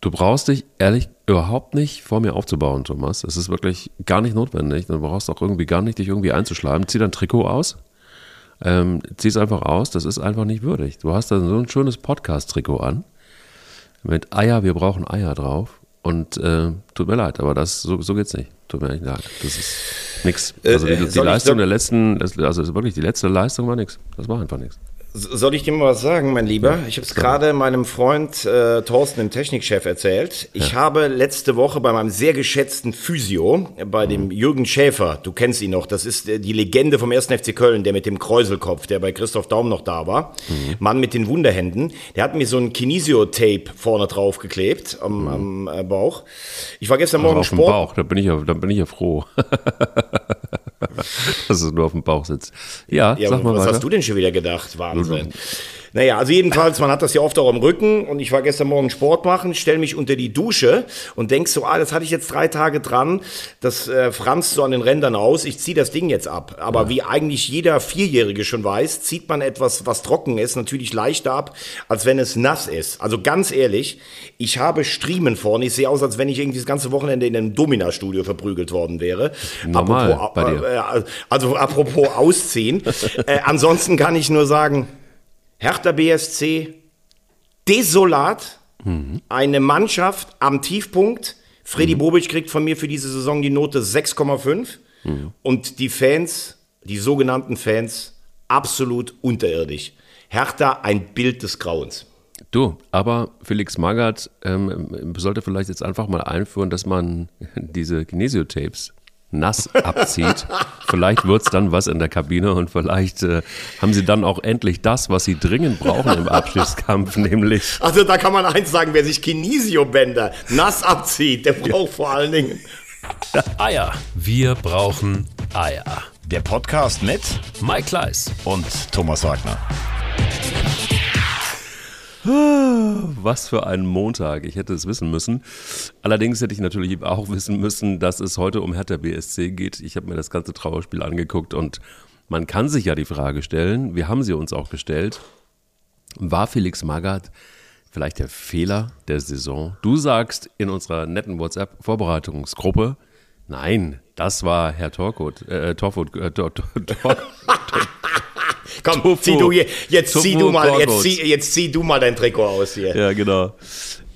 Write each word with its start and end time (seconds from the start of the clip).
Du 0.00 0.10
brauchst 0.10 0.48
dich 0.48 0.64
ehrlich 0.78 1.08
überhaupt 1.26 1.74
nicht 1.74 2.02
vor 2.02 2.20
mir 2.20 2.34
aufzubauen, 2.34 2.84
Thomas. 2.84 3.24
Es 3.24 3.36
ist 3.36 3.48
wirklich 3.48 3.90
gar 4.06 4.20
nicht 4.20 4.34
notwendig. 4.34 4.86
Du 4.86 5.00
brauchst 5.00 5.28
auch 5.28 5.42
irgendwie 5.42 5.66
gar 5.66 5.82
nicht 5.82 5.98
dich 5.98 6.08
irgendwie 6.08 6.32
einzuschleimen. 6.32 6.86
Zieh 6.86 6.98
dein 6.98 7.10
Trikot 7.10 7.46
aus. 7.46 7.78
Ähm, 8.64 9.02
zieh 9.16 9.28
es 9.28 9.36
einfach 9.36 9.62
aus. 9.62 9.90
Das 9.90 10.04
ist 10.04 10.18
einfach 10.18 10.44
nicht 10.44 10.62
würdig. 10.62 10.98
Du 10.98 11.12
hast 11.12 11.30
da 11.30 11.40
so 11.40 11.58
ein 11.58 11.68
schönes 11.68 11.96
Podcast-Trikot 11.96 12.78
an. 12.78 13.04
Mit 14.04 14.32
Eier, 14.32 14.62
wir 14.62 14.74
brauchen 14.74 15.08
Eier 15.08 15.34
drauf. 15.34 15.80
Und 16.02 16.36
äh, 16.38 16.72
tut 16.94 17.08
mir 17.08 17.16
leid, 17.16 17.40
aber 17.40 17.54
das 17.54 17.82
so, 17.82 18.00
so 18.00 18.14
geht's 18.14 18.32
nicht. 18.34 18.50
Tut 18.68 18.80
mir 18.80 18.90
echt 18.90 19.04
leid. 19.04 19.22
Das 19.42 19.58
ist 19.58 20.24
nix. 20.24 20.54
Also 20.64 20.86
die, 20.86 21.08
die 21.08 21.18
Leistung 21.18 21.58
der 21.58 21.66
letzten, 21.66 22.22
also 22.22 22.74
wirklich 22.74 22.94
die 22.94 23.00
letzte 23.00 23.28
Leistung 23.28 23.66
war 23.66 23.74
nix. 23.76 23.98
Das 24.16 24.28
war 24.28 24.40
einfach 24.40 24.58
nichts. 24.58 24.78
Soll 25.18 25.54
ich 25.54 25.64
dir 25.64 25.72
mal 25.72 25.86
was 25.86 26.00
sagen, 26.00 26.32
mein 26.32 26.46
Lieber? 26.46 26.78
Ich 26.86 26.96
habe 26.96 27.04
es 27.04 27.14
gerade 27.14 27.52
meinem 27.52 27.84
Freund 27.84 28.44
äh, 28.44 28.82
Thorsten, 28.82 29.20
dem 29.20 29.30
Technikchef, 29.30 29.84
erzählt. 29.84 30.48
Ich 30.52 30.72
ja. 30.72 30.74
habe 30.74 31.08
letzte 31.08 31.56
Woche 31.56 31.80
bei 31.80 31.92
meinem 31.92 32.10
sehr 32.10 32.32
geschätzten 32.32 32.92
Physio, 32.92 33.68
bei 33.86 34.06
dem 34.06 34.26
mhm. 34.26 34.30
Jürgen 34.30 34.66
Schäfer, 34.66 35.18
du 35.20 35.32
kennst 35.32 35.60
ihn 35.60 35.72
noch, 35.72 35.86
das 35.86 36.06
ist 36.06 36.28
äh, 36.28 36.38
die 36.38 36.52
Legende 36.52 36.98
vom 36.98 37.10
1. 37.10 37.26
FC 37.26 37.54
Köln, 37.54 37.82
der 37.82 37.92
mit 37.92 38.06
dem 38.06 38.18
Kräuselkopf, 38.18 38.86
der 38.86 39.00
bei 39.00 39.10
Christoph 39.10 39.48
Daum 39.48 39.68
noch 39.68 39.80
da 39.80 40.06
war. 40.06 40.34
Mhm. 40.48 40.76
Mann 40.78 41.00
mit 41.00 41.14
den 41.14 41.26
Wunderhänden. 41.26 41.92
Der 42.14 42.22
hat 42.22 42.36
mir 42.36 42.46
so 42.46 42.58
ein 42.58 42.72
Kinesio-Tape 42.72 43.64
vorne 43.76 44.06
drauf 44.06 44.38
geklebt 44.38 44.98
am, 45.00 45.22
mhm. 45.22 45.28
am 45.68 45.78
äh, 45.80 45.82
Bauch. 45.82 46.22
Ich 46.78 46.88
war 46.90 46.98
gestern 46.98 47.22
Morgen 47.22 47.38
auf 47.38 47.46
Sport. 47.46 47.66
Bauch, 47.68 47.94
da 47.94 48.04
bin 48.04 48.18
ich 48.18 48.26
ja, 48.26 48.36
da 48.36 48.54
bin 48.54 48.70
ich 48.70 48.78
ja 48.78 48.86
froh. 48.86 49.24
dass 51.48 51.62
es 51.62 51.72
nur 51.72 51.86
auf 51.86 51.92
dem 51.92 52.02
Bauch 52.02 52.24
sitzt. 52.24 52.52
Ja, 52.88 53.16
ja 53.18 53.28
sag 53.28 53.42
mal 53.42 53.54
was 53.54 53.62
weiter. 53.62 53.72
hast 53.72 53.82
du 53.82 53.88
denn 53.88 54.02
schon 54.02 54.16
wieder 54.16 54.30
gedacht? 54.30 54.78
Wahnsinn. 54.78 55.07
Naja, 55.92 56.18
also 56.18 56.32
jedenfalls, 56.32 56.80
man 56.80 56.90
hat 56.90 57.02
das 57.02 57.14
ja 57.14 57.20
oft 57.20 57.38
auch 57.38 57.48
am 57.48 57.56
Rücken 57.56 58.06
und 58.06 58.20
ich 58.20 58.30
war 58.32 58.42
gestern 58.42 58.68
Morgen 58.68 58.90
Sport 58.90 59.24
machen, 59.24 59.54
stelle 59.54 59.78
mich 59.78 59.96
unter 59.96 60.16
die 60.16 60.32
Dusche 60.32 60.84
und 61.16 61.30
denk 61.30 61.48
so, 61.48 61.64
ah, 61.64 61.78
das 61.78 61.92
hatte 61.92 62.04
ich 62.04 62.10
jetzt 62.10 62.30
drei 62.30 62.48
Tage 62.48 62.80
dran, 62.80 63.22
das 63.60 63.88
äh, 63.88 64.12
franzt 64.12 64.52
so 64.52 64.64
an 64.64 64.70
den 64.70 64.82
Rändern 64.82 65.14
aus, 65.14 65.44
ich 65.44 65.58
ziehe 65.58 65.74
das 65.74 65.90
Ding 65.90 66.10
jetzt 66.10 66.28
ab. 66.28 66.56
Aber 66.60 66.82
ja. 66.82 66.88
wie 66.88 67.02
eigentlich 67.02 67.48
jeder 67.48 67.80
Vierjährige 67.80 68.44
schon 68.44 68.62
weiß, 68.64 69.02
zieht 69.02 69.28
man 69.28 69.40
etwas, 69.40 69.86
was 69.86 70.02
trocken 70.02 70.38
ist, 70.38 70.56
natürlich 70.56 70.92
leichter 70.92 71.32
ab, 71.32 71.56
als 71.88 72.04
wenn 72.04 72.18
es 72.18 72.36
nass 72.36 72.66
ist. 72.66 73.00
Also 73.00 73.20
ganz 73.22 73.50
ehrlich, 73.50 73.98
ich 74.36 74.58
habe 74.58 74.84
Striemen 74.84 75.36
vorne, 75.36 75.66
ich 75.66 75.74
sehe 75.74 75.88
aus, 75.88 76.02
als 76.02 76.18
wenn 76.18 76.28
ich 76.28 76.38
irgendwie 76.38 76.58
das 76.58 76.66
ganze 76.66 76.92
Wochenende 76.92 77.26
in 77.26 77.36
einem 77.36 77.54
Domina-Studio 77.54 78.24
verprügelt 78.24 78.72
worden 78.72 79.00
wäre. 79.00 79.32
Normal, 79.66 80.12
apropos, 80.12 80.30
bei 80.34 80.50
dir. 80.50 80.62
Äh, 80.64 81.02
also 81.30 81.56
apropos 81.56 82.08
ausziehen. 82.08 82.82
äh, 83.26 83.38
ansonsten 83.44 83.96
kann 83.96 84.14
ich 84.14 84.28
nur 84.28 84.46
sagen, 84.46 84.86
Hertha 85.58 85.92
BSC 85.92 86.74
desolat, 87.66 88.58
mhm. 88.84 89.20
eine 89.28 89.60
Mannschaft 89.60 90.36
am 90.40 90.62
Tiefpunkt. 90.62 91.36
Freddy 91.64 91.94
mhm. 91.94 91.98
Bobic 91.98 92.28
kriegt 92.28 92.50
von 92.50 92.64
mir 92.64 92.76
für 92.76 92.88
diese 92.88 93.10
Saison 93.10 93.42
die 93.42 93.50
Note 93.50 93.80
6,5 93.80 94.78
mhm. 95.04 95.32
und 95.42 95.78
die 95.78 95.88
Fans, 95.88 96.58
die 96.84 96.98
sogenannten 96.98 97.56
Fans, 97.56 98.18
absolut 98.46 99.14
unterirdisch. 99.20 99.92
Hertha 100.28 100.80
ein 100.82 101.12
Bild 101.14 101.42
des 101.42 101.58
Grauens. 101.58 102.06
Du, 102.50 102.78
aber 102.92 103.32
Felix 103.42 103.78
Magath 103.78 104.30
ähm, 104.44 105.12
sollte 105.16 105.42
vielleicht 105.42 105.68
jetzt 105.68 105.82
einfach 105.82 106.06
mal 106.06 106.22
einführen, 106.22 106.70
dass 106.70 106.86
man 106.86 107.28
diese 107.56 108.04
Kinesio-Tapes 108.04 108.94
nass 109.30 109.72
abzieht. 109.74 110.46
vielleicht 110.88 111.26
wird 111.26 111.42
es 111.42 111.50
dann 111.50 111.72
was 111.72 111.86
in 111.86 111.98
der 111.98 112.08
Kabine 112.08 112.54
und 112.54 112.70
vielleicht 112.70 113.22
äh, 113.22 113.42
haben 113.80 113.92
sie 113.92 114.04
dann 114.04 114.24
auch 114.24 114.42
endlich 114.42 114.80
das, 114.80 115.10
was 115.10 115.24
sie 115.24 115.38
dringend 115.38 115.80
brauchen 115.80 116.12
im 116.16 116.28
Abschiedskampf, 116.28 117.16
nämlich. 117.18 117.78
Also 117.80 118.04
da 118.04 118.16
kann 118.16 118.32
man 118.32 118.46
eins 118.46 118.70
sagen, 118.70 118.94
wer 118.94 119.04
sich 119.04 119.20
Kinesio-Bänder 119.22 120.32
nass 120.48 120.82
abzieht, 120.82 121.46
der 121.46 121.52
braucht 121.52 121.92
vor 121.92 122.10
allen 122.10 122.32
Dingen 122.32 122.60
Eier. 123.58 123.92
Wir 124.14 124.54
brauchen 124.54 125.28
Eier. 125.54 125.84
Der 126.26 126.40
Podcast 126.40 127.02
mit 127.02 127.20
Mike 127.60 127.84
Kleiss 127.84 128.30
und 128.44 128.66
Thomas 128.92 129.24
Wagner. 129.24 129.56
Was 132.28 133.48
für 133.48 133.66
ein 133.66 133.86
Montag. 133.86 134.44
Ich 134.44 134.56
hätte 134.56 134.74
es 134.74 134.86
wissen 134.86 135.10
müssen. 135.10 135.42
Allerdings 136.02 136.40
hätte 136.40 136.52
ich 136.52 136.60
natürlich 136.60 137.02
auch 137.02 137.28
wissen 137.30 137.58
müssen, 137.58 137.98
dass 138.00 138.20
es 138.20 138.36
heute 138.36 138.60
um 138.60 138.74
Hertha 138.74 138.96
BSC 138.98 139.52
geht. 139.52 139.80
Ich 139.80 139.96
habe 139.96 140.06
mir 140.08 140.16
das 140.16 140.30
ganze 140.30 140.52
Trauerspiel 140.52 141.02
angeguckt 141.02 141.54
und 141.54 141.80
man 142.28 142.46
kann 142.46 142.68
sich 142.68 142.84
ja 142.84 142.94
die 142.94 143.06
Frage 143.06 143.42
stellen, 143.42 143.96
wir 143.96 144.08
haben 144.08 144.22
sie 144.22 144.34
uns 144.34 144.52
auch 144.52 144.68
gestellt, 144.68 145.20
war 146.18 146.46
Felix 146.46 146.84
Magath 146.84 147.30
vielleicht 147.90 148.18
der 148.18 148.28
Fehler 148.28 148.92
der 149.08 149.20
Saison? 149.20 149.76
Du 149.80 149.96
sagst 149.96 150.50
in 150.58 150.68
unserer 150.68 151.06
netten 151.06 151.38
WhatsApp-Vorbereitungsgruppe, 151.38 152.98
nein, 153.46 154.00
das 154.18 154.42
war 154.42 154.72
Herr 154.72 154.90
Torkot, 154.90 155.46
äh, 155.48 155.76
Torfurt, 155.76 156.16
äh, 156.16 156.32
Tor, 156.32 156.52
Tor, 156.52 156.66
Tor, 157.02 157.16
Komm, 158.82 159.02
Tofu. 159.02 159.22
zieh 159.22 159.36
du 159.36 159.52
jetzt 159.52 160.12
Tofu 160.12 160.22
zieh 160.22 160.36
du 160.36 160.50
mal, 160.50 160.78
jetzt 160.80 161.00
zieh, 161.02 161.22
jetzt 161.22 161.52
zieh 161.54 161.70
du 161.70 161.84
mal 161.84 162.00
dein 162.00 162.16
Trikot 162.16 162.44
aus 162.44 162.74
hier. 162.74 162.96
Ja, 162.96 163.12
genau. 163.12 163.54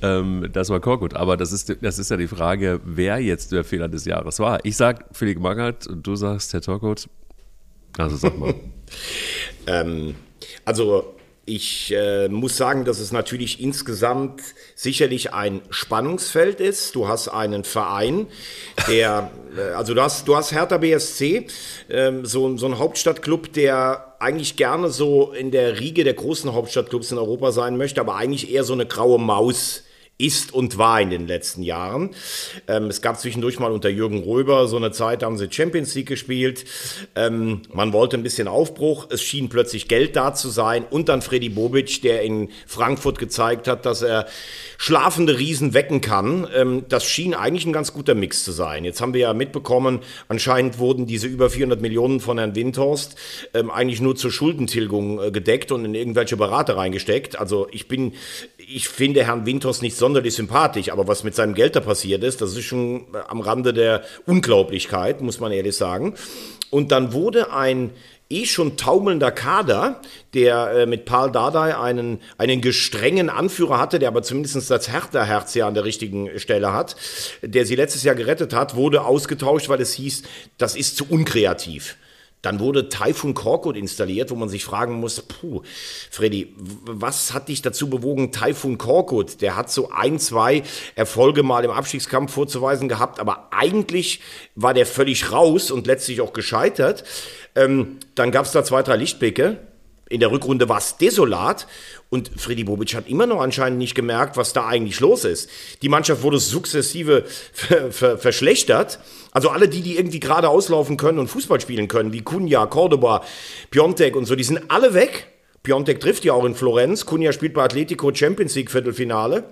Ähm, 0.02 0.48
das 0.52 0.70
war 0.70 0.80
Korkut. 0.80 1.14
Aber 1.14 1.36
das 1.36 1.52
ist, 1.52 1.76
das 1.80 1.98
ist 2.00 2.10
ja 2.10 2.16
die 2.16 2.26
Frage, 2.26 2.80
wer 2.84 3.18
jetzt 3.20 3.52
der 3.52 3.62
Fehler 3.62 3.88
des 3.88 4.04
Jahres 4.04 4.40
war. 4.40 4.64
Ich 4.64 4.76
sag 4.76 5.04
Felix 5.12 5.40
Magath 5.40 5.86
und 5.86 6.04
du 6.04 6.16
sagst 6.16 6.52
Herr 6.52 6.60
Torkut. 6.60 7.08
Also 7.96 8.16
sag 8.16 8.36
mal. 8.36 8.54
ähm, 9.68 10.16
also 10.64 11.14
ich 11.44 11.92
äh, 11.92 12.28
muss 12.28 12.56
sagen, 12.56 12.84
dass 12.84 13.00
es 13.00 13.10
natürlich 13.10 13.60
insgesamt 13.60 14.42
sicherlich 14.76 15.32
ein 15.32 15.60
Spannungsfeld 15.70 16.60
ist. 16.60 16.94
Du 16.94 17.08
hast 17.08 17.28
einen 17.28 17.64
Verein, 17.64 18.26
der, 18.88 19.30
äh, 19.34 19.41
also 19.74 19.94
du 19.94 20.02
hast, 20.02 20.26
du 20.28 20.36
hast 20.36 20.52
Hertha 20.52 20.78
BSC, 20.78 21.46
äh, 21.88 22.12
so, 22.22 22.56
so 22.56 22.66
ein 22.66 22.78
Hauptstadtclub, 22.78 23.52
der 23.52 24.14
eigentlich 24.18 24.56
gerne 24.56 24.88
so 24.88 25.32
in 25.32 25.50
der 25.50 25.80
Riege 25.80 26.04
der 26.04 26.14
großen 26.14 26.52
Hauptstadtclubs 26.52 27.12
in 27.12 27.18
Europa 27.18 27.52
sein 27.52 27.76
möchte, 27.76 28.00
aber 28.00 28.16
eigentlich 28.16 28.52
eher 28.52 28.64
so 28.64 28.72
eine 28.72 28.86
graue 28.86 29.18
Maus 29.18 29.82
ist 30.18 30.54
und 30.54 30.78
war 30.78 31.00
in 31.00 31.10
den 31.10 31.26
letzten 31.26 31.62
Jahren. 31.62 32.10
Ähm, 32.68 32.84
es 32.84 33.02
gab 33.02 33.18
zwischendurch 33.18 33.58
mal 33.58 33.72
unter 33.72 33.88
Jürgen 33.88 34.22
Röber 34.22 34.68
so 34.68 34.76
eine 34.76 34.92
Zeit, 34.92 35.22
da 35.22 35.26
haben 35.26 35.36
sie 35.36 35.48
Champions 35.50 35.94
League 35.94 36.08
gespielt. 36.08 36.64
Ähm, 37.16 37.62
man 37.72 37.92
wollte 37.92 38.16
ein 38.16 38.22
bisschen 38.22 38.46
Aufbruch. 38.46 39.08
Es 39.10 39.22
schien 39.22 39.48
plötzlich 39.48 39.88
Geld 39.88 40.14
da 40.14 40.34
zu 40.34 40.48
sein. 40.48 40.84
Und 40.88 41.08
dann 41.08 41.22
Freddy 41.22 41.48
Bobic, 41.48 42.02
der 42.02 42.22
in 42.22 42.50
Frankfurt 42.66 43.18
gezeigt 43.18 43.66
hat, 43.66 43.84
dass 43.84 44.02
er 44.02 44.26
schlafende 44.78 45.38
Riesen 45.38 45.74
wecken 45.74 46.00
kann. 46.00 46.46
Ähm, 46.54 46.84
das 46.88 47.04
schien 47.04 47.34
eigentlich 47.34 47.66
ein 47.66 47.72
ganz 47.72 47.92
guter 47.92 48.14
Mix 48.14 48.44
zu 48.44 48.52
sein. 48.52 48.84
Jetzt 48.84 49.00
haben 49.00 49.14
wir 49.14 49.22
ja 49.22 49.34
mitbekommen, 49.34 50.00
anscheinend 50.28 50.78
wurden 50.78 51.06
diese 51.06 51.26
über 51.26 51.50
400 51.50 51.80
Millionen 51.80 52.20
von 52.20 52.38
Herrn 52.38 52.54
Windhorst 52.54 53.16
ähm, 53.54 53.70
eigentlich 53.70 54.00
nur 54.00 54.14
zur 54.14 54.30
Schuldentilgung 54.30 55.20
äh, 55.20 55.30
gedeckt 55.30 55.72
und 55.72 55.84
in 55.84 55.94
irgendwelche 55.94 56.36
Berater 56.36 56.76
reingesteckt. 56.76 57.38
Also 57.38 57.66
ich 57.72 57.88
bin, 57.88 58.14
ich 58.56 58.88
finde 58.88 59.24
Herrn 59.24 59.46
Windhorst 59.46 59.82
nicht 59.82 59.96
sonderlich 60.02 60.34
sympathisch, 60.34 60.90
aber 60.90 61.06
was 61.06 61.22
mit 61.22 61.36
seinem 61.36 61.54
Geld 61.54 61.76
da 61.76 61.80
passiert 61.80 62.24
ist, 62.24 62.40
das 62.40 62.56
ist 62.56 62.64
schon 62.64 63.06
am 63.28 63.40
Rande 63.40 63.72
der 63.72 64.02
Unglaublichkeit, 64.26 65.20
muss 65.20 65.38
man 65.38 65.52
ehrlich 65.52 65.76
sagen. 65.76 66.14
Und 66.70 66.90
dann 66.90 67.12
wurde 67.12 67.52
ein 67.52 67.92
eh 68.28 68.44
schon 68.46 68.76
taumelnder 68.76 69.30
Kader, 69.30 70.00
der 70.34 70.72
äh, 70.72 70.86
mit 70.86 71.04
Paul 71.04 71.30
Dardai 71.30 71.76
einen, 71.76 72.18
einen 72.36 72.60
gestrengen 72.60 73.30
Anführer 73.30 73.78
hatte, 73.78 74.00
der 74.00 74.08
aber 74.08 74.24
zumindest 74.24 74.68
das 74.68 74.90
Hertha-Herz 74.90 75.54
ja 75.54 75.68
an 75.68 75.74
der 75.74 75.84
richtigen 75.84 76.36
Stelle 76.40 76.72
hat, 76.72 76.96
der 77.42 77.64
sie 77.64 77.76
letztes 77.76 78.02
Jahr 78.02 78.16
gerettet 78.16 78.54
hat, 78.54 78.74
wurde 78.74 79.04
ausgetauscht, 79.04 79.68
weil 79.68 79.80
es 79.80 79.92
hieß, 79.92 80.24
das 80.58 80.74
ist 80.74 80.96
zu 80.96 81.06
unkreativ. 81.08 81.96
Dann 82.42 82.58
wurde 82.58 82.88
Typhoon 82.88 83.34
Korkut 83.34 83.76
installiert, 83.76 84.30
wo 84.30 84.34
man 84.34 84.48
sich 84.48 84.64
fragen 84.64 84.94
muss, 84.94 85.22
puh, 85.22 85.62
Freddy, 86.10 86.54
was 86.58 87.32
hat 87.32 87.48
dich 87.48 87.62
dazu 87.62 87.88
bewogen, 87.88 88.32
Typhoon 88.32 88.78
Korkut? 88.78 89.40
Der 89.40 89.54
hat 89.56 89.70
so 89.70 89.90
ein, 89.90 90.18
zwei 90.18 90.64
Erfolge 90.96 91.44
mal 91.44 91.64
im 91.64 91.70
Abstiegskampf 91.70 92.32
vorzuweisen 92.32 92.88
gehabt, 92.88 93.20
aber 93.20 93.48
eigentlich 93.52 94.20
war 94.56 94.74
der 94.74 94.86
völlig 94.86 95.30
raus 95.30 95.70
und 95.70 95.86
letztlich 95.86 96.20
auch 96.20 96.32
gescheitert. 96.32 97.04
Ähm, 97.54 97.98
dann 98.16 98.32
gab 98.32 98.44
es 98.44 98.52
da 98.52 98.64
zwei, 98.64 98.82
drei 98.82 98.96
Lichtblicke. 98.96 99.58
In 100.08 100.20
der 100.20 100.30
Rückrunde 100.30 100.68
war 100.68 100.78
es 100.78 100.98
desolat 100.98 101.66
und 102.10 102.30
Freddy 102.36 102.64
Bobic 102.64 102.94
hat 102.94 103.08
immer 103.08 103.26
noch 103.26 103.40
anscheinend 103.40 103.78
nicht 103.78 103.94
gemerkt, 103.94 104.36
was 104.36 104.52
da 104.52 104.66
eigentlich 104.66 105.00
los 105.00 105.24
ist. 105.24 105.48
Die 105.80 105.88
Mannschaft 105.88 106.22
wurde 106.22 106.38
sukzessive 106.38 107.24
ver 107.52 107.92
ver 107.92 108.18
verschlechtert. 108.18 108.98
Also 109.32 109.48
alle 109.48 109.68
die, 109.68 109.80
die 109.80 109.96
irgendwie 109.96 110.20
gerade 110.20 110.48
auslaufen 110.48 110.96
können 110.96 111.18
und 111.18 111.28
Fußball 111.28 111.60
spielen 111.60 111.88
können, 111.88 112.12
wie 112.12 112.20
Cunha, 112.20 112.66
Cordoba, 112.66 113.24
Piontek 113.70 114.14
und 114.14 114.26
so, 114.26 114.36
die 114.36 114.44
sind 114.44 114.70
alle 114.70 114.94
weg. 114.94 115.28
Piontek 115.62 116.00
trifft 116.00 116.24
ja 116.24 116.34
auch 116.34 116.44
in 116.44 116.54
Florenz. 116.54 117.06
Cunha 117.06 117.32
spielt 117.32 117.54
bei 117.54 117.64
Atletico 117.64 118.14
Champions 118.14 118.54
League 118.54 118.70
Viertelfinale. 118.70 119.44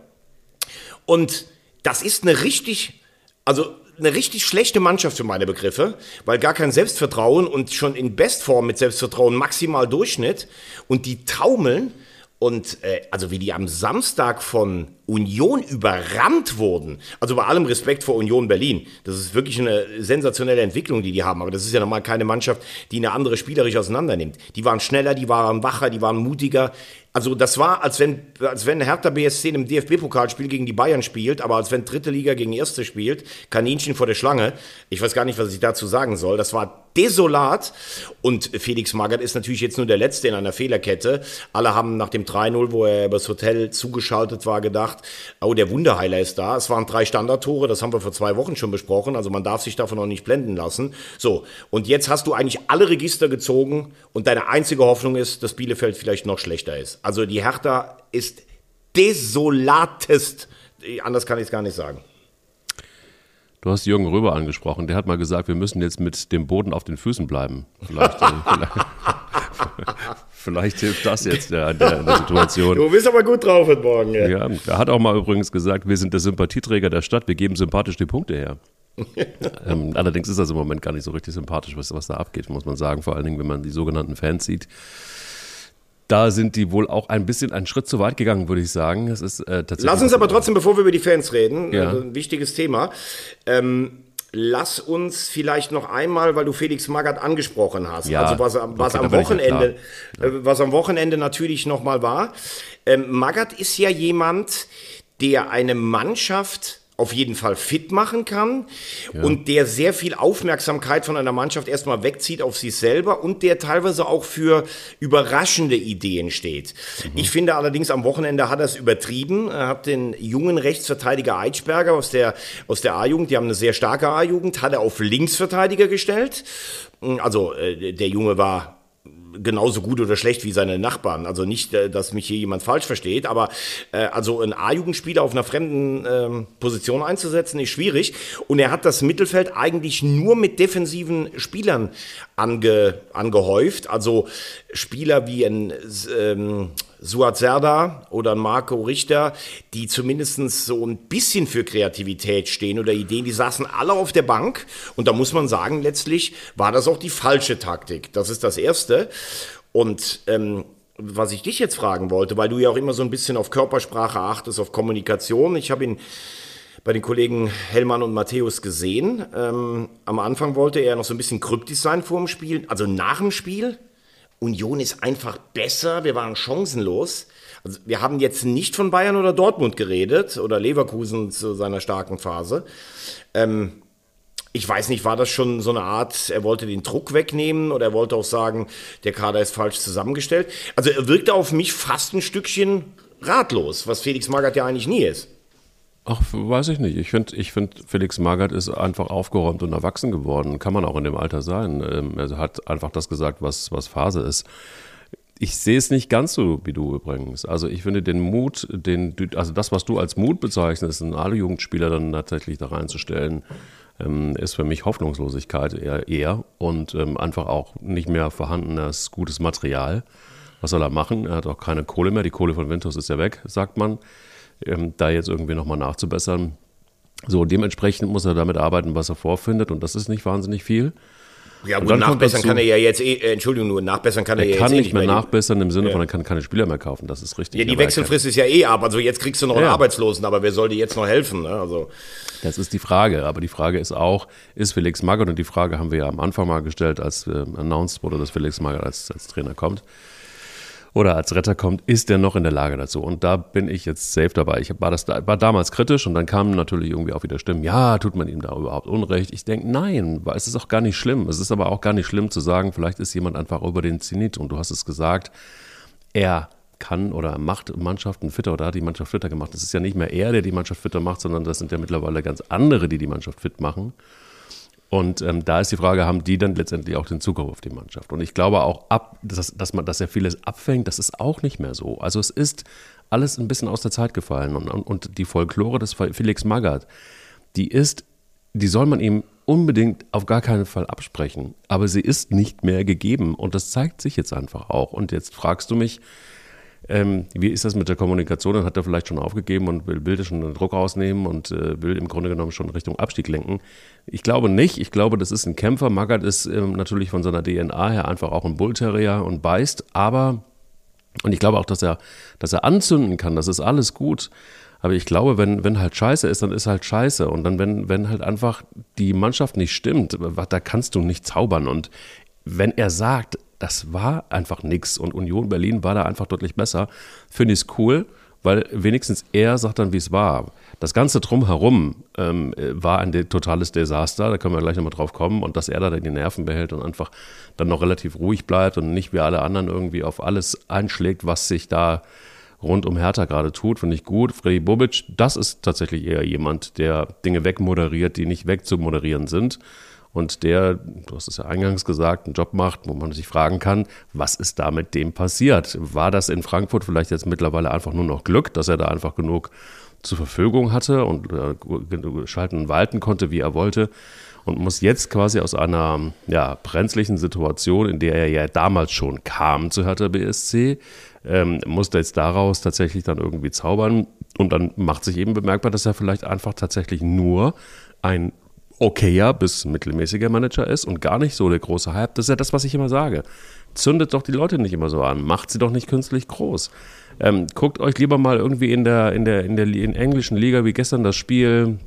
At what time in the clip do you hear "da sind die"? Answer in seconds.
86.11-86.73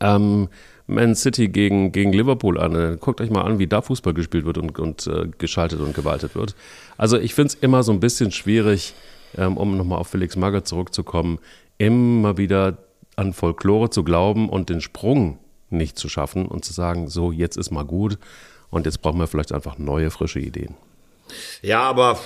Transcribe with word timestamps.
ähm, 0.00 0.48
Man 0.86 1.14
City 1.14 1.48
gegen, 1.48 1.92
gegen 1.92 2.12
Liverpool 2.12 2.58
an. 2.58 2.98
Guckt 2.98 3.20
euch 3.20 3.30
mal 3.30 3.42
an, 3.42 3.58
wie 3.58 3.66
da 3.66 3.82
Fußball 3.82 4.14
gespielt 4.14 4.46
wird 4.46 4.56
und, 4.56 4.78
und 4.78 5.06
äh, 5.06 5.28
geschaltet 5.38 5.80
und 5.80 5.94
gewaltet 5.94 6.34
wird. 6.34 6.56
Also 6.96 7.18
ich 7.18 7.34
finde 7.34 7.48
es 7.48 7.54
immer 7.54 7.82
so 7.82 7.92
ein 7.92 8.00
bisschen 8.00 8.30
schwierig, 8.30 8.94
ähm, 9.36 9.58
um 9.58 9.76
nochmal 9.76 9.98
auf 9.98 10.08
Felix 10.08 10.36
Magath 10.36 10.66
zurückzukommen, 10.66 11.38
immer 11.76 12.38
wieder 12.38 12.78
an 13.16 13.34
Folklore 13.34 13.90
zu 13.90 14.02
glauben 14.04 14.48
und 14.48 14.70
den 14.70 14.80
Sprung 14.80 15.38
nicht 15.70 15.98
zu 15.98 16.08
schaffen 16.08 16.46
und 16.46 16.64
zu 16.64 16.72
sagen, 16.72 17.08
so, 17.08 17.32
jetzt 17.32 17.56
ist 17.56 17.70
mal 17.70 17.84
gut 17.84 18.18
und 18.70 18.86
jetzt 18.86 19.02
brauchen 19.02 19.18
wir 19.18 19.26
vielleicht 19.26 19.52
einfach 19.52 19.78
neue, 19.78 20.10
frische 20.10 20.40
Ideen. 20.40 20.74
Ja, 21.62 21.82
aber 21.82 22.18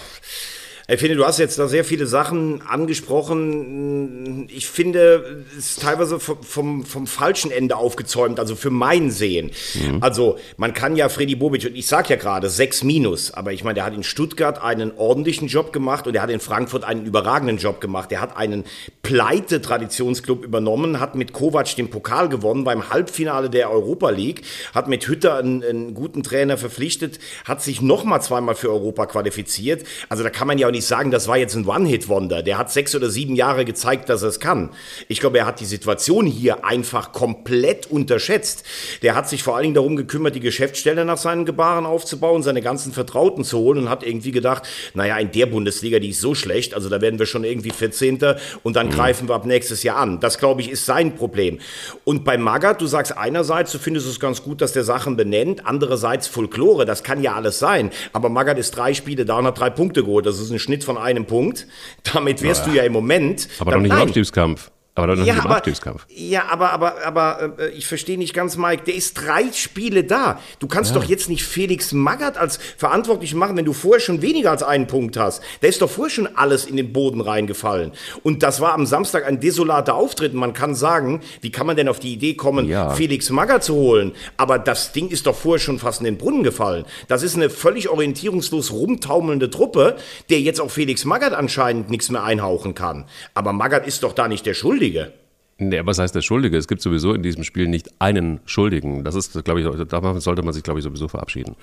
ich 0.91 1.01
finde, 1.01 1.17
du 1.17 1.27
hast 1.27 1.39
jetzt 1.39 1.59
da 1.59 1.69
sehr 1.69 1.85
viele 1.85 2.07
Sachen 2.07 2.63
angesprochen. 2.63 4.49
Ich 4.49 4.69
finde, 4.69 5.45
es 5.59 5.73
ist 5.73 5.83
teilweise 5.83 6.19
vom, 6.19 6.43
vom, 6.43 6.87
vom 6.87 7.07
falschen 7.07 7.51
Ende 7.51 7.77
aufgezäumt, 7.77 8.41
also 8.41 8.57
für 8.57 8.71
mein 8.71 9.11
Sehen. 9.11 9.51
Mhm. 9.75 10.03
Also, 10.03 10.39
man 10.57 10.73
kann 10.73 10.97
ja 10.97 11.11
Freddy 11.11 11.35
Bobic, 11.35 11.67
und 11.67 11.77
ich 11.77 11.87
sag 11.87 12.09
ja 12.09 12.17
gerade, 12.17 12.49
sechs 12.49 12.83
Minus, 12.83 13.33
aber 13.35 13.53
ich 13.53 13.65
meine, 13.65 13.75
der 13.75 13.85
hat 13.85 13.93
in 13.93 14.03
Stuttgart 14.03 14.63
einen 14.63 14.93
ordentlichen 14.97 15.49
Job 15.49 15.75
gemacht 15.75 16.07
und 16.07 16.15
er 16.15 16.23
hat 16.23 16.31
in 16.31 16.41
Frankfurt 16.41 16.85
einen 16.85 17.05
überragenden 17.05 17.59
Job 17.59 17.83
gemacht. 17.83 18.11
Er 18.11 18.23
hat 18.23 18.39
einen 18.39 18.65
Pleite-Traditionsclub 19.03 20.43
übernommen, 20.43 21.01
hat 21.01 21.17
mit 21.17 21.35
Kovac 21.35 21.77
den 21.77 21.91
Pokal 21.91 22.31
gewonnen 22.31 22.65
beim 22.65 22.89
Halbfinale 22.89 23.51
der 23.51 23.71
Europa 23.71 24.09
League, 24.09 24.41
hat 24.75 24.89
mit 24.89 25.07
Hütter 25.07 25.37
einen, 25.37 25.63
einen 25.63 25.93
guten 25.93 26.23
Trainer 26.23 26.57
verpflichtet, 26.57 27.19
hat 27.45 27.63
sich 27.63 27.83
nochmal 27.83 28.23
zweimal 28.23 28.55
für 28.55 28.71
Europa 28.71 29.05
qualifiziert. 29.05 29.85
Also, 30.09 30.23
da 30.23 30.31
kann 30.31 30.47
man 30.47 30.57
ja 30.57 30.67
auch 30.67 30.71
nicht 30.71 30.78
nicht 30.79 30.87
sagen, 30.87 31.11
das 31.11 31.27
war 31.27 31.37
jetzt 31.37 31.57
ein 31.57 31.67
One-Hit-Wonder. 31.67 32.45
Der 32.45 32.57
hat 32.57 32.71
sechs 32.71 32.95
oder 32.95 33.11
sieben 33.11 33.35
Jahre 33.35 33.65
gezeigt, 33.65 34.09
dass 34.09 34.23
er 34.23 34.29
es 34.29 34.39
kann. 34.39 34.71
Ich 35.09 35.19
glaube, 35.19 35.39
er 35.39 35.47
hat 35.47 35.59
die 35.59 35.65
Situation 35.65 36.25
hier 36.25 36.65
einfach 36.65 37.11
komplett 37.11 37.91
unterschätzt. 37.91 38.65
Der 39.03 39.17
hat 39.17 39.29
sich 39.29 39.43
vor 39.43 39.57
allen 39.57 39.65
Dingen 39.65 39.75
darum 39.75 39.97
gekümmert, 39.97 40.37
die 40.37 40.41
Geschäftsstelle 40.41 41.05
nach 41.05 41.19
seinen 41.19 41.45
Gebaren 41.45 41.85
aufzubauen, 41.85 42.45
seine 42.45 42.63
ganzen 42.63 42.93
Vertrauten 42.93 43.43
zu 43.43 43.59
holen 43.59 43.79
und 43.79 43.91
hat 43.91 44.05
irgendwie 44.05 44.31
gedacht, 44.31 44.63
naja, 44.95 45.19
in 45.19 45.33
der 45.33 45.47
Bundesliga, 45.47 45.99
die 45.99 46.11
ist 46.11 46.21
so 46.21 46.37
schlecht, 46.37 46.75
also 46.75 46.89
da 46.89 47.01
werden 47.01 47.19
wir 47.19 47.27
schon 47.27 47.43
irgendwie 47.43 47.71
14. 47.71 48.21
und 48.63 48.77
dann 48.77 48.87
mhm. 48.87 48.93
greifen 48.93 49.29
wir 49.29 49.35
ab 49.35 49.47
nächstes 49.47 49.83
Jahr 49.83 49.97
an. 49.97 50.21
Das, 50.21 50.39
glaube 50.39 50.61
ich, 50.61 50.71
ist 50.71 50.87
sein 50.87 51.17
Problem. 51.17 51.59
Und 52.05 52.25
bei 52.25 52.39
Magath, 52.39 52.81
du 52.81 52.87
sagst 52.87 53.19
einerseits, 53.19 53.73
du 53.73 53.79
findest 53.79 54.07
es 54.07 54.21
ganz 54.21 54.45
gut, 54.45 54.61
dass 54.61 54.73
der 54.73 54.85
Sachen 54.85 55.17
benennt, 55.17 55.67
andererseits 55.67 56.29
Folklore, 56.29 56.87
das 56.87 57.03
kann 57.03 57.21
ja 57.21 57.35
alles 57.35 57.59
sein. 57.59 57.91
Aber 58.13 58.29
Magath 58.29 58.59
ist 58.59 58.77
drei 58.77 58.95
Spiele 58.95 59.25
da 59.25 59.39
und 59.39 59.47
hat 59.47 59.59
drei 59.59 59.71
Punkte 59.71 60.05
geholt. 60.05 60.27
Das 60.27 60.39
ist 60.39 60.51
ein 60.51 60.59
Schnitt 60.69 60.85
von 60.85 60.99
einem 60.99 61.25
Punkt. 61.25 61.67
Damit 62.13 62.43
wärst 62.43 62.67
ja. 62.67 62.73
du 62.73 62.77
ja 62.77 62.83
im 62.85 62.93
Moment. 62.93 63.49
Aber 63.59 63.73
doch 63.73 63.81
nicht 63.81 63.91
im 63.91 63.99
Abstiegskampf. 63.99 64.71
Aber 64.99 65.15
dann 65.15 65.25
ja, 65.25 65.37
aber, 65.45 65.63
ja, 66.09 66.47
aber, 66.51 66.73
aber, 66.73 66.95
aber 67.05 67.53
äh, 67.61 67.69
ich 67.69 67.87
verstehe 67.87 68.19
nicht 68.19 68.35
ganz, 68.35 68.57
Mike. 68.57 68.83
Der 68.85 68.97
ist 68.97 69.15
drei 69.15 69.45
Spiele 69.53 70.03
da. 70.03 70.41
Du 70.59 70.67
kannst 70.67 70.91
ja. 70.91 71.01
doch 71.01 71.09
jetzt 71.09 71.29
nicht 71.29 71.45
Felix 71.45 71.93
Magath 71.93 72.37
als 72.37 72.59
verantwortlich 72.77 73.33
machen, 73.35 73.57
wenn 73.57 73.65
du 73.65 73.73
vorher 73.73 74.01
schon 74.01 74.23
weniger 74.23 74.51
als 74.51 74.65
einen 74.65 74.89
Punkt 74.89 75.17
hast. 75.17 75.41
Da 75.61 75.69
ist 75.69 75.83
doch 75.83 75.89
vorher 75.89 76.13
schon 76.13 76.37
alles 76.37 76.65
in 76.65 76.77
den 76.77 76.93
Boden 76.93 77.21
reingefallen. 77.21 77.93
Und 78.25 78.43
das 78.43 78.61
war 78.61 78.73
am 78.75 78.87
Samstag 78.87 79.25
ein 79.25 79.39
desolater 79.39 79.95
Auftritt. 79.95 80.35
Man 80.35 80.53
kann 80.53 80.75
sagen, 80.75 81.21
wie 81.43 81.53
kann 81.53 81.69
man 81.69 81.77
denn 81.77 81.87
auf 81.87 82.01
die 82.01 82.13
Idee 82.13 82.35
kommen, 82.35 82.67
ja. 82.67 82.91
Felix 82.91 83.31
Magath 83.31 83.63
zu 83.63 83.77
holen? 83.77 84.13
Aber 84.37 84.59
das 84.59 84.91
Ding 84.91 85.11
ist 85.11 85.29
doch 85.29 85.37
vorher 85.37 85.61
schon 85.61 85.79
fast 85.79 86.01
in 86.01 86.07
den 86.07 86.19
Brunnen 86.19 86.43
gefallen. 86.43 86.85
Das 87.07 87.23
ist 87.23 87.37
eine 87.37 87.51
völlig 87.51 87.89
orientierungslos 87.89 88.73
rumtaumelnde 88.73 89.49
Truppe, 89.49 89.95
der 90.29 90.41
jetzt 90.41 90.61
auch 90.61 90.73
Felix 90.73 91.05
Magath 91.05 91.35
anscheinend 91.35 91.89
nichts 91.89 92.11
mehr 92.11 92.25
einhauchen 92.25 92.75
kann. 92.75 93.05
Aber 93.35 93.53
Magath 93.53 93.87
ist 93.87 94.03
doch 94.03 94.13
da 94.13 94.27
nicht 94.27 94.45
der 94.45 94.55
Schuldige. 94.55 94.88
Schuldige. 94.89 95.13
Nee, 95.61 95.81
was 95.85 95.99
heißt 95.99 96.15
der 96.15 96.23
Schuldige? 96.23 96.57
Es 96.57 96.69
gibt 96.69 96.81
sowieso 96.81 97.13
in 97.15 97.23
diesem 97.23 97.43
Spiel 97.43 97.67
nicht 97.67 97.91
einen 97.99 98.41
Schuldigen. 98.47 99.03
Das 99.03 99.17
ist, 99.17 99.45
glaube 99.45 99.61
ich, 99.61 99.89
davon 99.89 100.21
sollte 100.21 100.43
man 100.43 100.55
sich, 100.55 100.63
glaube 100.63 100.79
ich, 100.79 100.85
sowieso 100.85 101.09
verabschieden. 101.09 101.57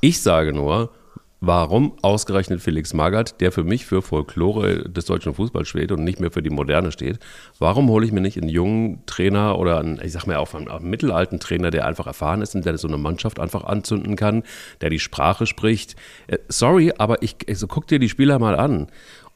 Ich 0.00 0.22
sage 0.22 0.54
nur, 0.54 0.90
warum 1.40 1.92
ausgerechnet 2.00 2.62
Felix 2.62 2.94
Magath, 2.94 3.38
der 3.42 3.52
für 3.52 3.62
mich 3.62 3.84
für 3.84 4.00
Folklore 4.00 4.88
des 4.88 5.04
deutschen 5.04 5.34
Fußballs 5.34 5.68
steht 5.68 5.92
und 5.92 6.02
nicht 6.02 6.18
mehr 6.18 6.30
für 6.30 6.40
die 6.40 6.48
Moderne 6.48 6.92
steht, 6.92 7.18
warum 7.58 7.90
hole 7.90 8.06
ich 8.06 8.12
mir 8.12 8.22
nicht 8.22 8.38
einen 8.38 8.48
jungen 8.48 9.04
Trainer 9.04 9.58
oder 9.58 9.80
einen, 9.80 10.00
ich 10.02 10.12
sag 10.12 10.26
mal 10.26 10.36
auch 10.36 10.54
einen, 10.54 10.68
einen 10.68 10.88
mittelalten 10.88 11.38
Trainer, 11.38 11.70
der 11.70 11.86
einfach 11.86 12.06
erfahren 12.06 12.40
ist 12.40 12.54
und 12.54 12.64
der 12.64 12.78
so 12.78 12.88
eine 12.88 12.96
Mannschaft 12.96 13.38
einfach 13.38 13.64
anzünden 13.64 14.16
kann, 14.16 14.44
der 14.80 14.88
die 14.88 14.98
Sprache 14.98 15.44
spricht? 15.44 15.94
Äh, 16.26 16.38
sorry, 16.48 16.94
aber 16.96 17.22
ich, 17.22 17.36
also 17.46 17.66
guck 17.66 17.86
dir 17.86 17.98
die 17.98 18.08
Spieler 18.08 18.38
mal 18.38 18.56
an. 18.56 18.86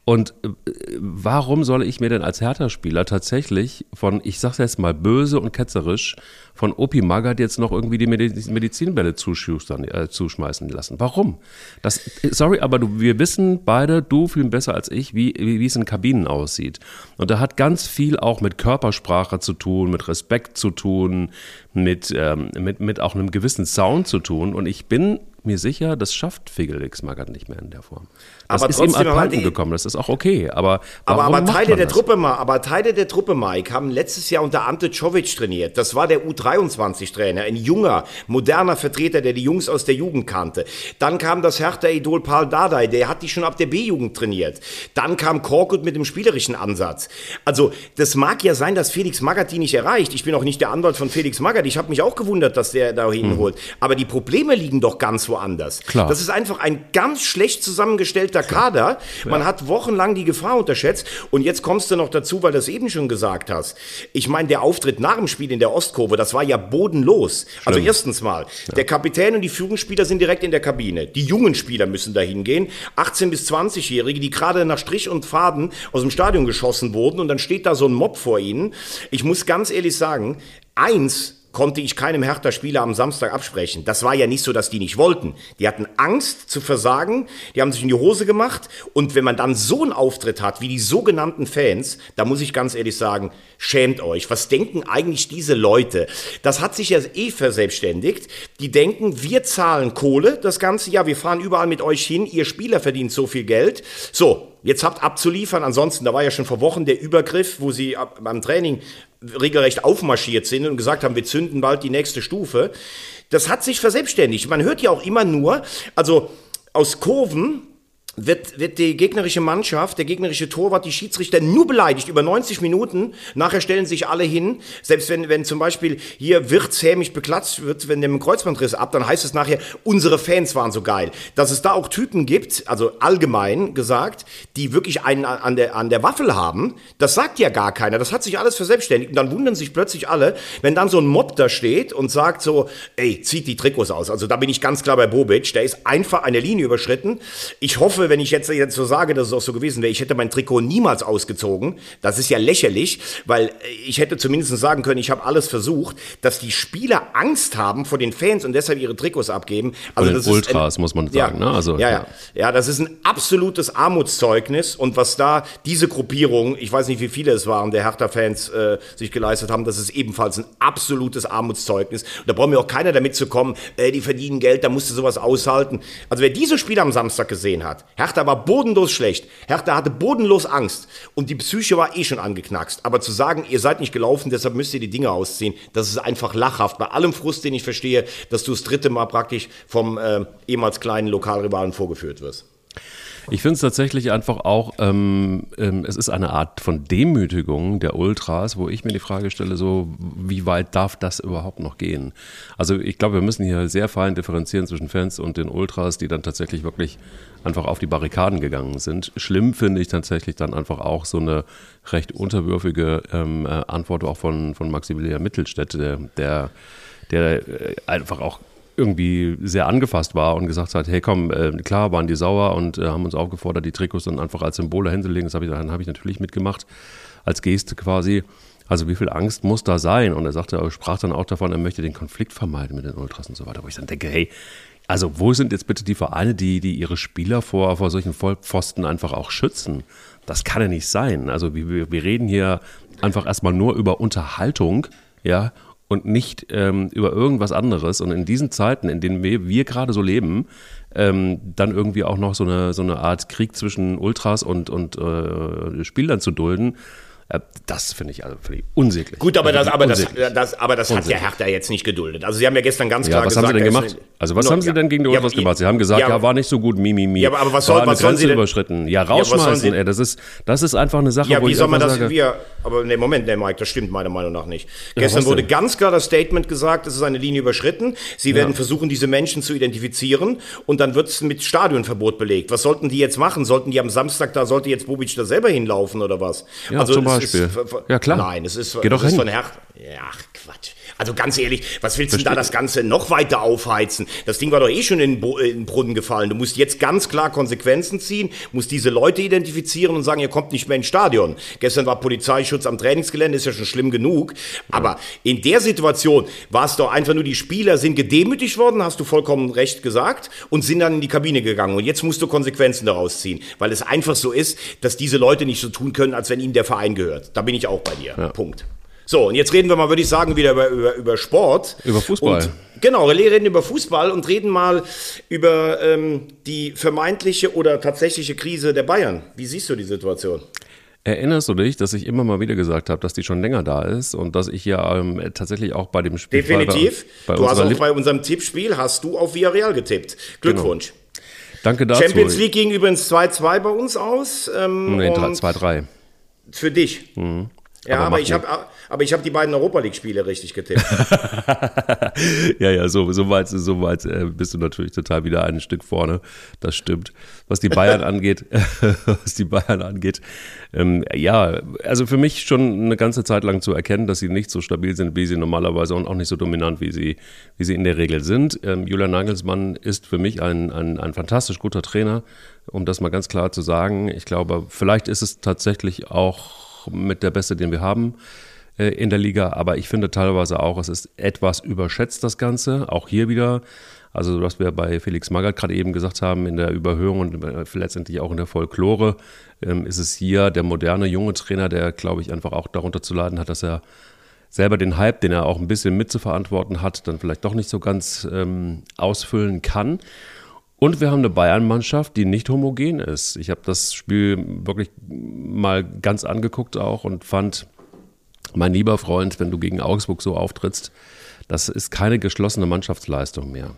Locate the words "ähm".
22.15-22.49, 194.77-195.43, 195.57-195.85, 213.13-213.45, 246.51-246.87, 250.95-251.41, 325.81-326.27, 334.99-335.19, 344.55-344.97, 360.73-361.03, 368.61-368.85, 389.61-389.85, 398.29-398.83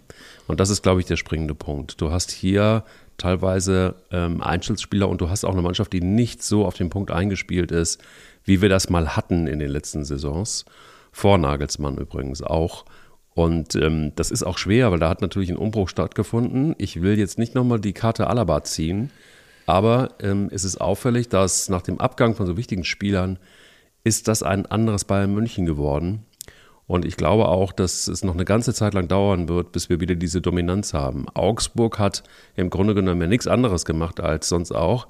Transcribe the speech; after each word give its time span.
Und 0.47 0.61
das 0.61 0.69
ist, 0.69 0.81
glaube 0.81 1.01
ich, 1.01 1.05
der 1.05 1.17
springende 1.17 1.55
Punkt. 1.55 1.99
Du 1.99 2.09
hast 2.09 2.31
hier 2.31 2.85
teilweise 3.17 3.95
ähm, 4.09 4.41
Einzelspieler 4.41 5.09
und 5.09 5.19
du 5.19 5.29
hast 5.29 5.43
auch 5.43 5.51
eine 5.51 5.61
Mannschaft, 5.61 5.91
die 5.91 5.99
nicht 5.99 6.41
so 6.41 6.65
auf 6.65 6.75
den 6.75 6.89
Punkt 6.89 7.11
eingespielt 7.11 7.73
ist, 7.73 8.01
wie 8.45 8.61
wir 8.61 8.69
das 8.69 8.89
mal 8.89 9.17
hatten 9.17 9.47
in 9.47 9.59
den 9.59 9.69
letzten 9.69 10.05
Saisons. 10.05 10.63
Vor 11.11 11.37
Nagelsmann 11.37 11.97
übrigens 11.97 12.41
auch. 12.41 12.85
Und 13.33 13.75
ähm, 13.75 14.11
das 14.15 14.31
ist 14.31 14.43
auch 14.43 14.57
schwer, 14.57 14.91
weil 14.91 14.99
da 14.99 15.09
hat 15.09 15.21
natürlich 15.21 15.49
ein 15.49 15.57
Umbruch 15.57 15.89
stattgefunden. 15.89 16.75
Ich 16.77 17.01
will 17.01 17.17
jetzt 17.17 17.39
nicht 17.39 17.55
nochmal 17.55 17.79
die 17.79 17.93
Karte 17.93 18.27
Alaba 18.27 18.63
ziehen, 18.63 19.09
aber 19.65 20.09
ähm, 20.19 20.49
es 20.51 20.63
ist 20.63 20.79
auffällig, 20.79 21.29
dass 21.29 21.69
nach 21.69 21.81
dem 21.81 21.99
Abgang 21.99 22.35
von 22.35 22.45
so 22.45 22.57
wichtigen 22.57 22.83
Spielern 22.83 23.39
ist 24.03 24.27
das 24.27 24.43
ein 24.43 24.65
anderes 24.65 25.05
Bayern 25.05 25.33
München 25.33 25.65
geworden. 25.65 26.25
Und 26.85 27.05
ich 27.05 27.15
glaube 27.15 27.47
auch, 27.47 27.71
dass 27.71 28.07
es 28.07 28.23
noch 28.23 28.33
eine 28.33 28.45
ganze 28.45 28.73
Zeit 28.73 28.93
lang 28.93 29.07
dauern 29.07 29.47
wird, 29.47 29.71
bis 29.71 29.89
wir 29.89 30.01
wieder 30.01 30.15
diese 30.15 30.41
Dominanz 30.41 30.93
haben. 30.93 31.25
Augsburg 31.33 31.97
hat 31.97 32.23
im 32.55 32.69
Grunde 32.69 32.93
genommen 32.93 33.21
ja 33.21 33.27
nichts 33.27 33.47
anderes 33.47 33.85
gemacht 33.85 34.19
als 34.19 34.49
sonst 34.49 34.73
auch 34.73 35.07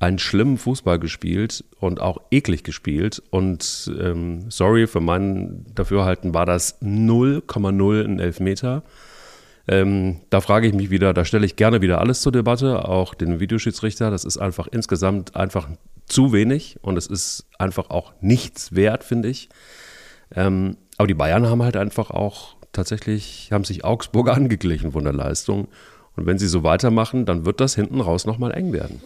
einen 0.00 0.18
schlimmen 0.18 0.58
Fußball 0.58 0.98
gespielt 0.98 1.64
und 1.80 2.00
auch 2.00 2.18
eklig 2.30 2.62
gespielt. 2.62 3.22
Und 3.30 3.90
ähm, 4.00 4.46
sorry, 4.48 4.86
für 4.86 5.00
meinen 5.00 5.66
Dafürhalten 5.74 6.34
war 6.34 6.46
das 6.46 6.80
0,0 6.82 8.04
ein 8.04 8.20
Elfmeter. 8.20 8.84
Ähm, 9.66 10.20
da 10.30 10.40
frage 10.40 10.68
ich 10.68 10.74
mich 10.74 10.90
wieder, 10.90 11.12
da 11.12 11.24
stelle 11.24 11.44
ich 11.44 11.56
gerne 11.56 11.82
wieder 11.82 12.00
alles 12.00 12.20
zur 12.20 12.32
Debatte, 12.32 12.88
auch 12.88 13.14
den 13.14 13.40
Videoschiedsrichter. 13.40 14.10
Das 14.10 14.24
ist 14.24 14.38
einfach 14.38 14.68
insgesamt 14.68 15.36
einfach 15.36 15.68
zu 16.06 16.32
wenig 16.32 16.78
und 16.80 16.96
es 16.96 17.06
ist 17.06 17.46
einfach 17.58 17.90
auch 17.90 18.12
nichts 18.20 18.74
wert, 18.74 19.04
finde 19.04 19.28
ich. 19.28 19.48
Ähm, 20.34 20.76
aber 20.96 21.06
die 21.06 21.14
Bayern 21.14 21.46
haben 21.46 21.62
halt 21.62 21.76
einfach 21.76 22.10
auch 22.10 22.56
tatsächlich, 22.72 23.50
haben 23.52 23.64
sich 23.64 23.84
Augsburg 23.84 24.28
angeglichen 24.34 24.92
von 24.92 25.04
der 25.04 25.12
Leistung. 25.12 25.68
Und 26.16 26.26
wenn 26.26 26.38
sie 26.38 26.48
so 26.48 26.62
weitermachen, 26.62 27.26
dann 27.26 27.44
wird 27.44 27.60
das 27.60 27.74
hinten 27.74 28.00
raus 28.00 28.26
nochmal 28.26 28.52
eng 28.52 28.72
werden. 28.72 29.02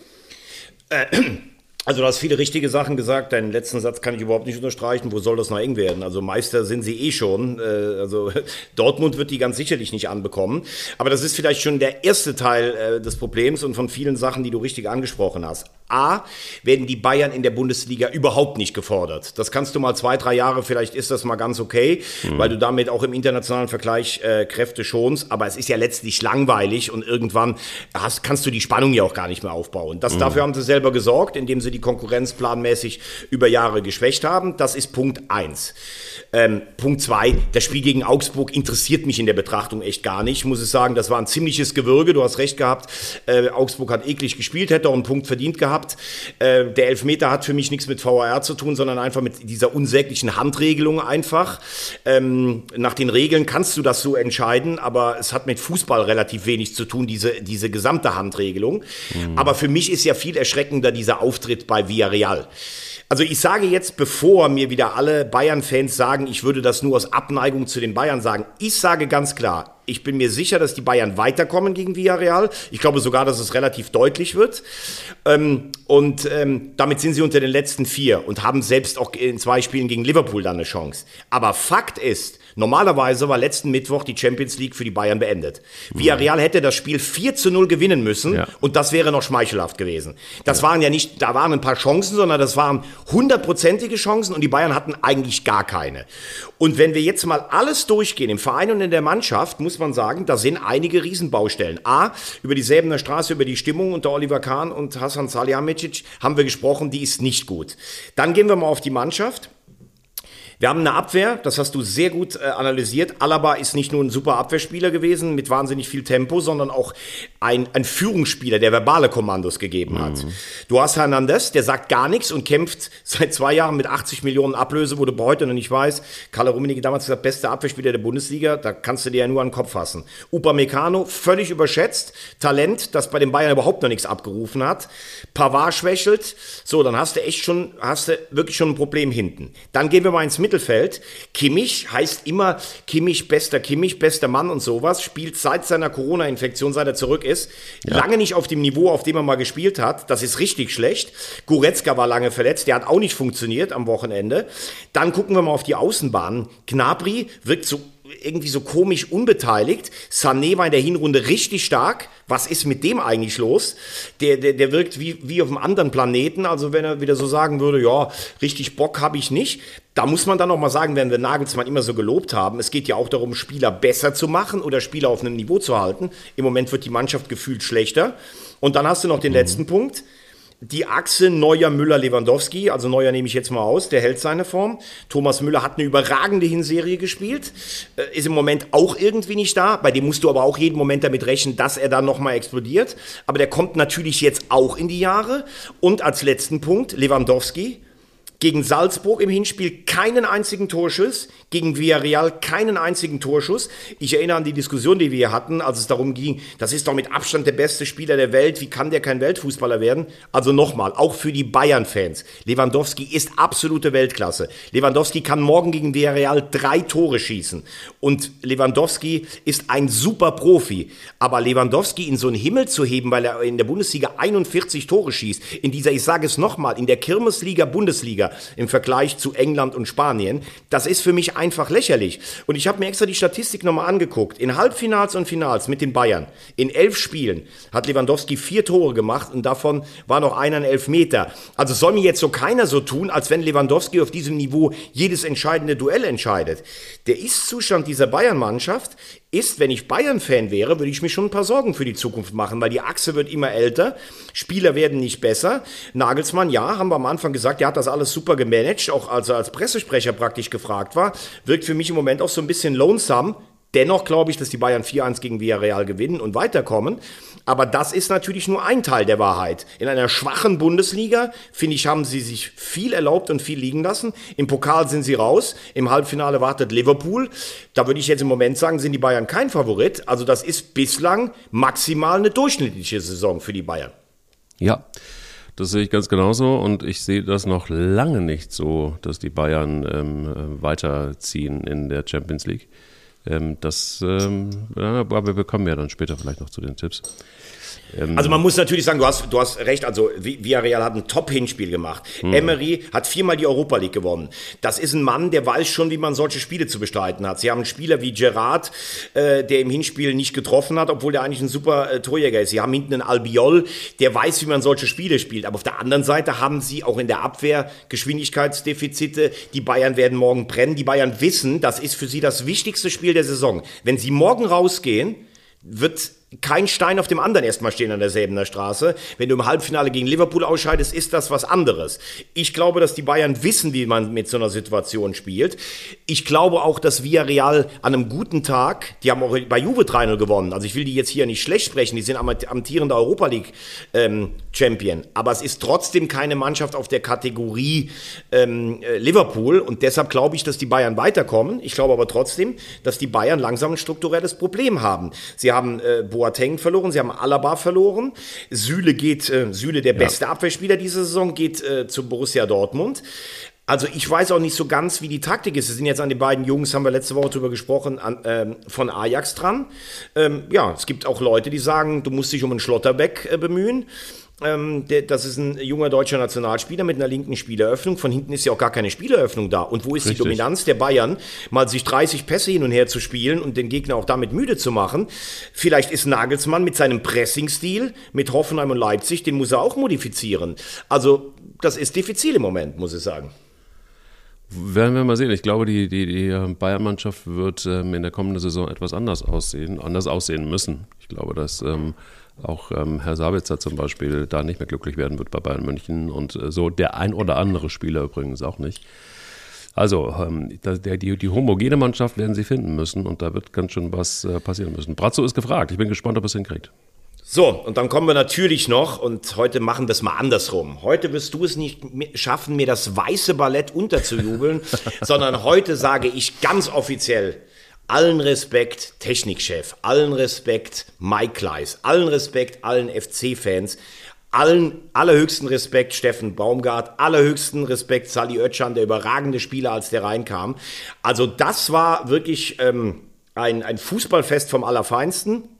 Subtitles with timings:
[0.93, 1.07] äh,
[1.85, 3.33] also du hast viele richtige Sachen gesagt.
[3.33, 5.11] Deinen letzten Satz kann ich überhaupt nicht unterstreichen.
[5.11, 6.03] Wo soll das noch eng werden?
[6.05, 7.59] Also Meister sind sie eh schon.
[7.59, 8.31] Äh, also
[8.77, 10.62] Dortmund wird die ganz sicherlich nicht anbekommen.
[10.99, 14.45] Aber das ist vielleicht schon der erste Teil äh, des Problems und von vielen Sachen,
[14.45, 15.66] die du richtig angesprochen hast.
[15.88, 16.25] A,
[16.62, 19.38] werden die Bayern in der Bundesliga überhaupt nicht gefordert.
[19.38, 22.38] Das kannst du mal zwei, drei Jahre, vielleicht ist das mal ganz okay, mhm.
[22.38, 25.31] weil du damit auch im internationalen Vergleich äh, Kräfte schonst.
[25.31, 27.57] Aber es ist ja letztlich langweilig und irgendwann
[27.92, 30.01] hast, kannst du die Spannung ja auch gar nicht mehr aufbauen.
[30.01, 30.21] Das, mhm.
[30.21, 34.57] Dafür haben sie selber gesorgt, indem sie die Konkurrenz planmäßig über Jahre geschwächt haben.
[34.57, 35.75] Das ist Punkt eins.
[36.33, 40.39] Ähm, Punkt zwei, das Spiel gegen Augsburg interessiert mich in der Betrachtung echt gar nicht.
[40.39, 42.15] Ich muss ich sagen, das war ein ziemliches Gewürge.
[42.15, 42.91] Du hast recht gehabt.
[43.27, 45.97] Äh, Augsburg hat eklig gespielt, hätte auch einen Punkt verdient gehabt.
[46.39, 49.75] Äh, der Elfmeter hat für mich nichts mit VAR zu tun, sondern einfach mit dieser
[49.75, 51.61] unsäglichen Handregelung einfach.
[52.05, 56.47] Ähm, nach den Regeln kannst du das so entscheiden, aber es hat mit Fußball relativ
[56.47, 58.85] wenig zu tun, diese, diese gesamte Handregelung.
[59.15, 59.39] Mhm.
[59.39, 62.48] Aber für mich ist ja viel erschreckender dieser Auftritt bei Villarreal.
[63.09, 67.12] Also ich sage jetzt, bevor mir wieder alle Bayern-Fans sagen, ich würde das nur aus
[67.12, 70.81] Abneigung zu den Bayern sagen, ich sage ganz klar, ich bin mir sicher, dass die
[70.81, 72.48] Bayern weiterkommen gegen Villarreal.
[72.70, 74.62] Ich glaube sogar, dass es relativ deutlich wird.
[75.27, 79.38] Ähm, und ähm, damit sind sie unter den letzten vier und haben selbst auch in
[79.38, 81.05] zwei Spielen gegen Liverpool dann eine Chance.
[81.29, 85.62] Aber Fakt ist, Normalerweise war letzten Mittwoch die Champions League für die Bayern beendet.
[85.95, 88.49] Villarreal hätte das Spiel 4 zu 0 gewinnen müssen ja.
[88.61, 90.15] und das wäre noch schmeichelhaft gewesen.
[90.45, 90.69] Das ja.
[90.69, 94.49] waren ja nicht, da waren ein paar Chancen, sondern das waren hundertprozentige Chancen und die
[94.49, 96.07] Bayern hatten eigentlich gar keine.
[96.59, 99.93] Und wenn wir jetzt mal alles durchgehen, im Verein und in der Mannschaft, muss man
[99.93, 101.81] sagen, da sind einige Riesenbaustellen.
[101.85, 102.12] A,
[102.43, 106.45] über die Säbener Straße, über die Stimmung unter Oliver Kahn und Hasan Salihamidzic haben wir
[106.45, 107.77] gesprochen, die ist nicht gut.
[108.15, 109.51] Dann gehen wir mal auf die Mannschaft.
[110.59, 113.17] Wir haben eine Abwehr, das hast du sehr gut äh, analysiert.
[113.21, 116.95] Alaba ist nicht nur ein super Abwehrspieler gewesen mit wahnsinnig viel Tempo, sondern auch
[117.41, 120.25] ein, ein Führungsspieler, der verbale Kommandos gegeben hat.
[120.25, 120.33] Mhm.
[120.69, 124.55] Du hast Hernandez, der sagt gar nichts und kämpft seit zwei Jahren mit 80 Millionen
[124.55, 126.05] Ablöse, wo du heute noch nicht weißt.
[126.31, 129.49] Kalle Rummenigge damals gesagt, bester Abwehrspieler der Bundesliga, da kannst du dir ja nur an
[129.49, 130.05] den Kopf fassen.
[130.31, 132.12] Upamecano, völlig überschätzt.
[132.41, 134.88] Talent, das bei den Bayern überhaupt noch nichts abgerufen hat.
[135.35, 136.37] Pavard schwächelt.
[136.64, 139.53] So, dann hast du echt schon, hast du wirklich schon ein Problem hinten.
[139.73, 141.01] Dann gehen wir mal ins Mittel Mittelfeld.
[141.33, 145.03] Kimmich heißt immer Kimmich, bester Kimmich, bester Mann und sowas.
[145.03, 147.51] Spielt seit seiner Corona-Infektion, seit er zurück ist,
[147.85, 147.97] ja.
[147.97, 150.11] lange nicht auf dem Niveau, auf dem er mal gespielt hat.
[150.11, 151.12] Das ist richtig schlecht.
[151.47, 154.47] Goretzka war lange verletzt, der hat auch nicht funktioniert am Wochenende.
[154.92, 156.49] Dann gucken wir mal auf die Außenbahnen.
[156.66, 157.81] Gnabry wirkt so
[158.22, 159.90] irgendwie so komisch unbeteiligt.
[160.11, 162.09] Sané war in der Hinrunde richtig stark.
[162.29, 163.77] Was ist mit dem eigentlich los?
[164.20, 166.46] Der, der, der wirkt wie, wie auf einem anderen Planeten.
[166.46, 169.61] Also wenn er wieder so sagen würde, ja, richtig Bock habe ich nicht.
[169.94, 172.70] Da muss man dann noch mal sagen, wenn wir Nagelsmann immer so gelobt haben, es
[172.70, 176.11] geht ja auch darum, Spieler besser zu machen oder Spieler auf einem Niveau zu halten.
[176.37, 178.16] Im Moment wird die Mannschaft gefühlt schlechter.
[178.61, 179.38] Und dann hast du noch den mhm.
[179.38, 180.05] letzten Punkt
[180.62, 184.44] die Achse Neuer, Müller, Lewandowski, also Neuer nehme ich jetzt mal aus, der hält seine
[184.44, 184.79] Form.
[185.09, 187.53] Thomas Müller hat eine überragende Hinserie gespielt,
[187.96, 189.77] äh, ist im Moment auch irgendwie nicht da.
[189.77, 192.96] Bei dem musst du aber auch jeden Moment damit rechnen, dass er dann nochmal explodiert.
[193.27, 195.44] Aber der kommt natürlich jetzt auch in die Jahre.
[195.81, 197.81] Und als letzten Punkt Lewandowski
[198.43, 203.69] gegen Salzburg im Hinspiel keinen einzigen Torschuss, gegen Villarreal keinen einzigen Torschuss.
[204.01, 206.95] Ich erinnere an die Diskussion, die wir hatten, als es darum ging, das ist doch
[206.95, 210.07] mit Abstand der beste Spieler der Welt, wie kann der kein Weltfußballer werden?
[210.33, 214.49] Also nochmal, auch für die Bayern-Fans, Lewandowski ist absolute Weltklasse.
[214.73, 217.63] Lewandowski kann morgen gegen Villarreal drei Tore schießen
[218.01, 220.91] und Lewandowski ist ein super Profi.
[221.21, 225.13] Aber Lewandowski in so einen Himmel zu heben, weil er in der Bundesliga 41 Tore
[225.13, 229.75] schießt, in dieser, ich sage es nochmal, in der Kirmesliga Bundesliga, im Vergleich zu England
[229.75, 230.42] und Spanien.
[230.71, 232.21] Das ist für mich einfach lächerlich.
[232.47, 234.38] Und ich habe mir extra die Statistik nochmal angeguckt.
[234.38, 239.33] In Halbfinals und Finals mit den Bayern, in elf Spielen hat Lewandowski vier Tore gemacht
[239.33, 241.33] und davon war noch einer ein Elfmeter.
[241.57, 245.25] Also soll mir jetzt so keiner so tun, als wenn Lewandowski auf diesem Niveau jedes
[245.25, 246.62] entscheidende Duell entscheidet.
[247.07, 248.97] Der Ist-Zustand dieser Bayern-Mannschaft
[249.33, 252.35] ist, wenn ich Bayern-Fan wäre, würde ich mir schon ein paar Sorgen für die Zukunft
[252.35, 253.97] machen, weil die Achse wird immer älter,
[254.35, 255.64] Spieler werden nicht besser.
[255.95, 259.31] Nagelsmann, ja, haben wir am Anfang gesagt, der hat das alles super gemanagt, auch als
[259.31, 261.14] er als Pressesprecher praktisch gefragt war,
[261.47, 263.35] wirkt für mich im Moment auch so ein bisschen lonesome.
[263.75, 266.99] Dennoch glaube ich, dass die Bayern 4-1 gegen Villarreal gewinnen und weiterkommen.
[267.47, 269.67] Aber das ist natürlich nur ein Teil der Wahrheit.
[269.79, 274.13] In einer schwachen Bundesliga, finde ich, haben sie sich viel erlaubt und viel liegen lassen.
[274.37, 275.57] Im Pokal sind sie raus.
[275.75, 277.31] Im Halbfinale wartet Liverpool.
[277.75, 280.07] Da würde ich jetzt im Moment sagen, sind die Bayern kein Favorit.
[280.07, 283.93] Also das ist bislang maximal eine durchschnittliche Saison für die Bayern.
[284.59, 284.85] Ja.
[285.57, 289.29] Das sehe ich ganz genauso und ich sehe das noch lange nicht so, dass die
[289.29, 292.71] Bayern ähm, weiterziehen in der Champions League.
[293.27, 297.03] Ähm, das, ähm, aber wir kommen ja dann später vielleicht noch zu den Tipps.
[297.99, 301.07] Ähm also man muss natürlich sagen, du hast, du hast recht, also Villarreal hat ein
[301.07, 302.03] Top-Hinspiel gemacht.
[302.23, 302.33] Mhm.
[302.33, 304.29] Emery hat viermal die Europa League gewonnen.
[304.61, 307.41] Das ist ein Mann, der weiß schon, wie man solche Spiele zu bestreiten hat.
[307.41, 308.73] Sie haben einen Spieler wie Gerard,
[309.15, 312.51] äh, der im Hinspiel nicht getroffen hat, obwohl der eigentlich ein super äh, Torjäger ist.
[312.51, 313.65] Sie haben hinten einen Albiol,
[314.01, 315.47] der weiß, wie man solche Spiele spielt.
[315.47, 319.33] Aber auf der anderen Seite haben sie auch in der Abwehr Geschwindigkeitsdefizite.
[319.55, 320.75] Die Bayern werden morgen brennen.
[320.75, 323.63] Die Bayern wissen, das ist für sie das wichtigste Spiel der Saison.
[323.85, 325.17] Wenn sie morgen rausgehen,
[325.63, 328.95] wird kein Stein auf dem anderen erstmal stehen an derselben Straße.
[329.18, 331.99] Wenn du im Halbfinale gegen Liverpool ausscheidest, ist das was anderes.
[332.35, 335.57] Ich glaube, dass die Bayern wissen, wie man mit so einer Situation spielt.
[336.07, 340.16] Ich glaube auch, dass Villarreal an einem guten Tag, die haben auch bei Juve 3
[340.16, 343.53] gewonnen, also ich will die jetzt hier nicht schlecht sprechen, die sind amtierender Europa League
[343.95, 347.90] ähm, Champion, aber es ist trotzdem keine Mannschaft auf der Kategorie
[348.31, 351.61] ähm, äh, Liverpool und deshalb glaube ich, dass die Bayern weiterkommen.
[351.62, 355.11] Ich glaube aber trotzdem, dass die Bayern langsam ein strukturelles Problem haben.
[355.37, 358.13] Sie haben äh, Boateng verloren, sie haben Alaba verloren.
[358.51, 359.99] Süle geht, äh, Süle, der ja.
[359.99, 363.03] beste Abwehrspieler dieser Saison, geht äh, zu Borussia Dortmund.
[363.67, 365.69] Also ich weiß auch nicht so ganz, wie die Taktik ist.
[365.69, 368.57] Es sind jetzt an die beiden Jungs, haben wir letzte Woche drüber gesprochen, an, ähm,
[368.69, 369.67] von Ajax dran.
[370.15, 373.37] Ähm, ja, es gibt auch Leute, die sagen, du musst dich um einen Schlotterbeck äh,
[373.37, 373.87] bemühen.
[374.45, 377.99] Ähm, das ist ein junger deutscher Nationalspieler mit einer linken Spieleröffnung.
[377.99, 379.63] Von hinten ist ja auch gar keine Spieleröffnung da.
[379.63, 380.19] Und wo ist Richtig.
[380.19, 381.17] die Dominanz der Bayern,
[381.51, 384.57] mal sich 30 Pässe hin und her zu spielen und den Gegner auch damit müde
[384.57, 385.07] zu machen?
[385.53, 390.57] Vielleicht ist Nagelsmann mit seinem Pressingstil mit Hoffenheim und Leipzig, den muss er auch modifizieren.
[390.89, 393.31] Also, das ist diffizil im Moment, muss ich sagen.
[394.55, 395.31] Werden wir mal sehen.
[395.31, 399.81] Ich glaube, die, die, die Bayern-Mannschaft wird ähm, in der kommenden Saison etwas anders aussehen,
[399.81, 400.87] anders aussehen müssen.
[401.01, 401.95] Ich glaube, dass ähm,
[402.42, 406.11] auch ähm, Herr Sabitzer zum Beispiel da nicht mehr glücklich werden wird bei Bayern München
[406.11, 408.85] und äh, so der ein oder andere Spieler übrigens auch nicht.
[409.75, 413.73] Also, ähm, der, die, die homogene Mannschaft werden sie finden müssen und da wird ganz
[413.73, 414.95] schön was äh, passieren müssen.
[414.95, 415.71] Brazzo ist gefragt.
[415.71, 416.71] Ich bin gespannt, ob er es hinkriegt.
[417.25, 420.83] So, und dann kommen wir natürlich noch, und heute machen wir es mal andersrum.
[420.83, 421.81] Heute wirst du es nicht
[422.12, 424.61] schaffen, mir das weiße Ballett unterzujubeln,
[425.01, 427.40] sondern heute sage ich ganz offiziell,
[427.93, 433.77] allen Respekt Technikchef, allen Respekt Mike Kleiss, allen Respekt allen FC-Fans,
[434.31, 440.57] allen allerhöchsten Respekt Steffen Baumgart, allerhöchsten Respekt Sally Oetschan, der überragende Spieler, als der reinkam.
[441.03, 443.03] Also das war wirklich ähm,
[443.35, 445.51] ein, ein Fußballfest vom Allerfeinsten.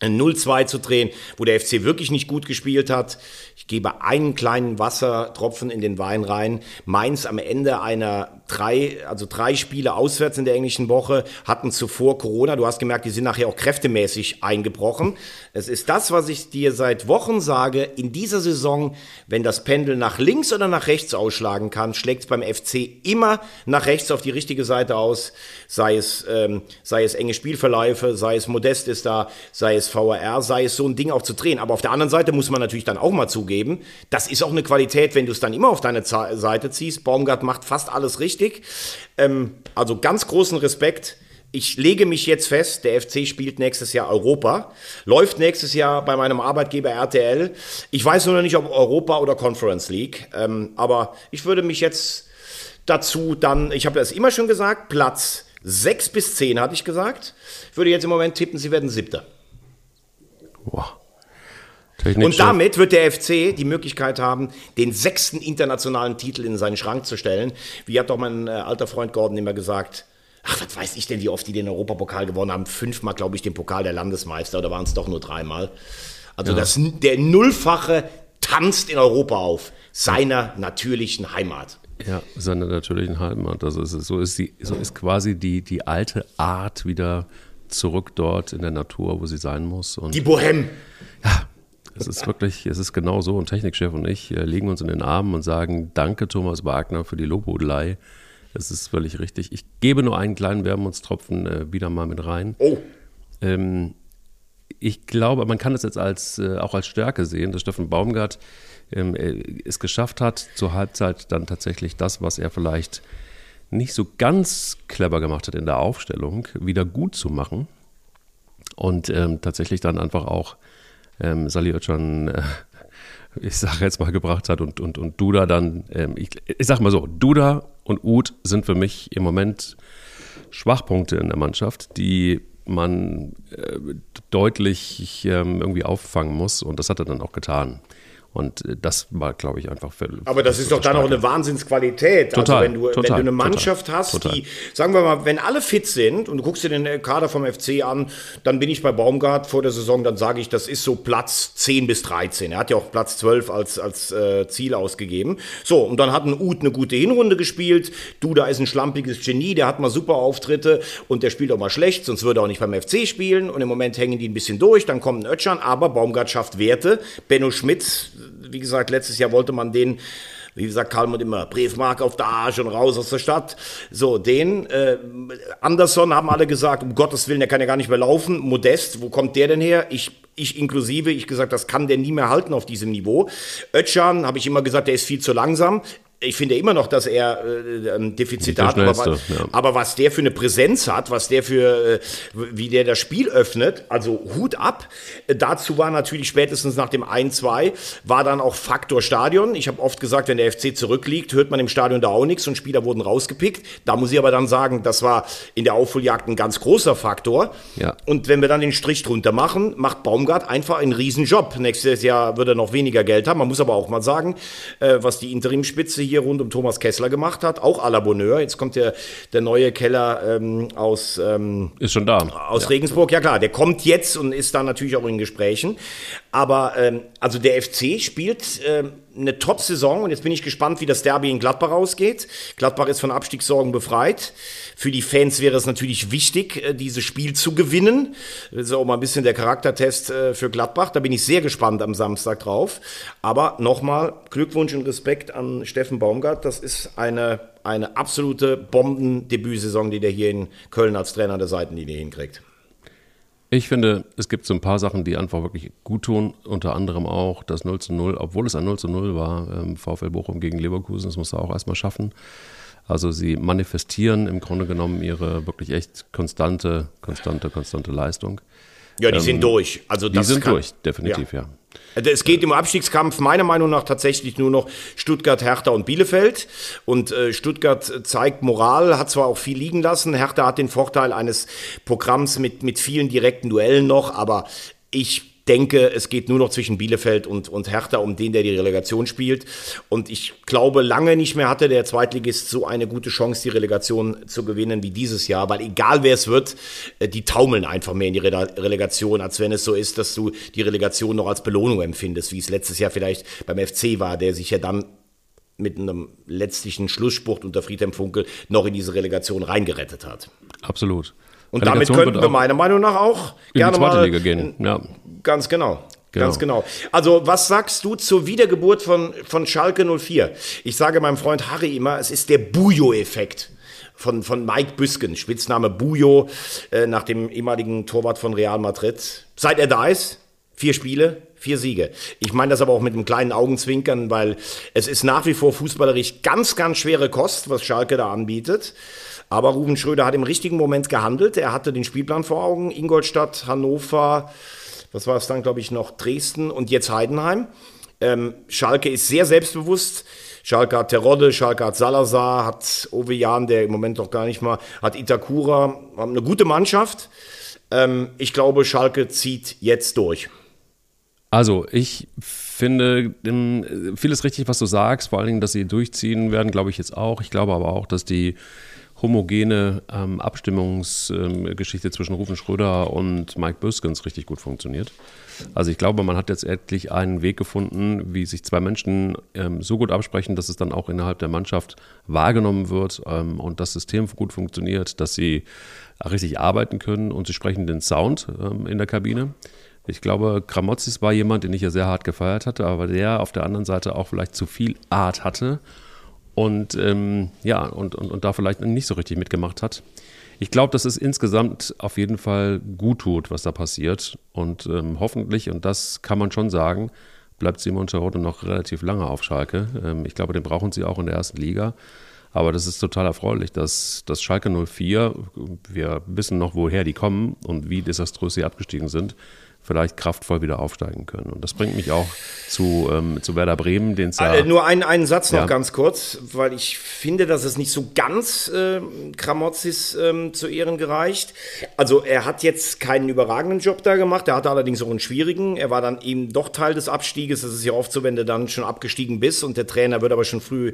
[0.00, 3.16] ein 0-2 zu drehen, wo der FC wirklich nicht gut gespielt hat.
[3.56, 6.60] Ich gebe einen kleinen Wassertropfen in den Wein rein.
[6.84, 12.18] Mainz am Ende einer drei, also drei Spiele auswärts in der englischen Woche hatten zuvor
[12.18, 12.56] Corona.
[12.56, 15.16] Du hast gemerkt, die sind nachher auch kräftemäßig eingebrochen.
[15.52, 17.82] Es ist das, was ich dir seit Wochen sage.
[17.82, 22.26] In dieser Saison, wenn das Pendel nach links oder nach rechts ausschlagen kann, schlägt es
[22.26, 25.32] beim FC immer nach rechts auf die richtige Seite aus.
[25.68, 30.40] Sei es, ähm, sei es enge Spielverläufe, sei es Modest ist da, sei es VRR,
[30.42, 31.58] sei es so ein Ding auch zu drehen.
[31.58, 34.50] Aber auf der anderen Seite muss man natürlich dann auch mal zugeben, das ist auch
[34.50, 37.04] eine Qualität, wenn du es dann immer auf deine Seite ziehst.
[37.04, 38.62] Baumgart macht fast alles richtig richtig.
[39.16, 41.16] Ähm, also ganz großen Respekt.
[41.50, 44.72] Ich lege mich jetzt fest, der FC spielt nächstes Jahr Europa,
[45.06, 47.54] läuft nächstes Jahr bei meinem Arbeitgeber RTL.
[47.90, 51.80] Ich weiß nur noch nicht, ob Europa oder Conference League, ähm, aber ich würde mich
[51.80, 52.26] jetzt
[52.84, 57.34] dazu dann, ich habe das immer schon gesagt, Platz 6 bis 10 hatte ich gesagt.
[57.70, 59.26] Ich würde jetzt im Moment tippen, sie werden siebter.
[60.64, 60.97] Wow.
[61.98, 66.76] Technik und damit wird der FC die Möglichkeit haben, den sechsten internationalen Titel in seinen
[66.76, 67.52] Schrank zu stellen.
[67.86, 70.06] Wie hat doch mein äh, alter Freund Gordon immer gesagt,
[70.44, 72.66] ach, was weiß ich denn, wie oft die den Europapokal gewonnen haben?
[72.66, 75.70] Fünfmal, glaube ich, den Pokal der Landesmeister oder waren es doch nur dreimal?
[76.36, 76.58] Also ja.
[76.58, 78.08] das, der Nullfache
[78.40, 81.80] tanzt in Europa auf, seiner natürlichen Heimat.
[82.06, 83.64] Ja, seiner natürlichen Heimat.
[83.64, 87.26] Also ist, so, ist die, so ist quasi die, die alte Art wieder
[87.66, 89.98] zurück dort in der Natur, wo sie sein muss.
[89.98, 90.66] Und die Bohème.
[91.24, 91.48] Ja,
[91.98, 93.36] es ist wirklich, es ist genau so.
[93.36, 97.04] Und Technikchef und ich äh, legen uns in den Armen und sagen, danke Thomas Wagner
[97.04, 97.98] für die Lobhudelei.
[98.54, 99.52] Es ist völlig richtig.
[99.52, 102.56] Ich gebe nur einen kleinen Wermutstropfen äh, wieder mal mit rein.
[102.58, 102.78] Oh.
[103.40, 103.94] Ähm,
[104.80, 108.38] ich glaube, man kann es jetzt als, äh, auch als Stärke sehen, dass Steffen Baumgart
[108.92, 113.02] ähm, äh, es geschafft hat, zur Halbzeit dann tatsächlich das, was er vielleicht
[113.70, 117.68] nicht so ganz clever gemacht hat in der Aufstellung, wieder gut zu machen.
[118.76, 120.56] Und ähm, tatsächlich dann einfach auch
[121.20, 122.42] ähm, Sally Özcan, äh,
[123.40, 126.80] ich sage jetzt mal, gebracht hat und, und, und Duda dann, ähm, ich, ich sag
[126.80, 129.76] mal so, Duda und Uth sind für mich im Moment
[130.50, 133.78] Schwachpunkte in der Mannschaft, die man äh,
[134.30, 137.80] deutlich ähm, irgendwie auffangen muss und das hat er dann auch getan.
[138.34, 140.08] Und äh, das war, glaube ich, einfach für.
[140.26, 142.34] Aber das ist doch dann auch eine Wahnsinnsqualität.
[142.34, 145.00] Also total, also wenn du, total, wenn du eine Mannschaft total, hast, die, sagen wir
[145.00, 148.10] mal, wenn alle fit sind und du guckst dir den Kader vom FC an,
[148.44, 151.54] dann bin ich bei Baumgart vor der Saison, dann sage ich, das ist so Platz
[151.54, 152.52] 10 bis 13.
[152.52, 155.38] Er hat ja auch Platz 12 als, als äh, Ziel ausgegeben.
[155.64, 157.92] So, und dann hat ein Uth eine gute Hinrunde gespielt.
[158.20, 161.70] Duda ist ein schlampiges Genie, der hat mal super Auftritte und der spielt auch mal
[161.70, 163.48] schlecht, sonst würde er auch nicht beim FC spielen.
[163.48, 166.58] Und im Moment hängen die ein bisschen durch, dann kommt ein Ötschern, aber Baumgart schafft
[166.58, 167.00] Werte.
[167.26, 168.10] Benno Schmitz
[168.50, 169.98] wie gesagt, letztes Jahr wollte man den
[170.58, 173.56] wie gesagt, Kalmund immer, Briefmarke auf der Arsch und raus aus der Stadt.
[173.92, 174.98] So, den, äh,
[175.60, 178.38] Anderson haben alle gesagt, um Gottes Willen, der kann ja gar nicht mehr laufen.
[178.38, 179.86] Modest, wo kommt der denn her?
[179.90, 183.28] Ich, ich inklusive, ich gesagt, das kann der nie mehr halten auf diesem Niveau.
[183.72, 185.82] Ötchan, habe ich immer gesagt, der ist viel zu langsam
[186.20, 189.48] ich finde immer noch, dass er äh, ein Defizit hat, aber, ja.
[189.52, 192.00] aber, was der für eine Präsenz hat, was der für, äh,
[192.34, 194.88] wie der das Spiel öffnet, also Hut ab.
[195.28, 199.54] Äh, dazu war natürlich spätestens nach dem 1-2, war dann auch Faktor Stadion.
[199.54, 202.48] Ich habe oft gesagt, wenn der FC zurückliegt, hört man im Stadion da auch nichts
[202.48, 203.64] und Spieler wurden rausgepickt.
[203.84, 207.54] Da muss ich aber dann sagen, das war in der Aufholjagd ein ganz großer Faktor.
[207.76, 207.96] Ja.
[208.06, 211.60] Und wenn wir dann den Strich drunter machen, macht Baumgart einfach einen Riesenjob.
[211.60, 213.38] Nächstes Jahr wird er noch weniger Geld haben.
[213.38, 214.34] Man muss aber auch mal sagen,
[214.80, 218.40] äh, was die Interimspitze hier rund um Thomas Kessler gemacht hat, auch à la Bonheur.
[218.40, 218.94] Jetzt kommt der,
[219.32, 222.18] der neue Keller ähm, aus, ähm, ist schon da.
[222.48, 222.68] aus ja.
[222.68, 223.12] Regensburg.
[223.12, 225.76] Ja klar, der kommt jetzt und ist da natürlich auch in Gesprächen.
[226.30, 230.86] Aber ähm, also der FC spielt ähm, eine Top-Saison und jetzt bin ich gespannt, wie
[230.86, 232.28] das Derby in Gladbach ausgeht.
[232.56, 234.34] Gladbach ist von Abstiegssorgen befreit.
[234.76, 238.14] Für die Fans wäre es natürlich wichtig, äh, dieses Spiel zu gewinnen.
[238.50, 240.90] Das ist auch mal ein bisschen der Charaktertest äh, für Gladbach.
[240.90, 242.82] Da bin ich sehr gespannt am Samstag drauf.
[243.22, 246.44] Aber nochmal Glückwunsch und Respekt an Steffen Baumgart.
[246.44, 251.96] Das ist eine, eine absolute Bombendebütsaison, die der hier in Köln als Trainer der Seitenlinie
[251.96, 252.42] hinkriegt.
[253.50, 256.34] Ich finde, es gibt so ein paar Sachen, die einfach wirklich gut tun.
[256.44, 259.76] Unter anderem auch das 0 zu 0, obwohl es ein 0 zu 0 war, ähm,
[259.76, 262.12] VfL Bochum gegen Leverkusen, das muss er auch erstmal schaffen.
[262.86, 268.40] Also sie manifestieren im Grunde genommen ihre wirklich echt konstante, konstante, konstante Leistung.
[269.00, 269.82] Ja, die ähm, sind durch.
[269.88, 271.42] Also die sind durch, definitiv, ja.
[271.42, 271.48] ja.
[271.94, 276.48] Also es geht im Abstiegskampf meiner Meinung nach tatsächlich nur noch Stuttgart, Hertha und Bielefeld.
[276.84, 280.14] Und äh, Stuttgart zeigt Moral, hat zwar auch viel liegen lassen.
[280.14, 281.46] Hertha hat den Vorteil eines
[281.84, 284.46] Programms mit, mit vielen direkten Duellen noch, aber
[284.90, 288.54] ich denke, es geht nur noch zwischen Bielefeld und, und Hertha um den, der die
[288.54, 289.44] Relegation spielt.
[289.88, 294.26] Und ich glaube, lange nicht mehr hatte der Zweitligist so eine gute Chance, die Relegation
[294.26, 296.56] zu gewinnen wie dieses Jahr, weil egal wer es wird,
[296.98, 300.32] äh, die taumeln einfach mehr in die Relegation, als wenn es so ist, dass du
[300.54, 304.34] die Relegation noch als Belohnung empfindest, wie es letztes Jahr vielleicht beim FC war, der
[304.34, 304.84] sich ja dann
[305.56, 310.30] mit einem letztlichen Schlussspurt unter Friedhelm Funkel noch in diese Relegation reingerettet hat.
[310.62, 311.14] Absolut.
[311.50, 314.54] Und damit könnten wir meiner Meinung nach auch gerne mal Liga gehen.
[314.58, 314.80] Ja.
[315.22, 315.84] Ganz genau.
[316.12, 316.26] Genau.
[316.26, 316.64] Ganz genau.
[316.90, 320.32] Also, was sagst du zur Wiedergeburt von, von Schalke 04?
[320.64, 323.50] Ich sage meinem Freund Harry immer, es ist der Bujo-Effekt
[323.94, 326.28] von, von Mike Büsken, Spitzname Bujo,
[326.70, 329.26] äh, nach dem ehemaligen Torwart von Real Madrid.
[329.36, 330.18] Seit er da ist,
[330.54, 331.90] vier Spiele, vier Siege.
[332.20, 334.36] Ich meine das aber auch mit einem kleinen Augenzwinkern, weil
[334.72, 338.74] es ist nach wie vor fußballerisch ganz, ganz schwere Kost, was Schalke da anbietet.
[339.30, 341.36] Aber Ruben Schröder hat im richtigen Moment gehandelt.
[341.36, 342.70] Er hatte den Spielplan vor Augen.
[342.70, 344.32] Ingolstadt, Hannover,
[344.92, 347.48] was war es dann, glaube ich, noch Dresden und jetzt Heidenheim.
[348.00, 350.04] Ähm, Schalke ist sehr selbstbewusst.
[350.42, 354.40] Schalke hat Terodde, Schalke hat Salazar, hat Ove Jan, der im Moment noch gar nicht
[354.40, 357.10] mal, hat Itakura, haben eine gute Mannschaft.
[357.70, 360.30] Ähm, ich glaube, Schalke zieht jetzt durch.
[361.30, 363.14] Also, ich finde
[363.96, 366.96] vieles richtig, was du sagst, vor allen Dingen, dass sie durchziehen werden, glaube ich jetzt
[366.96, 367.20] auch.
[367.20, 368.36] Ich glaube aber auch, dass die
[369.00, 374.92] homogene ähm, Abstimmungsgeschichte ähm, zwischen Rufen Schröder und Mike Büskens richtig gut funktioniert.
[375.54, 379.62] Also ich glaube, man hat jetzt endlich einen Weg gefunden, wie sich zwei Menschen ähm,
[379.62, 381.76] so gut absprechen, dass es dann auch innerhalb der Mannschaft
[382.06, 385.44] wahrgenommen wird ähm, und das System gut funktioniert, dass sie
[386.04, 389.34] richtig arbeiten können und sie sprechen den Sound ähm, in der Kabine.
[389.86, 393.32] Ich glaube, Kramotzis war jemand, den ich ja sehr hart gefeiert hatte, aber der auf
[393.32, 395.60] der anderen Seite auch vielleicht zu viel Art hatte
[396.38, 399.82] und ähm, ja, und, und, und da vielleicht nicht so richtig mitgemacht hat.
[400.38, 404.16] Ich glaube, dass es insgesamt auf jeden Fall gut tut, was da passiert.
[404.30, 406.92] Und ähm, hoffentlich, und das kann man schon sagen,
[407.40, 409.66] bleibt Simon Terodde noch relativ lange auf Schalke.
[409.84, 411.74] Ähm, ich glaube, den brauchen sie auch in der ersten Liga.
[412.30, 415.14] Aber das ist total erfreulich, dass, dass Schalke 04,
[415.68, 419.16] wir wissen noch, woher die kommen und wie desaströs sie abgestiegen sind,
[419.68, 421.30] vielleicht kraftvoll wieder aufsteigen können.
[421.30, 422.06] Und das bringt mich auch
[422.48, 424.34] zu, ähm, zu Werder Bremen, den es ja.
[424.34, 425.46] Äh, nur einen, einen Satz noch ja.
[425.46, 428.80] ganz kurz, weil ich finde, dass es nicht so ganz äh,
[429.16, 431.34] Kramotzis ähm, zu Ehren gereicht.
[431.76, 435.58] Also er hat jetzt keinen überragenden Job da gemacht, er hatte allerdings auch einen schwierigen.
[435.58, 437.42] Er war dann eben doch Teil des Abstieges.
[437.42, 440.12] Das ist ja oft so, wenn du dann schon abgestiegen bist und der Trainer wird
[440.12, 440.72] aber schon früh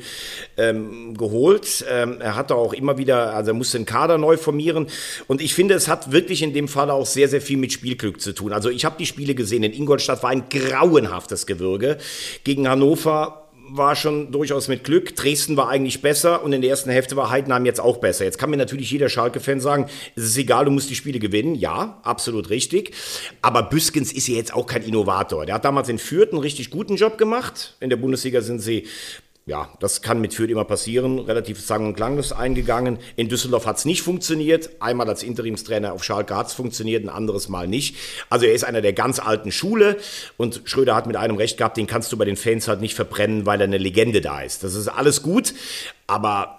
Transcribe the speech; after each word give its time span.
ähm, 0.56 1.16
geholt. 1.16 1.84
Ähm, 1.90 2.20
er 2.20 2.36
hatte 2.36 2.54
auch 2.54 2.72
immer 2.72 2.96
wieder, 2.96 3.34
also 3.34 3.50
er 3.50 3.54
musste 3.54 3.76
den 3.76 3.86
Kader 3.86 4.18
neu 4.18 4.36
formieren. 4.36 4.86
Und 5.26 5.40
ich 5.40 5.52
finde, 5.52 5.74
es 5.74 5.88
hat 5.88 6.12
wirklich 6.12 6.42
in 6.42 6.54
dem 6.54 6.68
Fall 6.68 6.90
auch 6.90 7.06
sehr, 7.06 7.28
sehr 7.28 7.40
viel 7.40 7.56
mit 7.56 7.72
Spielglück 7.72 8.20
zu 8.20 8.32
tun. 8.32 8.52
Also 8.52 8.70
ich 8.70 8.83
ich 8.84 8.86
habe 8.86 8.98
die 8.98 9.06
Spiele 9.06 9.34
gesehen. 9.34 9.62
In 9.62 9.72
Ingolstadt 9.72 10.22
war 10.22 10.28
ein 10.28 10.44
grauenhaftes 10.50 11.46
Gewürge. 11.46 11.96
Gegen 12.44 12.68
Hannover 12.68 13.48
war 13.70 13.96
schon 13.96 14.30
durchaus 14.30 14.68
mit 14.68 14.84
Glück. 14.84 15.16
Dresden 15.16 15.56
war 15.56 15.70
eigentlich 15.70 16.02
besser 16.02 16.42
und 16.44 16.52
in 16.52 16.60
der 16.60 16.68
ersten 16.68 16.90
Hälfte 16.90 17.16
war 17.16 17.30
Heidenheim 17.30 17.64
jetzt 17.64 17.80
auch 17.80 17.96
besser. 17.96 18.26
Jetzt 18.26 18.36
kann 18.36 18.50
mir 18.50 18.58
natürlich 18.58 18.90
jeder 18.90 19.08
Schalke-Fan 19.08 19.58
sagen, 19.58 19.86
es 20.16 20.24
ist 20.24 20.36
egal, 20.36 20.66
du 20.66 20.70
musst 20.70 20.90
die 20.90 20.96
Spiele 20.96 21.18
gewinnen. 21.18 21.54
Ja, 21.54 21.98
absolut 22.02 22.50
richtig. 22.50 22.92
Aber 23.40 23.62
Büskens 23.62 24.12
ist 24.12 24.28
ja 24.28 24.34
jetzt 24.34 24.52
auch 24.52 24.66
kein 24.66 24.82
Innovator. 24.82 25.46
Der 25.46 25.54
hat 25.54 25.64
damals 25.64 25.88
in 25.88 25.98
Fürth 25.98 26.32
einen 26.32 26.42
richtig 26.42 26.68
guten 26.68 26.96
Job 26.96 27.16
gemacht. 27.16 27.76
In 27.80 27.88
der 27.88 27.96
Bundesliga 27.96 28.42
sind 28.42 28.58
sie 28.58 28.86
ja, 29.46 29.68
das 29.78 30.00
kann 30.00 30.22
mit 30.22 30.32
Fürth 30.32 30.50
immer 30.50 30.64
passieren. 30.64 31.18
Relativ 31.18 31.60
sang- 31.60 31.86
und 31.86 31.94
klanglos 31.94 32.32
eingegangen. 32.32 32.98
In 33.16 33.28
Düsseldorf 33.28 33.66
hat 33.66 33.76
es 33.76 33.84
nicht 33.84 34.00
funktioniert. 34.00 34.70
Einmal 34.80 35.06
als 35.06 35.22
Interimstrainer 35.22 35.92
auf 35.92 36.02
Schalke 36.02 36.34
hat 36.34 36.46
es 36.46 36.54
funktioniert, 36.54 37.04
ein 37.04 37.10
anderes 37.10 37.50
Mal 37.50 37.68
nicht. 37.68 37.96
Also 38.30 38.46
er 38.46 38.54
ist 38.54 38.64
einer 38.64 38.80
der 38.80 38.94
ganz 38.94 39.18
alten 39.18 39.52
Schule 39.52 39.98
und 40.38 40.62
Schröder 40.64 40.94
hat 40.94 41.06
mit 41.06 41.16
einem 41.16 41.36
Recht 41.36 41.58
gehabt, 41.58 41.76
den 41.76 41.86
kannst 41.86 42.10
du 42.10 42.16
bei 42.16 42.24
den 42.24 42.36
Fans 42.36 42.68
halt 42.68 42.80
nicht 42.80 42.94
verbrennen, 42.94 43.44
weil 43.44 43.60
er 43.60 43.64
eine 43.64 43.76
Legende 43.76 44.22
da 44.22 44.40
ist. 44.40 44.64
Das 44.64 44.74
ist 44.74 44.88
alles 44.88 45.20
gut, 45.20 45.52
aber 46.06 46.58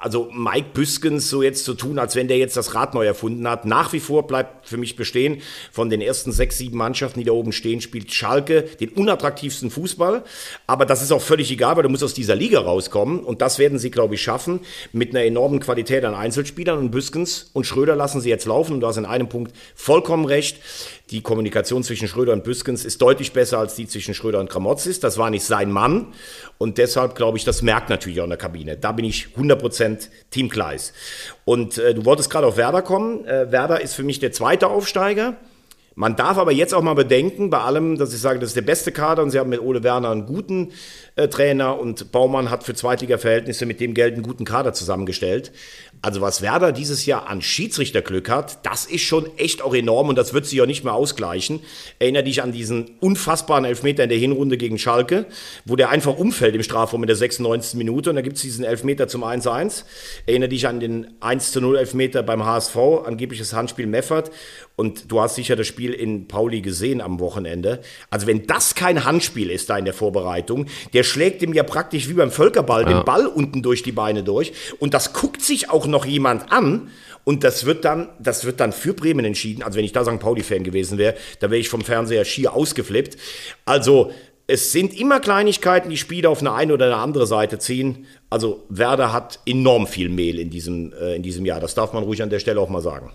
also 0.00 0.30
Mike 0.32 0.68
Büskens 0.72 1.28
so 1.28 1.42
jetzt 1.42 1.64
zu 1.64 1.74
tun, 1.74 1.98
als 1.98 2.16
wenn 2.16 2.28
der 2.28 2.38
jetzt 2.38 2.56
das 2.56 2.74
Rad 2.74 2.94
neu 2.94 3.06
erfunden 3.06 3.48
hat. 3.48 3.64
Nach 3.64 3.92
wie 3.92 4.00
vor 4.00 4.26
bleibt 4.26 4.68
für 4.68 4.76
mich 4.76 4.96
bestehen, 4.96 5.42
von 5.72 5.90
den 5.90 6.00
ersten 6.00 6.32
sechs, 6.32 6.58
sieben 6.58 6.78
Mannschaften, 6.78 7.20
die 7.20 7.26
da 7.26 7.32
oben 7.32 7.52
stehen, 7.52 7.80
spielt 7.80 8.12
Schalke 8.12 8.62
den 8.62 8.90
unattraktivsten 8.90 9.70
Fußball. 9.70 10.24
Aber 10.66 10.86
das 10.86 11.02
ist 11.02 11.12
auch 11.12 11.22
völlig 11.22 11.50
egal, 11.50 11.76
weil 11.76 11.82
du 11.82 11.88
musst 11.88 12.04
aus 12.04 12.14
dieser 12.14 12.34
Liga 12.34 12.60
rauskommen. 12.60 13.20
Und 13.20 13.42
das 13.42 13.58
werden 13.58 13.78
sie, 13.78 13.90
glaube 13.90 14.14
ich, 14.14 14.22
schaffen 14.22 14.60
mit 14.92 15.10
einer 15.10 15.24
enormen 15.24 15.60
Qualität 15.60 16.04
an 16.04 16.14
Einzelspielern. 16.14 16.78
Und 16.78 16.90
Büskens 16.90 17.50
und 17.52 17.66
Schröder 17.66 17.96
lassen 17.96 18.20
sie 18.20 18.30
jetzt 18.30 18.46
laufen. 18.46 18.74
Und 18.74 18.80
du 18.80 18.86
hast 18.86 18.96
in 18.96 19.06
einem 19.06 19.28
Punkt 19.28 19.52
vollkommen 19.74 20.24
recht 20.24 20.60
die 21.10 21.22
Kommunikation 21.22 21.82
zwischen 21.82 22.06
Schröder 22.06 22.32
und 22.32 22.44
Büskens 22.44 22.84
ist 22.84 23.02
deutlich 23.02 23.32
besser 23.32 23.58
als 23.58 23.74
die 23.74 23.88
zwischen 23.88 24.14
Schröder 24.14 24.38
und 24.38 24.48
Kramotzis. 24.48 25.00
Das 25.00 25.18
war 25.18 25.30
nicht 25.30 25.44
sein 25.44 25.72
Mann. 25.72 26.08
Und 26.56 26.78
deshalb 26.78 27.16
glaube 27.16 27.36
ich, 27.36 27.44
das 27.44 27.62
merkt 27.62 27.90
natürlich 27.90 28.20
auch 28.20 28.24
in 28.24 28.30
der 28.30 28.38
Kabine. 28.38 28.76
Da 28.76 28.92
bin 28.92 29.04
ich 29.04 29.28
100% 29.36 30.08
Team 30.30 30.48
Kleis. 30.48 30.92
Und 31.44 31.78
äh, 31.78 31.94
du 31.94 32.04
wolltest 32.04 32.30
gerade 32.30 32.46
auf 32.46 32.56
Werder 32.56 32.82
kommen. 32.82 33.24
Äh, 33.24 33.50
Werder 33.50 33.80
ist 33.80 33.94
für 33.94 34.04
mich 34.04 34.20
der 34.20 34.30
zweite 34.30 34.68
Aufsteiger. 34.68 35.36
Man 35.96 36.14
darf 36.14 36.38
aber 36.38 36.52
jetzt 36.52 36.72
auch 36.72 36.82
mal 36.82 36.94
bedenken, 36.94 37.50
bei 37.50 37.58
allem, 37.58 37.98
dass 37.98 38.14
ich 38.14 38.20
sage, 38.20 38.38
das 38.38 38.50
ist 38.50 38.56
der 38.56 38.62
beste 38.62 38.92
Kader 38.92 39.22
und 39.22 39.30
sie 39.30 39.38
haben 39.38 39.50
mit 39.50 39.60
Ole 39.60 39.82
Werner 39.82 40.10
einen 40.10 40.24
guten 40.24 40.70
äh, 41.20 41.28
Trainer 41.28 41.78
und 41.78 42.12
Baumann 42.12 42.50
hat 42.50 42.64
für 42.64 42.74
Zweitliga-Verhältnisse 42.74 43.66
mit 43.66 43.80
dem 43.80 43.94
Geld 43.94 44.14
einen 44.14 44.22
guten 44.22 44.44
Kader 44.44 44.72
zusammengestellt. 44.72 45.52
Also 46.02 46.22
was 46.22 46.40
Werder 46.40 46.72
dieses 46.72 47.04
Jahr 47.04 47.28
an 47.28 47.42
Schiedsrichterglück 47.42 48.30
hat, 48.30 48.64
das 48.64 48.86
ist 48.86 49.02
schon 49.02 49.26
echt 49.36 49.60
auch 49.60 49.74
enorm 49.74 50.08
und 50.08 50.16
das 50.16 50.32
wird 50.32 50.46
sich 50.46 50.62
auch 50.62 50.66
nicht 50.66 50.82
mehr 50.82 50.94
ausgleichen. 50.94 51.60
Erinnere 51.98 52.24
dich 52.24 52.42
an 52.42 52.52
diesen 52.52 52.92
unfassbaren 53.00 53.66
Elfmeter 53.66 54.04
in 54.04 54.08
der 54.08 54.18
Hinrunde 54.18 54.56
gegen 54.56 54.78
Schalke, 54.78 55.26
wo 55.66 55.76
der 55.76 55.90
einfach 55.90 56.16
umfällt 56.16 56.54
im 56.54 56.62
Strafraum 56.62 57.02
in 57.02 57.06
der 57.06 57.16
96. 57.16 57.74
Minute 57.74 58.08
und 58.08 58.16
da 58.16 58.22
gibt 58.22 58.36
es 58.36 58.42
diesen 58.42 58.64
Elfmeter 58.64 59.08
zum 59.08 59.24
1-1. 59.24 59.84
Erinnere 60.24 60.48
dich 60.48 60.66
an 60.66 60.80
den 60.80 61.06
1-0 61.20 61.76
Elfmeter 61.76 62.22
beim 62.22 62.46
HSV, 62.46 62.76
angebliches 63.04 63.52
Handspiel 63.52 63.86
Meffert 63.86 64.30
und 64.76 65.12
du 65.12 65.20
hast 65.20 65.34
sicher 65.34 65.56
das 65.56 65.66
Spiel 65.66 65.92
in 65.92 66.28
Pauli 66.28 66.62
gesehen 66.62 67.02
am 67.02 67.20
Wochenende. 67.20 67.80
Also 68.08 68.26
wenn 68.26 68.46
das 68.46 68.74
kein 68.74 69.04
Handspiel 69.04 69.50
ist 69.50 69.68
da 69.68 69.76
in 69.76 69.84
der 69.84 69.92
Vorbereitung, 69.92 70.64
der 70.94 71.02
schlägt 71.10 71.42
ihm 71.42 71.52
ja 71.52 71.62
praktisch 71.62 72.08
wie 72.08 72.14
beim 72.14 72.30
Völkerball 72.30 72.82
ja. 72.82 72.88
den 72.88 73.04
Ball 73.04 73.26
unten 73.26 73.62
durch 73.62 73.82
die 73.82 73.92
Beine 73.92 74.22
durch 74.22 74.52
und 74.78 74.94
das 74.94 75.12
guckt 75.12 75.42
sich 75.42 75.70
auch 75.70 75.86
noch 75.86 76.06
jemand 76.06 76.50
an 76.52 76.90
und 77.24 77.44
das 77.44 77.66
wird 77.66 77.84
dann, 77.84 78.08
das 78.18 78.44
wird 78.44 78.60
dann 78.60 78.72
für 78.72 78.94
Bremen 78.94 79.24
entschieden. 79.24 79.62
Also 79.62 79.76
wenn 79.76 79.84
ich 79.84 79.92
da 79.92 80.04
St. 80.04 80.18
Pauli-Fan 80.18 80.64
gewesen 80.64 80.98
wäre, 80.98 81.14
da 81.40 81.50
wäre 81.50 81.60
ich 81.60 81.68
vom 81.68 81.82
Fernseher 81.82 82.24
schier 82.24 82.54
ausgeflippt. 82.54 83.18
Also 83.66 84.10
es 84.46 84.72
sind 84.72 84.98
immer 84.98 85.20
Kleinigkeiten, 85.20 85.90
die 85.90 85.96
Spiele 85.96 86.28
auf 86.28 86.40
eine 86.40 86.52
eine 86.52 86.74
oder 86.74 86.86
eine 86.86 86.96
andere 86.96 87.26
Seite 87.26 87.58
ziehen. 87.58 88.06
Also 88.30 88.64
Werder 88.68 89.12
hat 89.12 89.38
enorm 89.46 89.86
viel 89.86 90.08
Mehl 90.08 90.38
in 90.38 90.50
diesem, 90.50 90.92
äh, 90.92 91.14
in 91.14 91.22
diesem 91.22 91.44
Jahr. 91.46 91.60
Das 91.60 91.74
darf 91.74 91.92
man 91.92 92.02
ruhig 92.02 92.22
an 92.22 92.30
der 92.30 92.40
Stelle 92.40 92.60
auch 92.60 92.68
mal 92.68 92.80
sagen. 92.80 93.12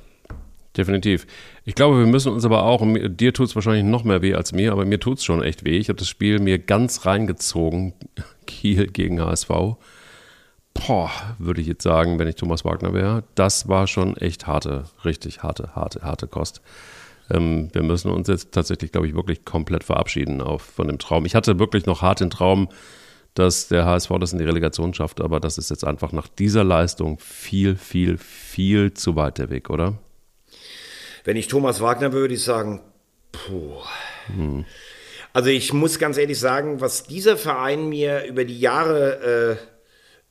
Definitiv. 0.77 1.25
Ich 1.63 1.73
glaube, 1.73 1.99
wir 1.99 2.05
müssen 2.05 2.33
uns 2.33 2.43
aber 2.43 2.63
auch, 2.63 2.81
und 2.81 3.17
dir 3.17 3.33
tut 3.33 3.47
es 3.47 3.55
wahrscheinlich 3.55 3.85
noch 3.85 4.03
mehr 4.03 4.21
weh 4.21 4.33
als 4.33 4.51
mir, 4.51 4.73
aber 4.73 4.85
mir 4.85 4.99
tut 4.99 5.19
es 5.19 5.23
schon 5.23 5.41
echt 5.41 5.63
weh. 5.63 5.77
Ich 5.77 5.87
habe 5.87 5.99
das 5.99 6.09
Spiel 6.09 6.39
mir 6.39 6.59
ganz 6.59 7.05
reingezogen, 7.05 7.93
Kiel 8.45 8.87
gegen 8.87 9.21
HSV. 9.21 9.49
Boah, 10.73 11.11
würde 11.39 11.61
ich 11.61 11.67
jetzt 11.67 11.83
sagen, 11.83 12.19
wenn 12.19 12.27
ich 12.27 12.35
Thomas 12.35 12.65
Wagner 12.65 12.93
wäre. 12.93 13.23
Das 13.35 13.69
war 13.69 13.87
schon 13.87 14.17
echt 14.17 14.45
harte, 14.47 14.83
richtig 15.05 15.41
harte, 15.41 15.73
harte, 15.73 16.01
harte 16.01 16.27
Kost. 16.27 16.61
Ähm, 17.31 17.69
wir 17.71 17.81
müssen 17.81 18.11
uns 18.11 18.27
jetzt 18.27 18.51
tatsächlich, 18.51 18.91
glaube 18.91 19.07
ich, 19.07 19.15
wirklich 19.15 19.45
komplett 19.45 19.85
verabschieden 19.85 20.41
auf, 20.41 20.61
von 20.61 20.87
dem 20.87 20.99
Traum. 20.99 21.25
Ich 21.25 21.35
hatte 21.35 21.57
wirklich 21.57 21.85
noch 21.85 22.01
hart 22.01 22.19
den 22.19 22.29
Traum, 22.29 22.67
dass 23.33 23.69
der 23.69 23.85
HSV 23.85 24.11
das 24.19 24.33
in 24.33 24.39
die 24.39 24.45
Relegation 24.45 24.93
schafft, 24.93 25.21
aber 25.21 25.39
das 25.39 25.57
ist 25.57 25.69
jetzt 25.69 25.85
einfach 25.85 26.11
nach 26.11 26.27
dieser 26.27 26.65
Leistung 26.65 27.17
viel, 27.19 27.77
viel, 27.77 28.17
viel 28.17 28.93
zu 28.93 29.15
weit 29.15 29.37
der 29.37 29.49
Weg, 29.49 29.69
oder? 29.69 29.97
Wenn 31.25 31.37
ich 31.37 31.47
Thomas 31.47 31.81
Wagner 31.81 32.13
würde 32.13 32.35
ich 32.35 32.43
sagen, 32.43 32.81
puh. 33.31 33.81
Hm. 34.27 34.65
Also 35.33 35.49
ich 35.49 35.73
muss 35.73 35.99
ganz 35.99 36.17
ehrlich 36.17 36.39
sagen, 36.39 36.79
was 36.79 37.03
dieser 37.03 37.35
Verein 37.35 37.89
mir 37.89 38.23
über 38.25 38.45
die 38.45 38.59
Jahre 38.59 39.57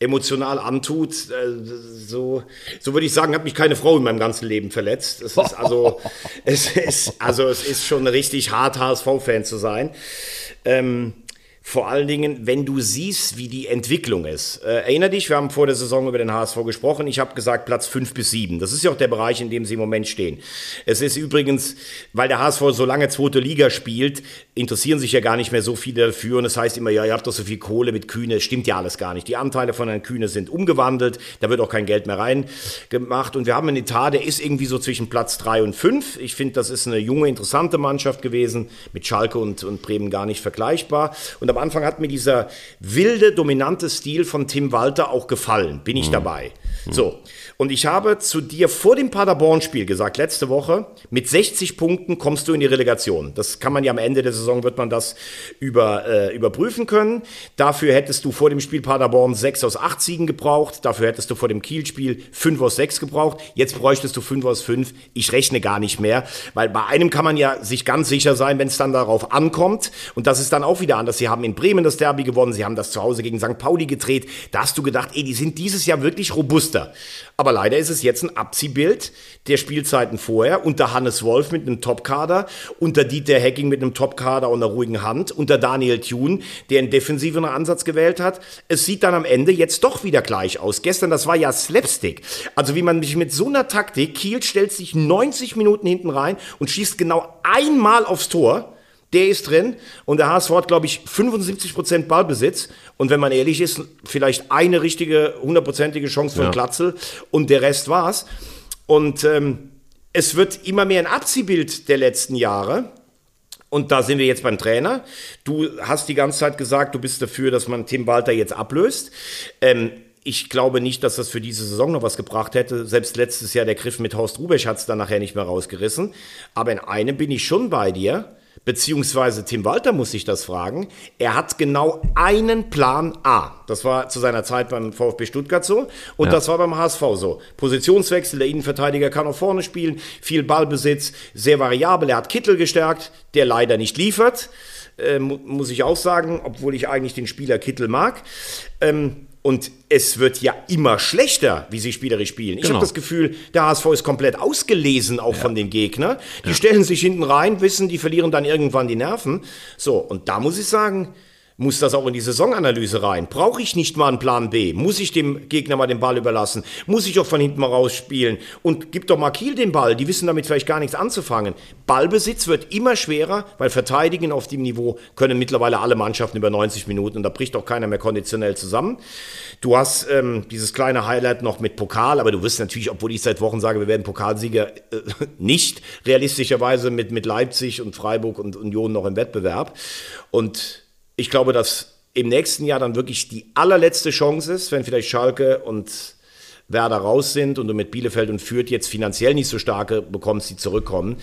äh, 0.01 0.05
emotional 0.05 0.59
antut, 0.59 1.11
äh, 1.31 1.65
so, 1.65 2.45
so 2.81 2.95
würde 2.95 3.07
ich 3.07 3.13
sagen, 3.13 3.35
hat 3.35 3.45
mich 3.45 3.55
keine 3.55 3.77
Frau 3.77 3.97
in 3.97 4.05
meinem 4.05 4.19
ganzen 4.19 4.47
Leben 4.47 4.71
verletzt. 4.71 5.21
Es 5.21 5.37
ist 5.37 5.55
also, 5.55 6.01
es 6.45 6.77
ist, 6.77 7.21
also 7.21 7.49
es 7.49 7.67
ist 7.67 7.85
schon 7.87 8.07
richtig 8.07 8.53
hart, 8.53 8.79
HSV-Fan 8.79 9.45
zu 9.45 9.59
sein. 9.59 9.91
Ähm, 10.65 11.13
vor 11.67 11.89
allen 11.89 12.07
Dingen, 12.07 12.47
wenn 12.47 12.67
du 12.67 12.79
siehst, 12.79 13.39
wie 13.39 13.49
die 13.49 13.69
Entwicklung 13.69 14.27
ist. 14.27 14.59
Äh, 14.59 14.83
erinner 14.83 15.09
dich, 15.09 15.31
wir 15.31 15.37
haben 15.37 15.49
vor 15.49 15.67
der 15.67 15.75
Saison 15.75 16.07
über 16.07 16.19
den 16.19 16.31
HSV 16.31 16.59
gesprochen. 16.67 17.07
Ich 17.07 17.19
habe 17.19 17.35
gesagt 17.35 17.65
Platz 17.65 17.87
5 17.87 18.13
bis 18.13 18.31
7. 18.31 18.59
Das 18.59 18.71
ist 18.73 18.85
ja 18.85 18.91
auch 18.91 18.99
der 18.99 19.09
Bereich, 19.09 19.41
in 19.41 19.49
dem 19.49 19.65
sie 19.65 19.75
im 19.75 19.81
Moment 19.81 20.07
stehen. 20.07 20.39
Es 20.85 21.01
ist 21.01 21.17
übrigens, 21.17 21.75
weil 22.13 22.29
der 22.29 22.39
HSV 22.39 22.61
so 22.73 22.85
lange 22.85 23.09
zweite 23.09 23.41
Liga 23.41 23.71
spielt, 23.71 24.23
interessieren 24.55 24.99
sich 24.99 25.13
ja 25.13 25.21
gar 25.21 25.39
nicht 25.39 25.53
mehr 25.53 25.63
so 25.63 25.75
viele 25.75 26.07
dafür. 26.09 26.39
Und 26.39 26.45
es 26.45 26.53
das 26.53 26.63
heißt 26.63 26.77
immer, 26.77 26.91
ja, 26.91 27.07
ihr 27.07 27.15
habt 27.15 27.27
doch 27.27 27.33
so 27.33 27.45
viel 27.45 27.57
Kohle 27.57 27.93
mit 27.93 28.09
Kühne. 28.09 28.41
Stimmt 28.41 28.67
ja 28.67 28.77
alles 28.77 28.99
gar 28.99 29.15
nicht. 29.15 29.27
Die 29.27 29.37
Anteile 29.37 29.73
von 29.73 29.89
Herrn 29.89 30.03
Kühne 30.03 30.29
sind 30.29 30.51
umgewandelt. 30.51 31.19
Da 31.41 31.49
wird 31.49 31.61
auch 31.61 31.71
kein 31.71 31.87
Geld 31.87 32.07
mehr 32.07 32.19
reingemacht. 32.19 33.37
Und 33.37 33.47
wir 33.47 33.57
haben 33.57 33.69
einen 33.69 33.79
Etat, 33.79 34.11
der 34.11 34.23
ist 34.23 34.39
irgendwie 34.39 34.67
so 34.67 34.79
zwischen 34.79 35.09
Platz 35.09 35.39
3 35.39 35.63
und 35.63 35.75
5. 35.75 36.19
Ich 36.21 36.35
finde, 36.35 36.53
das 36.53 36.69
ist 36.69 36.87
eine 36.87 36.99
junge, 36.99 37.27
interessante 37.27 37.79
Mannschaft 37.79 38.21
gewesen. 38.21 38.69
Mit 38.93 39.07
Schalke 39.07 39.39
und, 39.39 39.65
und 39.65 39.81
Bremen 39.81 40.11
gar 40.11 40.27
nicht 40.27 40.43
vergleichbar. 40.43 41.17
Und 41.41 41.54
am 41.57 41.63
Anfang 41.63 41.85
hat 41.85 42.01
mir 42.01 42.09
dieser 42.09 42.49
wilde, 42.81 43.33
dominante 43.33 43.89
Stil 43.89 44.25
von 44.25 44.49
Tim 44.49 44.73
Walter 44.73 45.11
auch 45.11 45.27
gefallen. 45.27 45.81
Bin 45.85 45.97
ich 45.97 46.09
mhm. 46.09 46.13
dabei. 46.13 46.53
So. 46.91 47.21
Und 47.57 47.71
ich 47.71 47.87
habe 47.87 48.19
zu 48.19 48.41
dir 48.41 48.69
vor 48.69 48.97
dem 48.97 49.11
Paderborn-Spiel 49.11 49.87
gesagt, 49.87 50.17
letzte 50.17 50.49
Woche, 50.49 50.87
mit 51.11 51.29
60 51.29 51.77
Punkten 51.77 52.19
kommst 52.19 52.49
du 52.49 52.53
in 52.53 52.61
die 52.61 52.67
Relegation. 52.67 53.33
Das 53.35 53.61
kann 53.61 53.73
man 53.73 53.85
ja 53.85 53.93
am 53.93 53.99
Ende 53.99 54.23
der 54.23 54.33
Saison, 54.33 54.65
wird 54.65 54.77
man 54.77 54.91
das 54.91 55.15
über, 55.61 56.07
äh, 56.07 56.35
überprüfen 56.35 56.87
können. 56.87 57.23
Dafür 57.57 57.95
hättest 57.95 58.25
du 58.25 58.33
vor 58.33 58.51
dem 58.51 58.61
Spiel 58.61 58.83
Paderborn 58.83 59.35
6 59.35 59.63
aus 59.65 59.77
8 59.77 60.01
Siegen 60.01 60.27
gebraucht. 60.27 60.85
Dafür 60.85 61.07
hättest 61.07 61.31
du 61.31 61.37
vor 61.37 61.49
dem 61.49 61.63
Kiel-Spiel 61.63 62.23
5 62.33 62.61
aus 62.61 62.77
6 62.77 63.01
gebraucht. 63.01 63.39
Jetzt 63.55 63.79
bräuchtest 63.79 64.17
du 64.17 64.21
5 64.21 64.45
aus 64.45 64.63
5. 64.63 64.93
Ich 65.15 65.33
rechne 65.33 65.61
gar 65.61 65.79
nicht 65.79 66.01
mehr, 66.01 66.25
weil 66.55 66.69
bei 66.69 66.85
einem 66.87 67.11
kann 67.11 67.25
man 67.25 67.37
ja 67.37 67.63
sich 67.63 67.85
ganz 67.85 68.09
sicher 68.09 68.35
sein, 68.35 68.59
wenn 68.59 68.69
es 68.69 68.77
dann 68.77 68.93
darauf 68.93 69.33
ankommt. 69.33 69.93
Und 70.15 70.27
das 70.27 70.41
ist 70.41 70.53
dann 70.53 70.65
auch 70.65 70.81
wieder 70.81 70.97
anders. 70.97 71.19
Sie 71.19 71.29
haben 71.29 71.45
in 71.45 71.55
Bremen 71.55 71.85
das 71.85 71.97
Derby 71.97 72.25
gewonnen. 72.25 72.53
Sie 72.53 72.65
haben 72.65 72.77
das 72.77 72.91
zu 72.91 73.01
Hause 73.01 73.23
gegen 73.23 73.39
St. 73.39 73.59
Pauli 73.59 73.87
gedreht. 73.87 74.29
Da 74.51 74.63
hast 74.63 74.77
du 74.77 74.83
gedacht, 74.83 75.11
ey, 75.15 75.23
die 75.23 75.35
sind 75.35 75.59
dieses 75.59 75.87
Jahr 75.87 76.03
wirklich 76.03 76.35
robuster. 76.65 76.93
Aber 77.37 77.51
leider 77.51 77.79
ist 77.79 77.91
es 77.91 78.03
jetzt 78.03 78.23
ein 78.23 78.37
Abziehbild 78.37 79.13
der 79.49 79.57
Spielzeiten 79.57 80.19
vorher 80.19 80.65
unter 80.65 80.93
Hannes 80.95 81.25
Wolf 81.25 81.51
mit 81.51 81.67
einem 81.67 81.81
Topkader, 81.81 82.47
unter 82.79 83.03
Dieter 83.03 83.39
Hecking 83.41 83.69
mit 83.69 83.83
einem 83.83 83.93
Topkader 83.93 84.49
und 84.51 84.63
einer 84.63 84.73
ruhigen 84.73 85.03
Hand, 85.03 85.33
unter 85.33 85.59
Daniel 85.59 85.99
Thune, 86.01 86.41
der 86.71 86.79
einen 86.79 86.91
defensiven 86.91 87.45
Ansatz 87.45 87.85
gewählt 87.85 88.21
hat. 88.21 88.41
Es 88.69 88.85
sieht 88.85 89.03
dann 89.03 89.15
am 89.15 89.25
Ende 89.25 89.51
jetzt 89.51 89.83
doch 89.83 90.05
wieder 90.05 90.23
gleich 90.23 90.61
aus. 90.61 90.83
Gestern, 90.83 91.11
das 91.11 91.27
war 91.27 91.35
ja 91.35 91.53
Slapstick. 91.53 92.23
Also 92.55 92.77
wie 92.77 92.83
man 92.83 93.01
mich 93.01 93.17
mit 93.17 93.33
so 93.33 93.47
einer 93.47 93.67
Taktik, 93.67 94.15
Kiel 94.15 94.43
stellt 94.43 94.73
sich 94.73 94.95
90 94.95 95.57
Minuten 95.57 95.89
hinten 95.89 96.11
rein 96.11 96.37
und 96.61 96.71
schießt 96.71 96.97
genau 96.97 97.41
einmal 97.43 98.07
aufs 98.07 98.29
Tor 98.29 98.74
der 99.15 99.29
ist 99.29 99.49
drin 99.49 99.77
und 100.05 100.19
der 100.19 100.29
HSV 100.29 100.51
hat, 100.51 100.69
glaube 100.69 100.87
ich, 100.87 101.01
75% 101.07 102.07
Ballbesitz 102.07 102.69
und 102.97 103.11
wenn 103.11 103.21
man 103.21 103.33
ehrlich 103.33 103.61
ist, 103.61 103.81
vielleicht 104.05 104.51
eine 104.51 104.83
richtige, 104.83 105.35
hundertprozentige 105.41 106.09
Chance 106.09 106.37
für 106.37 106.45
ja. 106.45 106.51
Glatzel 106.51 106.95
und 107.31 107.51
der 107.51 107.63
Rest 107.63 107.89
war's. 107.89 108.27
Und 108.87 109.25
ähm, 109.25 109.71
es 110.13 110.35
wird 110.35 110.67
immer 110.67 110.85
mehr 110.85 111.01
ein 111.01 111.07
Abziehbild 111.07 111.89
der 111.89 111.99
letzten 111.99 112.37
Jahre. 112.37 112.93
Und 113.69 113.91
da 113.91 114.03
sind 114.03 114.19
wir 114.19 114.27
jetzt 114.27 114.45
beim 114.45 114.59
Trainer. 114.59 115.05
Du 115.43 115.69
hast 115.81 116.09
die 116.09 116.15
ganze 116.15 116.39
Zeit 116.39 116.59
gesagt, 116.59 116.95
du 116.95 117.01
bist 117.01 117.21
dafür, 117.21 117.51
dass 117.51 117.67
man 117.67 117.87
Tim 117.87 118.07
Walter 118.07 118.31
jetzt 118.31 118.53
ablöst. 118.53 119.11
Ähm, 119.61 119.91
ich 120.23 120.49
glaube 120.49 120.81
nicht, 120.81 121.03
dass 121.03 121.17
das 121.17 121.29
für 121.29 121.41
diese 121.41 121.67
Saison 121.67 121.91
noch 121.93 122.03
was 122.03 122.17
gebracht 122.17 122.55
hätte. 122.55 122.87
Selbst 122.87 123.17
letztes 123.17 123.53
Jahr 123.53 123.65
der 123.65 123.75
Griff 123.75 123.99
mit 123.99 124.15
Horst 124.15 124.39
Rubesch 124.39 124.67
hat 124.67 124.79
es 124.79 124.87
dann 124.87 124.99
nachher 124.99 125.19
nicht 125.19 125.35
mehr 125.35 125.45
rausgerissen. 125.45 126.15
Aber 126.55 126.73
in 126.73 126.79
einem 126.79 127.17
bin 127.17 127.31
ich 127.31 127.45
schon 127.45 127.69
bei 127.69 127.91
dir 127.91 128.37
beziehungsweise 128.65 129.45
Tim 129.45 129.65
Walter 129.65 129.93
muss 129.93 130.11
sich 130.11 130.25
das 130.25 130.45
fragen. 130.45 130.89
Er 131.19 131.35
hat 131.35 131.59
genau 131.59 132.03
einen 132.15 132.71
Plan 132.71 133.17
A. 133.23 133.53
Das 133.67 133.85
war 133.85 134.09
zu 134.09 134.21
seiner 134.21 134.45
Zeit 134.45 134.69
beim 134.69 134.93
VfB 134.93 135.27
Stuttgart 135.27 135.65
so 135.65 135.89
und 136.17 136.27
ja. 136.27 136.33
das 136.33 136.49
war 136.49 136.59
beim 136.59 136.77
HSV 136.77 137.01
so. 137.15 137.41
Positionswechsel, 137.57 138.39
der 138.39 138.49
Innenverteidiger 138.49 139.11
kann 139.11 139.27
auch 139.27 139.37
vorne 139.37 139.63
spielen, 139.63 140.01
viel 140.21 140.43
Ballbesitz, 140.43 141.13
sehr 141.35 141.59
variabel. 141.59 142.11
Er 142.11 142.17
hat 142.17 142.29
Kittel 142.29 142.57
gestärkt, 142.57 143.13
der 143.35 143.45
leider 143.45 143.77
nicht 143.77 143.97
liefert. 143.99 144.51
Äh, 144.97 145.19
muss 145.19 145.71
ich 145.71 145.83
auch 145.83 145.97
sagen, 145.97 146.41
obwohl 146.45 146.75
ich 146.75 146.89
eigentlich 146.89 147.15
den 147.15 147.27
Spieler 147.27 147.59
Kittel 147.59 147.89
mag. 147.89 148.23
Ähm, 148.81 149.27
und 149.47 149.71
es 149.91 150.19
wird 150.19 150.41
ja 150.41 150.55
immer 150.69 150.99
schlechter, 150.99 151.67
wie 151.69 151.79
sie 151.79 151.93
spielerisch 151.93 152.31
spielen. 152.31 152.57
Ich 152.57 152.63
genau. 152.63 152.77
habe 152.77 152.85
das 152.85 152.95
Gefühl, 152.95 153.37
der 153.53 153.67
HSV 153.67 153.85
ist 153.93 154.03
komplett 154.03 154.39
ausgelesen 154.39 155.21
auch 155.21 155.35
ja. 155.35 155.41
von 155.43 155.55
den 155.55 155.69
Gegnern. 155.69 156.17
Die 156.47 156.49
ja. 156.49 156.55
stellen 156.55 156.83
sich 156.83 157.03
hinten 157.03 157.23
rein, 157.23 157.61
wissen, 157.61 157.91
die 157.91 157.99
verlieren 157.99 158.31
dann 158.31 158.47
irgendwann 158.47 158.89
die 158.89 158.97
Nerven. 158.97 159.43
So, 159.77 159.99
und 159.99 160.31
da 160.31 160.41
muss 160.41 160.59
ich 160.59 160.65
sagen, 160.65 161.15
muss 161.57 161.79
das 161.79 161.95
auch 161.95 162.07
in 162.07 162.13
die 162.13 162.21
Saisonanalyse 162.21 163.03
rein? 163.03 163.29
Brauche 163.29 163.63
ich 163.63 163.77
nicht 163.77 163.97
mal 163.97 164.09
einen 164.09 164.19
Plan 164.19 164.51
B? 164.51 164.73
Muss 164.73 164.99
ich 164.99 165.13
dem 165.13 165.49
Gegner 165.49 165.77
mal 165.77 165.87
den 165.87 166.01
Ball 166.01 166.17
überlassen? 166.17 166.65
Muss 166.87 167.07
ich 167.07 167.21
auch 167.21 167.27
von 167.27 167.41
hinten 167.41 167.61
mal 167.61 167.69
rausspielen? 167.69 168.39
Und 168.63 168.91
gib 168.91 169.07
doch 169.07 169.17
mal 169.17 169.31
Kiel 169.31 169.55
den 169.55 169.71
Ball, 169.71 169.95
die 169.95 170.09
wissen 170.09 170.27
damit 170.27 170.47
vielleicht 170.47 170.67
gar 170.67 170.81
nichts 170.81 170.97
anzufangen. 170.97 171.55
Ballbesitz 171.87 172.49
wird 172.49 172.75
immer 172.75 172.97
schwerer, 172.97 173.45
weil 173.59 173.71
verteidigen 173.71 174.33
auf 174.33 174.49
dem 174.49 174.63
Niveau 174.63 174.99
können 175.15 175.39
mittlerweile 175.39 175.79
alle 175.79 175.95
Mannschaften 175.95 176.39
über 176.39 176.51
90 176.51 176.89
Minuten 176.89 177.19
und 177.19 177.23
da 177.23 177.29
bricht 177.29 177.55
auch 177.55 177.65
keiner 177.65 177.87
mehr 177.87 177.99
konditionell 177.99 178.57
zusammen. 178.57 178.99
Du 179.61 179.77
hast 179.77 180.09
ähm, 180.11 180.47
dieses 180.51 180.75
kleine 180.75 181.07
Highlight 181.07 181.43
noch 181.43 181.61
mit 181.61 181.77
Pokal, 181.77 182.19
aber 182.19 182.33
du 182.33 182.43
wirst 182.43 182.59
natürlich, 182.59 182.91
obwohl 182.91 183.13
ich 183.13 183.23
seit 183.23 183.41
Wochen 183.41 183.61
sage, 183.61 183.79
wir 183.79 183.87
werden 183.87 184.03
Pokalsieger, 184.03 184.77
äh, 184.77 184.81
nicht 185.39 185.83
realistischerweise 186.05 186.91
mit, 186.91 187.13
mit 187.13 187.27
Leipzig 187.27 187.81
und 187.81 187.95
Freiburg 187.95 188.41
und 188.41 188.57
Union 188.57 188.91
noch 188.91 189.05
im 189.05 189.15
Wettbewerb. 189.15 189.77
Und 190.33 190.84
ich 191.17 191.31
glaube, 191.31 191.53
dass 191.53 191.95
im 192.15 192.29
nächsten 192.29 192.65
Jahr 192.65 192.79
dann 192.79 192.95
wirklich 192.95 193.29
die 193.29 193.51
allerletzte 193.55 194.11
Chance 194.11 194.53
ist, 194.53 194.73
wenn 194.73 194.85
vielleicht 194.85 195.09
Schalke 195.09 195.59
und 195.59 195.91
Werder 196.67 196.97
raus 196.97 197.35
sind 197.35 197.59
und 197.59 197.69
du 197.69 197.75
mit 197.75 197.91
Bielefeld 197.91 198.31
und 198.31 198.41
Fürth 198.41 198.71
jetzt 198.71 198.89
finanziell 198.89 199.35
nicht 199.35 199.49
so 199.49 199.59
starke 199.59 200.01
bekommst, 200.01 200.49
die 200.49 200.57
zurückkommen. 200.57 201.17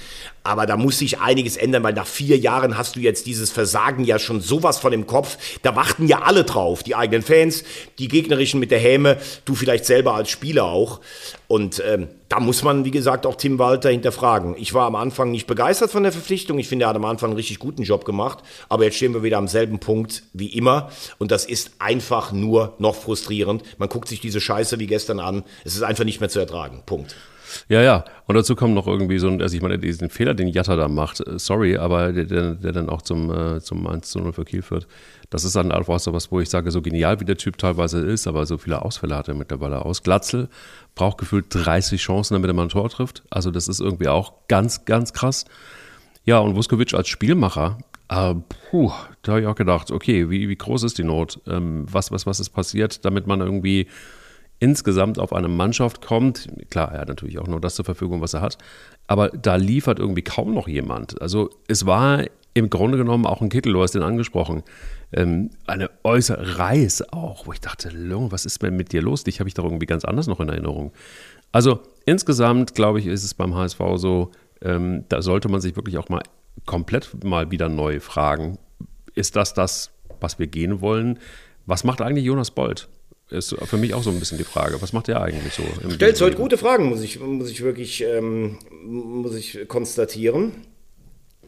Aber 0.43 0.67
da 0.67 0.77
muss 0.77 0.99
sich 0.99 1.19
einiges 1.19 1.57
ändern, 1.57 1.81
weil 1.81 1.93
nach 1.93 2.05
vier 2.05 2.37
Jahren 2.37 2.77
hast 2.77 2.95
du 2.95 2.99
jetzt 2.99 3.25
dieses 3.25 3.49
Versagen 3.49 4.03
ja 4.03 4.19
schon 4.19 4.39
sowas 4.39 4.77
von 4.77 4.93
im 4.93 5.07
Kopf. 5.07 5.37
Da 5.63 5.75
warten 5.75 6.07
ja 6.07 6.21
alle 6.21 6.43
drauf, 6.43 6.83
die 6.83 6.95
eigenen 6.95 7.23
Fans, 7.23 7.63
die 7.97 8.07
gegnerischen 8.07 8.59
mit 8.59 8.69
der 8.69 8.79
Häme, 8.79 9.17
du 9.45 9.55
vielleicht 9.55 9.85
selber 9.85 10.13
als 10.13 10.29
Spieler 10.29 10.65
auch. 10.65 11.01
Und 11.51 11.83
ähm, 11.85 12.07
da 12.29 12.39
muss 12.39 12.63
man, 12.63 12.85
wie 12.85 12.91
gesagt, 12.91 13.25
auch 13.25 13.35
Tim 13.35 13.59
Walter 13.59 13.89
hinterfragen. 13.89 14.55
Ich 14.57 14.73
war 14.73 14.85
am 14.85 14.95
Anfang 14.95 15.31
nicht 15.31 15.47
begeistert 15.47 15.91
von 15.91 16.03
der 16.03 16.13
Verpflichtung. 16.13 16.57
Ich 16.59 16.69
finde, 16.69 16.85
er 16.85 16.87
hat 16.87 16.95
am 16.95 17.03
Anfang 17.03 17.31
einen 17.31 17.35
richtig 17.35 17.59
guten 17.59 17.83
Job 17.83 18.05
gemacht. 18.05 18.39
Aber 18.69 18.85
jetzt 18.85 18.95
stehen 18.95 19.13
wir 19.13 19.21
wieder 19.21 19.37
am 19.37 19.49
selben 19.49 19.79
Punkt 19.79 20.23
wie 20.31 20.47
immer. 20.47 20.91
Und 21.19 21.29
das 21.29 21.43
ist 21.43 21.71
einfach 21.79 22.31
nur 22.31 22.75
noch 22.79 22.95
frustrierend. 22.95 23.63
Man 23.79 23.89
guckt 23.89 24.07
sich 24.07 24.21
diese 24.21 24.39
Scheiße 24.39 24.79
wie 24.79 24.87
gestern 24.87 25.19
an. 25.19 25.43
Es 25.65 25.75
ist 25.75 25.83
einfach 25.83 26.05
nicht 26.05 26.21
mehr 26.21 26.29
zu 26.29 26.39
ertragen. 26.39 26.83
Punkt. 26.85 27.17
Ja, 27.69 27.81
ja. 27.81 28.05
Und 28.27 28.35
dazu 28.35 28.55
kommt 28.55 28.73
noch 28.73 28.87
irgendwie 28.87 29.19
so 29.19 29.27
ein, 29.27 29.41
also 29.41 29.55
ich 29.55 29.61
meine, 29.61 29.77
diesen 29.77 30.09
Fehler, 30.09 30.33
den 30.33 30.47
Jatta 30.47 30.75
da 30.75 30.87
macht, 30.87 31.25
äh, 31.25 31.39
sorry, 31.39 31.77
aber 31.77 32.11
der, 32.11 32.25
der, 32.25 32.55
der 32.55 32.71
dann 32.71 32.89
auch 32.89 33.01
zum, 33.01 33.31
äh, 33.31 33.61
zum 33.61 33.87
1 33.87 34.09
zu 34.09 34.19
0 34.19 34.33
für 34.33 34.45
Kiel 34.45 34.61
führt. 34.61 34.87
Das 35.29 35.43
ist 35.43 35.55
dann 35.55 35.71
einfach 35.71 35.99
so 35.99 36.13
was, 36.13 36.31
wo 36.31 36.39
ich 36.39 36.49
sage, 36.49 36.71
so 36.71 36.81
genial 36.81 37.19
wie 37.19 37.25
der 37.25 37.37
Typ 37.37 37.57
teilweise 37.57 37.99
ist, 37.99 38.27
aber 38.27 38.45
so 38.45 38.57
viele 38.57 38.81
Ausfälle 38.81 39.15
hat 39.15 39.27
er 39.27 39.33
mittlerweile 39.33 39.85
aus. 39.85 40.03
Glatzel 40.03 40.49
braucht 40.95 41.17
gefühlt 41.17 41.45
30 41.49 42.01
Chancen, 42.01 42.33
damit 42.33 42.49
er 42.49 42.53
mal 42.53 42.63
ein 42.63 42.69
Tor 42.69 42.89
trifft. 42.89 43.23
Also 43.29 43.51
das 43.51 43.67
ist 43.67 43.79
irgendwie 43.79 44.09
auch 44.09 44.33
ganz, 44.47 44.85
ganz 44.85 45.13
krass. 45.13 45.45
Ja, 46.25 46.39
und 46.39 46.55
Vuskovic 46.55 46.93
als 46.93 47.07
Spielmacher, 47.07 47.79
äh, 48.09 48.35
puh, 48.69 48.91
da 49.21 49.31
habe 49.31 49.41
ich 49.41 49.47
auch 49.47 49.55
gedacht, 49.55 49.89
okay, 49.89 50.29
wie, 50.29 50.49
wie 50.49 50.55
groß 50.55 50.83
ist 50.83 50.97
die 50.97 51.03
Not? 51.03 51.39
Ähm, 51.47 51.85
was, 51.89 52.11
was, 52.11 52.25
was 52.25 52.39
ist 52.41 52.49
passiert, 52.49 53.05
damit 53.05 53.25
man 53.25 53.39
irgendwie 53.39 53.87
insgesamt 54.61 55.19
auf 55.19 55.33
eine 55.33 55.47
Mannschaft 55.47 56.05
kommt. 56.05 56.47
Klar, 56.69 56.93
er 56.93 57.01
hat 57.01 57.07
natürlich 57.09 57.39
auch 57.39 57.47
nur 57.47 57.59
das 57.59 57.75
zur 57.75 57.83
Verfügung, 57.83 58.21
was 58.21 58.35
er 58.35 58.41
hat. 58.41 58.57
Aber 59.07 59.29
da 59.29 59.55
liefert 59.55 59.99
irgendwie 59.99 60.21
kaum 60.21 60.53
noch 60.53 60.67
jemand. 60.67 61.19
Also 61.21 61.49
es 61.67 61.85
war 61.85 62.23
im 62.53 62.69
Grunde 62.69 62.97
genommen 62.97 63.25
auch 63.25 63.41
ein 63.41 63.49
Kittel, 63.49 63.73
du 63.73 63.81
hast 63.81 63.95
den 63.95 64.03
angesprochen. 64.03 64.61
Ähm, 65.13 65.49
eine 65.65 65.89
äußere 66.03 66.59
Reis 66.59 67.01
auch, 67.11 67.47
wo 67.47 67.53
ich 67.53 67.59
dachte, 67.59 67.89
Lung, 67.89 68.31
was 68.31 68.45
ist 68.45 68.61
denn 68.61 68.75
mit 68.75 68.91
dir 68.91 69.01
los? 69.01 69.23
Dich 69.23 69.39
habe 69.39 69.47
ich 69.49 69.55
doch 69.55 69.63
irgendwie 69.63 69.87
ganz 69.87 70.05
anders 70.05 70.27
noch 70.27 70.39
in 70.39 70.49
Erinnerung. 70.49 70.91
Also 71.51 71.79
insgesamt, 72.05 72.75
glaube 72.75 72.99
ich, 72.99 73.07
ist 73.07 73.23
es 73.23 73.33
beim 73.33 73.55
HSV 73.55 73.79
so, 73.95 74.31
ähm, 74.61 75.05
da 75.09 75.23
sollte 75.23 75.49
man 75.49 75.59
sich 75.59 75.75
wirklich 75.75 75.97
auch 75.97 76.09
mal 76.09 76.21
komplett 76.67 77.23
mal 77.23 77.49
wieder 77.49 77.67
neu 77.67 77.99
fragen, 77.99 78.59
ist 79.15 79.35
das 79.35 79.55
das, 79.55 79.89
was 80.19 80.37
wir 80.37 80.47
gehen 80.47 80.81
wollen? 80.81 81.17
Was 81.65 81.83
macht 81.83 82.01
eigentlich 82.01 82.25
Jonas 82.25 82.51
Bold? 82.51 82.87
Ist 83.31 83.55
für 83.63 83.77
mich 83.77 83.93
auch 83.93 84.03
so 84.03 84.09
ein 84.09 84.19
bisschen 84.19 84.37
die 84.37 84.43
Frage. 84.43 84.81
Was 84.81 84.91
macht 84.91 85.07
er 85.07 85.21
eigentlich 85.21 85.53
so? 85.53 85.63
Stellt 85.89 86.19
heute 86.19 86.35
gute 86.35 86.57
Fragen, 86.57 86.89
muss 86.89 87.01
ich, 87.01 87.19
muss 87.19 87.49
ich 87.49 87.61
wirklich 87.61 88.03
ähm, 88.03 88.57
muss 88.83 89.35
ich 89.35 89.67
konstatieren. 89.69 90.51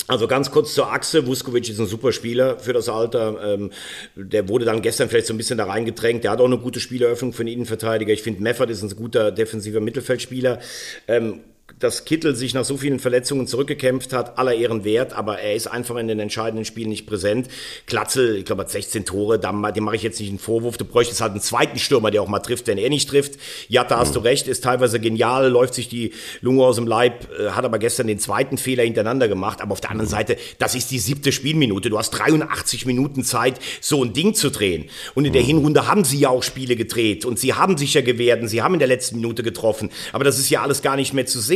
Also 0.07 0.27
ganz 0.27 0.51
kurz 0.51 0.73
zur 0.73 0.91
Achse. 0.91 1.27
Vuskovic 1.27 1.69
ist 1.69 1.79
ein 1.79 1.85
super 1.85 2.11
Spieler 2.11 2.59
für 2.59 2.73
das 2.73 2.89
Alter. 2.89 3.53
Ähm, 3.53 3.71
der 4.15 4.49
wurde 4.49 4.65
dann 4.65 4.81
gestern 4.81 5.09
vielleicht 5.09 5.27
so 5.27 5.33
ein 5.33 5.37
bisschen 5.37 5.57
da 5.57 5.65
reingedrängt. 5.65 6.23
Der 6.23 6.31
hat 6.31 6.41
auch 6.41 6.45
eine 6.45 6.57
gute 6.57 6.79
Spieleröffnung 6.79 7.31
für 7.33 7.43
einen 7.43 7.53
Innenverteidiger. 7.53 8.11
Ich 8.11 8.23
finde, 8.23 8.41
Meffert 8.41 8.69
ist 8.69 8.81
ein 8.81 8.89
guter 8.95 9.31
defensiver 9.31 9.79
Mittelfeldspieler. 9.79 10.59
Ähm, 11.07 11.41
dass 11.79 12.03
Kittel 12.05 12.35
sich 12.35 12.53
nach 12.53 12.65
so 12.65 12.77
vielen 12.77 12.99
Verletzungen 12.99 13.47
zurückgekämpft 13.47 14.13
hat, 14.13 14.37
aller 14.37 14.53
Ehren 14.53 14.83
wert, 14.83 15.13
aber 15.13 15.39
er 15.39 15.55
ist 15.55 15.67
einfach 15.67 15.95
in 15.95 16.07
den 16.07 16.19
entscheidenden 16.19 16.65
Spielen 16.65 16.89
nicht 16.89 17.07
präsent. 17.07 17.47
Klatzel, 17.87 18.37
ich 18.37 18.45
glaube, 18.45 18.63
hat 18.63 18.69
16 18.69 19.05
Tore, 19.05 19.39
dem 19.39 19.61
mache 19.61 19.95
ich 19.95 20.03
jetzt 20.03 20.19
nicht 20.19 20.29
einen 20.29 20.39
Vorwurf. 20.39 20.77
Du 20.77 20.83
bräuchtest 20.83 21.21
halt 21.21 21.31
einen 21.31 21.41
zweiten 21.41 21.79
Stürmer, 21.79 22.11
der 22.11 22.21
auch 22.21 22.27
mal 22.27 22.39
trifft, 22.39 22.67
wenn 22.67 22.77
er 22.77 22.89
nicht 22.89 23.09
trifft. 23.09 23.39
Ja, 23.69 23.85
da 23.85 23.97
hast 23.97 24.09
mhm. 24.09 24.13
du 24.15 24.19
recht, 24.21 24.47
ist 24.47 24.63
teilweise 24.63 24.99
genial, 24.99 25.49
läuft 25.49 25.73
sich 25.73 25.87
die 25.87 26.11
Lunge 26.41 26.63
aus 26.63 26.75
dem 26.75 26.87
Leib, 26.87 27.29
äh, 27.39 27.51
hat 27.51 27.63
aber 27.63 27.79
gestern 27.79 28.07
den 28.07 28.19
zweiten 28.19 28.57
Fehler 28.57 28.83
hintereinander 28.83 29.29
gemacht. 29.29 29.61
Aber 29.61 29.71
auf 29.71 29.81
der 29.81 29.91
anderen 29.91 30.09
mhm. 30.09 30.15
Seite, 30.15 30.37
das 30.59 30.75
ist 30.75 30.91
die 30.91 30.99
siebte 30.99 31.31
Spielminute. 31.31 31.89
Du 31.89 31.97
hast 31.97 32.11
83 32.11 32.85
Minuten 32.85 33.23
Zeit, 33.23 33.59
so 33.79 34.03
ein 34.03 34.11
Ding 34.11 34.35
zu 34.35 34.51
drehen. 34.51 34.89
Und 35.15 35.23
in 35.25 35.31
mhm. 35.31 35.33
der 35.33 35.43
Hinrunde 35.43 35.87
haben 35.87 36.03
sie 36.03 36.19
ja 36.19 36.29
auch 36.29 36.43
Spiele 36.43 36.75
gedreht 36.75 37.25
und 37.25 37.39
sie 37.39 37.53
haben 37.53 37.77
sich 37.77 37.93
ja 37.93 38.01
gewehrt 38.01 38.41
und 38.41 38.49
sie 38.49 38.61
haben 38.61 38.73
in 38.73 38.79
der 38.79 38.89
letzten 38.89 39.15
Minute 39.15 39.43
getroffen. 39.43 39.89
Aber 40.11 40.23
das 40.23 40.39
ist 40.39 40.49
ja 40.49 40.61
alles 40.61 40.81
gar 40.81 40.97
nicht 40.97 41.13
mehr 41.13 41.25
zu 41.25 41.39
sehen. 41.39 41.52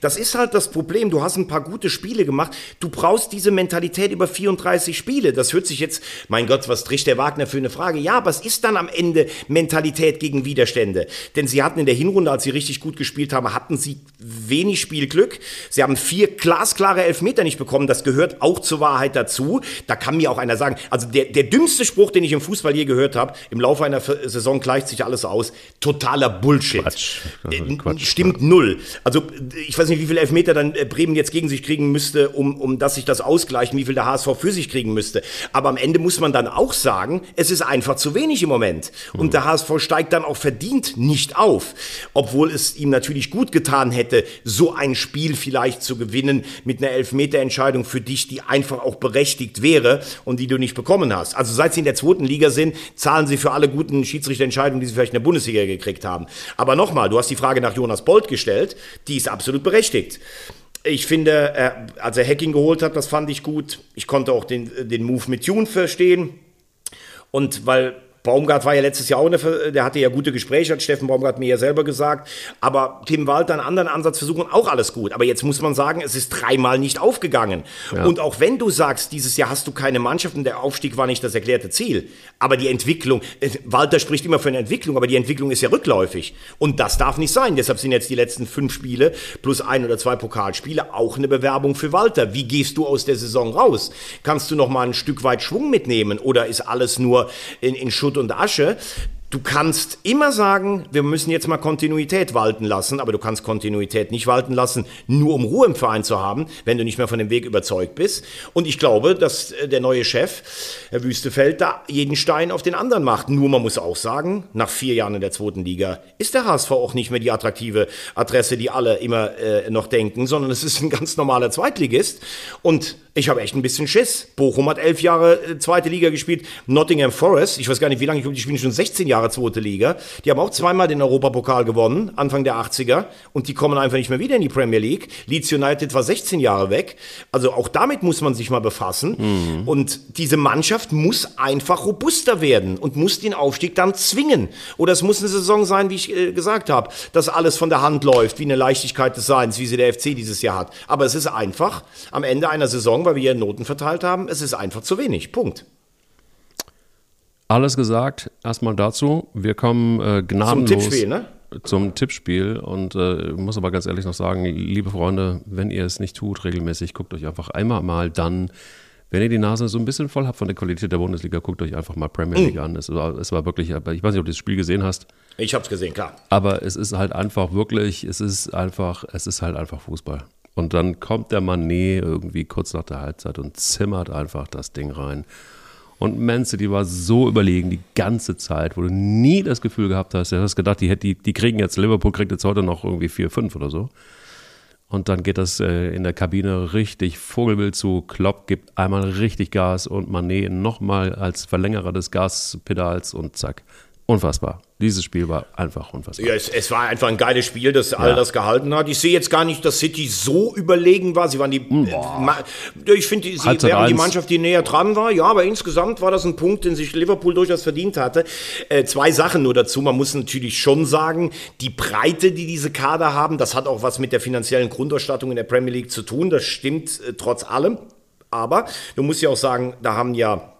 Das 0.00 0.16
ist 0.16 0.34
halt 0.34 0.54
das 0.54 0.70
Problem. 0.70 1.10
Du 1.10 1.22
hast 1.22 1.36
ein 1.36 1.48
paar 1.48 1.62
gute 1.62 1.90
Spiele 1.90 2.24
gemacht. 2.24 2.52
Du 2.80 2.88
brauchst 2.88 3.32
diese 3.32 3.50
Mentalität 3.50 4.12
über 4.12 4.28
34 4.28 4.96
Spiele. 4.96 5.32
Das 5.32 5.52
hört 5.52 5.66
sich 5.66 5.80
jetzt, 5.80 6.02
mein 6.28 6.46
Gott, 6.46 6.68
was 6.68 6.84
tricht 6.84 7.06
der 7.06 7.18
Wagner 7.18 7.46
für 7.46 7.58
eine 7.58 7.70
Frage? 7.70 7.98
Ja, 7.98 8.14
aber 8.14 8.30
es 8.30 8.40
ist 8.40 8.64
dann 8.64 8.76
am 8.76 8.88
Ende 8.88 9.26
Mentalität 9.48 10.20
gegen 10.20 10.44
Widerstände. 10.44 11.06
Denn 11.36 11.46
sie 11.46 11.62
hatten 11.62 11.80
in 11.80 11.86
der 11.86 11.94
Hinrunde, 11.94 12.30
als 12.30 12.44
sie 12.44 12.50
richtig 12.50 12.80
gut 12.80 12.96
gespielt 12.96 13.32
haben, 13.32 13.52
hatten 13.52 13.76
sie 13.76 13.98
wenig 14.18 14.80
Spielglück. 14.80 15.38
Sie 15.70 15.82
haben 15.82 15.96
vier 15.96 16.28
glasklare 16.28 17.04
Elfmeter 17.04 17.44
nicht 17.44 17.58
bekommen. 17.58 17.86
Das 17.86 18.04
gehört 18.04 18.42
auch 18.42 18.60
zur 18.60 18.80
Wahrheit 18.80 19.16
dazu. 19.16 19.60
Da 19.86 19.96
kann 19.96 20.16
mir 20.16 20.30
auch 20.30 20.38
einer 20.38 20.56
sagen, 20.56 20.76
also 20.90 21.06
der, 21.08 21.26
der 21.26 21.44
dümmste 21.44 21.84
Spruch, 21.84 22.10
den 22.10 22.24
ich 22.24 22.32
im 22.32 22.40
Fußball 22.40 22.74
je 22.74 22.84
gehört 22.84 23.16
habe, 23.16 23.34
im 23.50 23.60
Laufe 23.60 23.84
einer 23.84 24.00
Saison 24.00 24.60
gleicht 24.60 24.88
sich 24.88 25.04
alles 25.04 25.24
aus. 25.24 25.52
Totaler 25.80 26.28
Bullshit. 26.28 26.82
Quatsch. 26.82 27.20
Äh, 27.50 27.76
Quatsch. 27.76 28.04
Stimmt 28.04 28.42
null. 28.42 28.80
Also 29.04 29.22
ich 29.66 29.78
weiß 29.78 29.88
nicht, 29.88 30.00
wie 30.00 30.06
viele 30.06 30.20
Elfmeter 30.20 30.54
dann 30.54 30.74
äh, 30.74 30.84
Bremen 30.84 31.14
jetzt 31.14 31.32
gegen 31.32 31.48
sich 31.48 31.62
kriegen 31.62 31.90
müsste, 31.92 32.30
um, 32.30 32.60
um 32.60 32.78
dass 32.78 32.96
sich 32.96 33.04
das 33.04 33.20
ausgleichen, 33.20 33.78
wie 33.78 33.84
viel 33.84 33.94
der 33.94 34.06
HSV 34.06 34.28
für 34.38 34.52
sich 34.52 34.68
kriegen 34.68 34.92
müsste. 34.92 35.22
Aber 35.52 35.68
am 35.68 35.76
Ende 35.76 35.98
muss 35.98 36.20
man 36.20 36.32
dann 36.32 36.48
auch 36.48 36.72
sagen, 36.72 37.22
es 37.36 37.50
ist 37.50 37.62
einfach 37.62 37.96
zu 37.96 38.14
wenig 38.14 38.42
im 38.42 38.48
Moment. 38.48 38.92
Und 39.12 39.26
mhm. 39.26 39.30
der 39.30 39.44
HSV 39.44 39.70
steigt 39.78 40.12
dann 40.12 40.24
auch 40.24 40.36
verdient 40.36 40.96
nicht 40.96 41.36
auf. 41.36 41.74
Obwohl 42.12 42.50
es 42.50 42.76
ihm 42.76 42.90
natürlich 42.90 43.30
gut 43.30 43.52
getan 43.52 43.90
hätte, 43.90 44.24
so 44.44 44.74
ein 44.74 44.94
Spiel 44.94 45.34
vielleicht 45.36 45.82
zu 45.82 45.96
gewinnen 45.96 46.44
mit 46.64 46.82
einer 46.82 46.92
Elfmeterentscheidung 46.92 47.84
für 47.84 48.00
dich, 48.00 48.28
die 48.28 48.42
einfach 48.42 48.80
auch 48.80 48.96
berechtigt 48.96 49.62
wäre 49.62 50.02
und 50.24 50.40
die 50.40 50.46
du 50.46 50.58
nicht 50.58 50.74
bekommen 50.74 51.14
hast. 51.14 51.34
Also 51.34 51.54
seit 51.54 51.74
sie 51.74 51.80
in 51.80 51.84
der 51.84 51.94
zweiten 51.94 52.24
Liga 52.24 52.50
sind, 52.50 52.76
zahlen 52.94 53.26
sie 53.26 53.36
für 53.36 53.52
alle 53.52 53.68
guten 53.68 54.04
Schiedsrichterentscheidungen, 54.04 54.80
die 54.80 54.86
sie 54.86 54.94
vielleicht 54.94 55.12
in 55.12 55.18
der 55.18 55.24
Bundesliga 55.24 55.64
gekriegt 55.64 56.04
haben. 56.04 56.26
Aber 56.56 56.76
nochmal, 56.76 57.08
du 57.08 57.18
hast 57.18 57.30
die 57.30 57.36
Frage 57.36 57.60
nach 57.60 57.74
Jonas 57.74 58.04
Bolt 58.04 58.28
gestellt, 58.28 58.76
die 59.08 59.16
ist 59.16 59.29
absolut 59.30 59.62
berechtigt. 59.62 60.20
Ich 60.82 61.06
finde, 61.06 61.88
als 62.00 62.16
er 62.16 62.26
Hacking 62.26 62.52
geholt 62.52 62.82
hat, 62.82 62.96
das 62.96 63.06
fand 63.06 63.28
ich 63.28 63.42
gut. 63.42 63.80
Ich 63.94 64.06
konnte 64.06 64.32
auch 64.32 64.44
den, 64.44 64.70
den 64.88 65.02
Move 65.02 65.24
mit 65.28 65.44
Tune 65.44 65.66
verstehen. 65.66 66.38
Und 67.30 67.66
weil 67.66 67.96
Baumgart 68.22 68.64
war 68.64 68.74
ja 68.74 68.82
letztes 68.82 69.08
Jahr 69.08 69.20
auch, 69.20 69.26
eine, 69.26 69.38
der 69.72 69.84
hatte 69.84 69.98
ja 69.98 70.08
gute 70.08 70.30
Gespräche, 70.30 70.74
hat 70.74 70.82
Steffen 70.82 71.08
Baumgart 71.08 71.38
mir 71.38 71.48
ja 71.48 71.56
selber 71.56 71.84
gesagt. 71.84 72.28
Aber 72.60 73.02
Tim 73.06 73.26
Walter 73.26 73.54
einen 73.54 73.62
anderen 73.62 73.88
Ansatz 73.88 74.18
versuchen, 74.18 74.46
auch 74.50 74.68
alles 74.68 74.92
gut. 74.92 75.12
Aber 75.12 75.24
jetzt 75.24 75.42
muss 75.42 75.60
man 75.62 75.74
sagen, 75.74 76.02
es 76.04 76.14
ist 76.14 76.28
dreimal 76.28 76.78
nicht 76.78 77.00
aufgegangen. 77.00 77.64
Ja. 77.94 78.04
Und 78.04 78.20
auch 78.20 78.38
wenn 78.38 78.58
du 78.58 78.68
sagst, 78.70 79.12
dieses 79.12 79.36
Jahr 79.36 79.48
hast 79.48 79.66
du 79.66 79.72
keine 79.72 79.98
Mannschaft 79.98 80.34
und 80.34 80.44
der 80.44 80.60
Aufstieg 80.60 80.96
war 80.96 81.06
nicht 81.06 81.24
das 81.24 81.34
erklärte 81.34 81.70
Ziel. 81.70 82.08
Aber 82.42 82.56
die 82.56 82.68
Entwicklung, 82.68 83.20
äh, 83.40 83.50
Walter 83.66 84.00
spricht 84.00 84.24
immer 84.24 84.38
von 84.38 84.54
Entwicklung, 84.54 84.96
aber 84.96 85.06
die 85.06 85.16
Entwicklung 85.16 85.50
ist 85.50 85.60
ja 85.60 85.68
rückläufig. 85.68 86.34
Und 86.58 86.80
das 86.80 86.96
darf 86.96 87.18
nicht 87.18 87.32
sein. 87.32 87.54
Deshalb 87.54 87.78
sind 87.78 87.92
jetzt 87.92 88.08
die 88.08 88.14
letzten 88.14 88.46
fünf 88.46 88.72
Spiele 88.72 89.12
plus 89.42 89.60
ein 89.60 89.84
oder 89.84 89.98
zwei 89.98 90.16
Pokalspiele 90.16 90.94
auch 90.94 91.18
eine 91.18 91.28
Bewerbung 91.28 91.74
für 91.74 91.92
Walter. 91.92 92.32
Wie 92.32 92.44
gehst 92.44 92.78
du 92.78 92.86
aus 92.86 93.04
der 93.04 93.16
Saison 93.16 93.52
raus? 93.52 93.90
Kannst 94.22 94.50
du 94.50 94.56
noch 94.56 94.70
mal 94.70 94.86
ein 94.86 94.94
Stück 94.94 95.22
weit 95.22 95.42
Schwung 95.42 95.68
mitnehmen 95.68 96.18
oder 96.18 96.46
ist 96.46 96.62
alles 96.62 96.98
nur 96.98 97.30
in, 97.60 97.74
in 97.74 97.90
Schutt 97.90 98.16
und 98.16 98.32
Asche. 98.32 98.78
Du 99.30 99.38
kannst 99.38 99.98
immer 100.02 100.32
sagen, 100.32 100.86
wir 100.90 101.04
müssen 101.04 101.30
jetzt 101.30 101.46
mal 101.46 101.56
Kontinuität 101.56 102.34
walten 102.34 102.64
lassen, 102.64 102.98
aber 102.98 103.12
du 103.12 103.18
kannst 103.18 103.44
Kontinuität 103.44 104.10
nicht 104.10 104.26
walten 104.26 104.52
lassen, 104.54 104.86
nur 105.06 105.34
um 105.34 105.44
Ruhe 105.44 105.66
im 105.66 105.76
Verein 105.76 106.02
zu 106.02 106.18
haben, 106.18 106.46
wenn 106.64 106.78
du 106.78 106.84
nicht 106.84 106.98
mehr 106.98 107.06
von 107.06 107.20
dem 107.20 107.30
Weg 107.30 107.44
überzeugt 107.44 107.94
bist. 107.94 108.24
Und 108.54 108.66
ich 108.66 108.76
glaube, 108.76 109.14
dass 109.14 109.52
äh, 109.52 109.68
der 109.68 109.78
neue 109.78 110.04
Chef, 110.04 110.42
Herr 110.90 111.04
Wüstefeld, 111.04 111.60
da 111.60 111.80
jeden 111.86 112.16
Stein 112.16 112.50
auf 112.50 112.62
den 112.62 112.74
anderen 112.74 113.04
macht. 113.04 113.28
Nur 113.28 113.48
man 113.48 113.62
muss 113.62 113.78
auch 113.78 113.94
sagen, 113.94 114.48
nach 114.52 114.68
vier 114.68 114.94
Jahren 114.94 115.14
in 115.14 115.20
der 115.20 115.30
zweiten 115.30 115.64
Liga 115.64 116.00
ist 116.18 116.34
der 116.34 116.44
HSV 116.44 116.72
auch 116.72 116.94
nicht 116.94 117.12
mehr 117.12 117.20
die 117.20 117.30
attraktive 117.30 117.86
Adresse, 118.16 118.56
die 118.56 118.68
alle 118.68 118.96
immer 118.96 119.38
äh, 119.38 119.70
noch 119.70 119.86
denken, 119.86 120.26
sondern 120.26 120.50
es 120.50 120.64
ist 120.64 120.80
ein 120.82 120.90
ganz 120.90 121.16
normaler 121.16 121.52
Zweitligist. 121.52 122.20
Und 122.62 122.96
ich 123.14 123.28
habe 123.28 123.40
echt 123.42 123.54
ein 123.54 123.62
bisschen 123.62 123.86
Schiss. 123.86 124.26
Bochum 124.34 124.68
hat 124.68 124.78
elf 124.78 125.02
Jahre 125.02 125.34
äh, 125.44 125.58
zweite 125.58 125.88
Liga 125.88 126.10
gespielt. 126.10 126.46
Nottingham 126.66 127.12
Forest, 127.12 127.60
ich 127.60 127.68
weiß 127.68 127.78
gar 127.78 127.88
nicht, 127.88 128.00
wie 128.00 128.06
lange, 128.06 128.18
ich 128.18 128.24
glaube, 128.24 128.34
die 128.34 128.40
spielen 128.40 128.58
schon 128.58 128.72
16 128.72 129.06
Jahre 129.06 129.19
zweite 129.28 129.60
Liga. 129.60 129.96
Die 130.24 130.30
haben 130.30 130.38
auch 130.38 130.50
zweimal 130.50 130.88
den 130.88 131.02
Europapokal 131.02 131.64
gewonnen, 131.64 132.12
Anfang 132.16 132.44
der 132.44 132.54
80er. 132.54 133.06
Und 133.32 133.48
die 133.48 133.54
kommen 133.54 133.76
einfach 133.76 133.98
nicht 133.98 134.08
mehr 134.08 134.18
wieder 134.18 134.36
in 134.36 134.42
die 134.42 134.48
Premier 134.48 134.78
League. 134.78 135.08
Leeds 135.26 135.52
United 135.52 135.92
war 135.92 136.02
16 136.02 136.40
Jahre 136.40 136.70
weg. 136.70 136.96
Also 137.32 137.52
auch 137.52 137.68
damit 137.68 138.02
muss 138.02 138.20
man 138.20 138.34
sich 138.34 138.50
mal 138.50 138.60
befassen. 138.60 139.16
Mhm. 139.18 139.68
Und 139.68 140.18
diese 140.18 140.36
Mannschaft 140.36 140.92
muss 140.92 141.36
einfach 141.38 141.84
robuster 141.84 142.40
werden 142.40 142.78
und 142.78 142.96
muss 142.96 143.20
den 143.20 143.34
Aufstieg 143.34 143.74
dann 143.74 143.94
zwingen. 143.94 144.48
Oder 144.78 144.92
es 144.92 145.02
muss 145.02 145.18
eine 145.20 145.28
Saison 145.28 145.64
sein, 145.64 145.90
wie 145.90 145.96
ich 145.96 146.16
äh, 146.16 146.32
gesagt 146.32 146.70
habe, 146.70 146.90
dass 147.12 147.28
alles 147.28 147.56
von 147.56 147.68
der 147.68 147.82
Hand 147.82 148.04
läuft, 148.04 148.38
wie 148.38 148.44
eine 148.44 148.56
Leichtigkeit 148.56 149.16
des 149.16 149.26
Seins, 149.26 149.58
wie 149.58 149.66
sie 149.66 149.76
der 149.76 149.92
FC 149.92 150.16
dieses 150.16 150.42
Jahr 150.42 150.58
hat. 150.58 150.72
Aber 150.86 151.04
es 151.04 151.14
ist 151.14 151.26
einfach 151.26 151.82
am 152.10 152.24
Ende 152.24 152.48
einer 152.48 152.68
Saison, 152.68 153.04
weil 153.04 153.16
wir 153.16 153.22
hier 153.22 153.34
Noten 153.34 153.64
verteilt 153.64 154.04
haben. 154.04 154.28
Es 154.28 154.40
ist 154.40 154.54
einfach 154.54 154.82
zu 154.82 154.98
wenig. 154.98 155.32
Punkt. 155.32 155.64
Alles 157.50 157.76
gesagt, 157.76 158.30
erstmal 158.44 158.76
dazu. 158.76 159.26
Wir 159.34 159.54
kommen 159.54 160.00
äh, 160.00 160.22
gnadenlos 160.22 160.70
zum 160.70 160.78
Tippspiel, 160.78 161.08
ne? 161.08 161.24
Zum 161.64 161.94
Tippspiel 161.96 162.56
und 162.58 162.94
äh, 162.94 163.32
muss 163.32 163.56
aber 163.56 163.72
ganz 163.72 163.86
ehrlich 163.86 164.04
noch 164.04 164.14
sagen, 164.14 164.44
liebe 164.44 164.90
Freunde, 164.90 165.40
wenn 165.46 165.72
ihr 165.72 165.84
es 165.84 165.98
nicht 165.98 166.14
tut 166.14 166.44
regelmäßig, 166.44 166.94
guckt 166.94 167.12
euch 167.12 167.26
einfach 167.26 167.48
einmal 167.48 167.82
mal 167.82 168.08
dann, 168.08 168.52
wenn 169.10 169.22
ihr 169.22 169.28
die 169.28 169.38
Nase 169.38 169.66
so 169.66 169.80
ein 169.80 169.84
bisschen 169.84 170.08
voll 170.08 170.28
habt 170.28 170.38
von 170.38 170.46
der 170.46 170.54
Qualität 170.54 170.92
der 170.92 170.98
Bundesliga, 170.98 171.40
guckt 171.40 171.60
euch 171.60 171.74
einfach 171.74 171.96
mal 171.96 172.06
Premier 172.06 172.38
League 172.38 172.54
mm. 172.54 172.60
an. 172.60 172.76
Es 172.76 172.88
war, 172.88 173.18
es 173.18 173.32
war 173.32 173.44
wirklich, 173.44 173.70
ich 173.70 173.74
weiß 173.74 173.90
nicht, 173.90 174.20
ob 174.20 174.26
du 174.26 174.30
das 174.30 174.36
Spiel 174.36 174.54
gesehen 174.54 174.84
hast. 174.84 175.08
Ich 175.36 175.52
habe 175.52 175.64
es 175.64 175.68
gesehen, 175.68 175.92
klar. 175.92 176.14
Aber 176.28 176.62
es 176.62 176.76
ist 176.76 176.92
halt 176.92 177.12
einfach 177.12 177.52
wirklich, 177.52 178.04
es 178.04 178.20
ist 178.20 178.54
einfach, 178.54 179.02
es 179.12 179.26
ist 179.26 179.42
halt 179.42 179.56
einfach 179.56 179.80
Fußball. 179.80 180.22
Und 180.54 180.72
dann 180.72 181.00
kommt 181.00 181.32
der 181.32 181.40
Manet 181.40 182.04
irgendwie 182.04 182.44
kurz 182.44 182.74
nach 182.74 182.84
der 182.84 183.00
Halbzeit 183.00 183.40
und 183.40 183.56
zimmert 183.56 184.08
einfach 184.08 184.46
das 184.46 184.72
Ding 184.72 184.92
rein. 184.92 185.24
Und 186.00 186.18
Man 186.18 186.46
City 186.46 186.70
war 186.70 186.86
so 186.86 187.28
überlegen 187.28 187.68
die 187.68 187.80
ganze 187.94 188.38
Zeit, 188.38 188.78
wo 188.78 188.80
du 188.80 188.88
nie 188.88 189.42
das 189.42 189.60
Gefühl 189.60 189.88
gehabt 189.88 190.14
hast, 190.14 190.32
du 190.32 190.40
hast 190.40 190.56
gedacht, 190.56 190.80
die, 190.80 190.98
die, 190.98 191.14
die 191.14 191.34
kriegen 191.34 191.58
jetzt, 191.58 191.76
Liverpool 191.76 192.10
kriegt 192.10 192.32
jetzt 192.32 192.44
heute 192.46 192.62
noch 192.62 192.84
irgendwie 192.84 193.08
4-5 193.08 193.54
oder 193.54 193.68
so. 193.68 193.90
Und 194.88 195.10
dann 195.10 195.22
geht 195.22 195.36
das 195.36 195.60
äh, 195.60 195.94
in 195.94 196.02
der 196.02 196.14
Kabine 196.14 196.72
richtig 196.72 197.18
Vogelwild 197.18 197.76
zu. 197.76 198.00
Klopp 198.00 198.46
gibt 198.46 198.78
einmal 198.78 199.02
richtig 199.10 199.50
Gas 199.50 199.86
und 199.86 200.10
Manet 200.10 200.50
nochmal 200.50 201.14
als 201.14 201.44
Verlängerer 201.44 201.92
des 201.92 202.10
Gaspedals 202.10 203.12
und 203.12 203.36
zack. 203.36 203.62
Unfassbar. 204.10 204.60
Dieses 204.80 205.04
Spiel 205.04 205.28
war 205.28 205.46
einfach 205.56 205.92
unfassbar. 205.92 206.26
Ja, 206.26 206.34
es, 206.34 206.48
es 206.48 206.70
war 206.70 206.88
einfach 206.88 207.08
ein 207.08 207.16
geiles 207.16 207.44
Spiel, 207.46 207.72
das 207.72 207.92
all 207.94 208.14
das 208.14 208.32
gehalten 208.32 208.74
hat. 208.74 208.88
Ich 208.88 208.98
sehe 208.98 209.12
jetzt 209.12 209.30
gar 209.30 209.44
nicht, 209.44 209.64
dass 209.64 209.78
City 209.78 210.08
so 210.08 210.54
überlegen 210.56 211.14
war. 211.16 211.28
Sie 211.28 211.38
waren 211.38 211.50
die. 211.50 211.58
Äh, 211.58 211.96
ma- 212.18 212.38
ich 212.86 213.06
finde, 213.06 213.28
sie 213.28 213.38
Halbzeit 213.40 213.70
wären 213.70 213.88
die. 213.88 213.94
Mannschaft, 213.94 214.30
die 214.30 214.38
näher 214.38 214.62
dran 214.62 214.96
war. 214.96 215.10
Ja, 215.10 215.24
aber 215.24 215.44
insgesamt 215.44 216.00
war 216.00 216.10
das 216.10 216.24
ein 216.24 216.36
Punkt, 216.36 216.64
den 216.64 216.76
sich 216.76 216.94
Liverpool 216.94 217.34
durchaus 217.34 217.62
verdient 217.62 217.96
hatte. 217.96 218.24
Äh, 218.68 218.84
zwei 218.84 219.10
Sachen 219.12 219.42
nur 219.42 219.54
dazu. 219.54 219.82
Man 219.82 219.96
muss 219.96 220.14
natürlich 220.14 220.58
schon 220.58 220.86
sagen, 220.86 221.30
die 221.60 221.70
Breite, 221.70 222.32
die 222.32 222.46
diese 222.46 222.70
Kader 222.70 223.14
haben, 223.14 223.38
das 223.38 223.54
hat 223.54 223.66
auch 223.68 223.82
was 223.82 223.98
mit 223.98 224.12
der 224.12 224.20
finanziellen 224.20 224.70
Grundausstattung 224.70 225.30
in 225.30 225.36
der 225.36 225.44
Premier 225.44 225.72
League 225.72 225.90
zu 225.90 226.02
tun. 226.02 226.30
Das 226.30 226.44
stimmt 226.44 227.00
äh, 227.06 227.12
trotz 227.12 227.44
allem. 227.44 227.78
Aber 228.30 228.66
du 228.96 229.02
musst 229.02 229.20
ja 229.22 229.28
auch 229.28 229.36
sagen, 229.36 229.74
da 229.82 229.94
haben 229.94 230.14
ja 230.14 230.52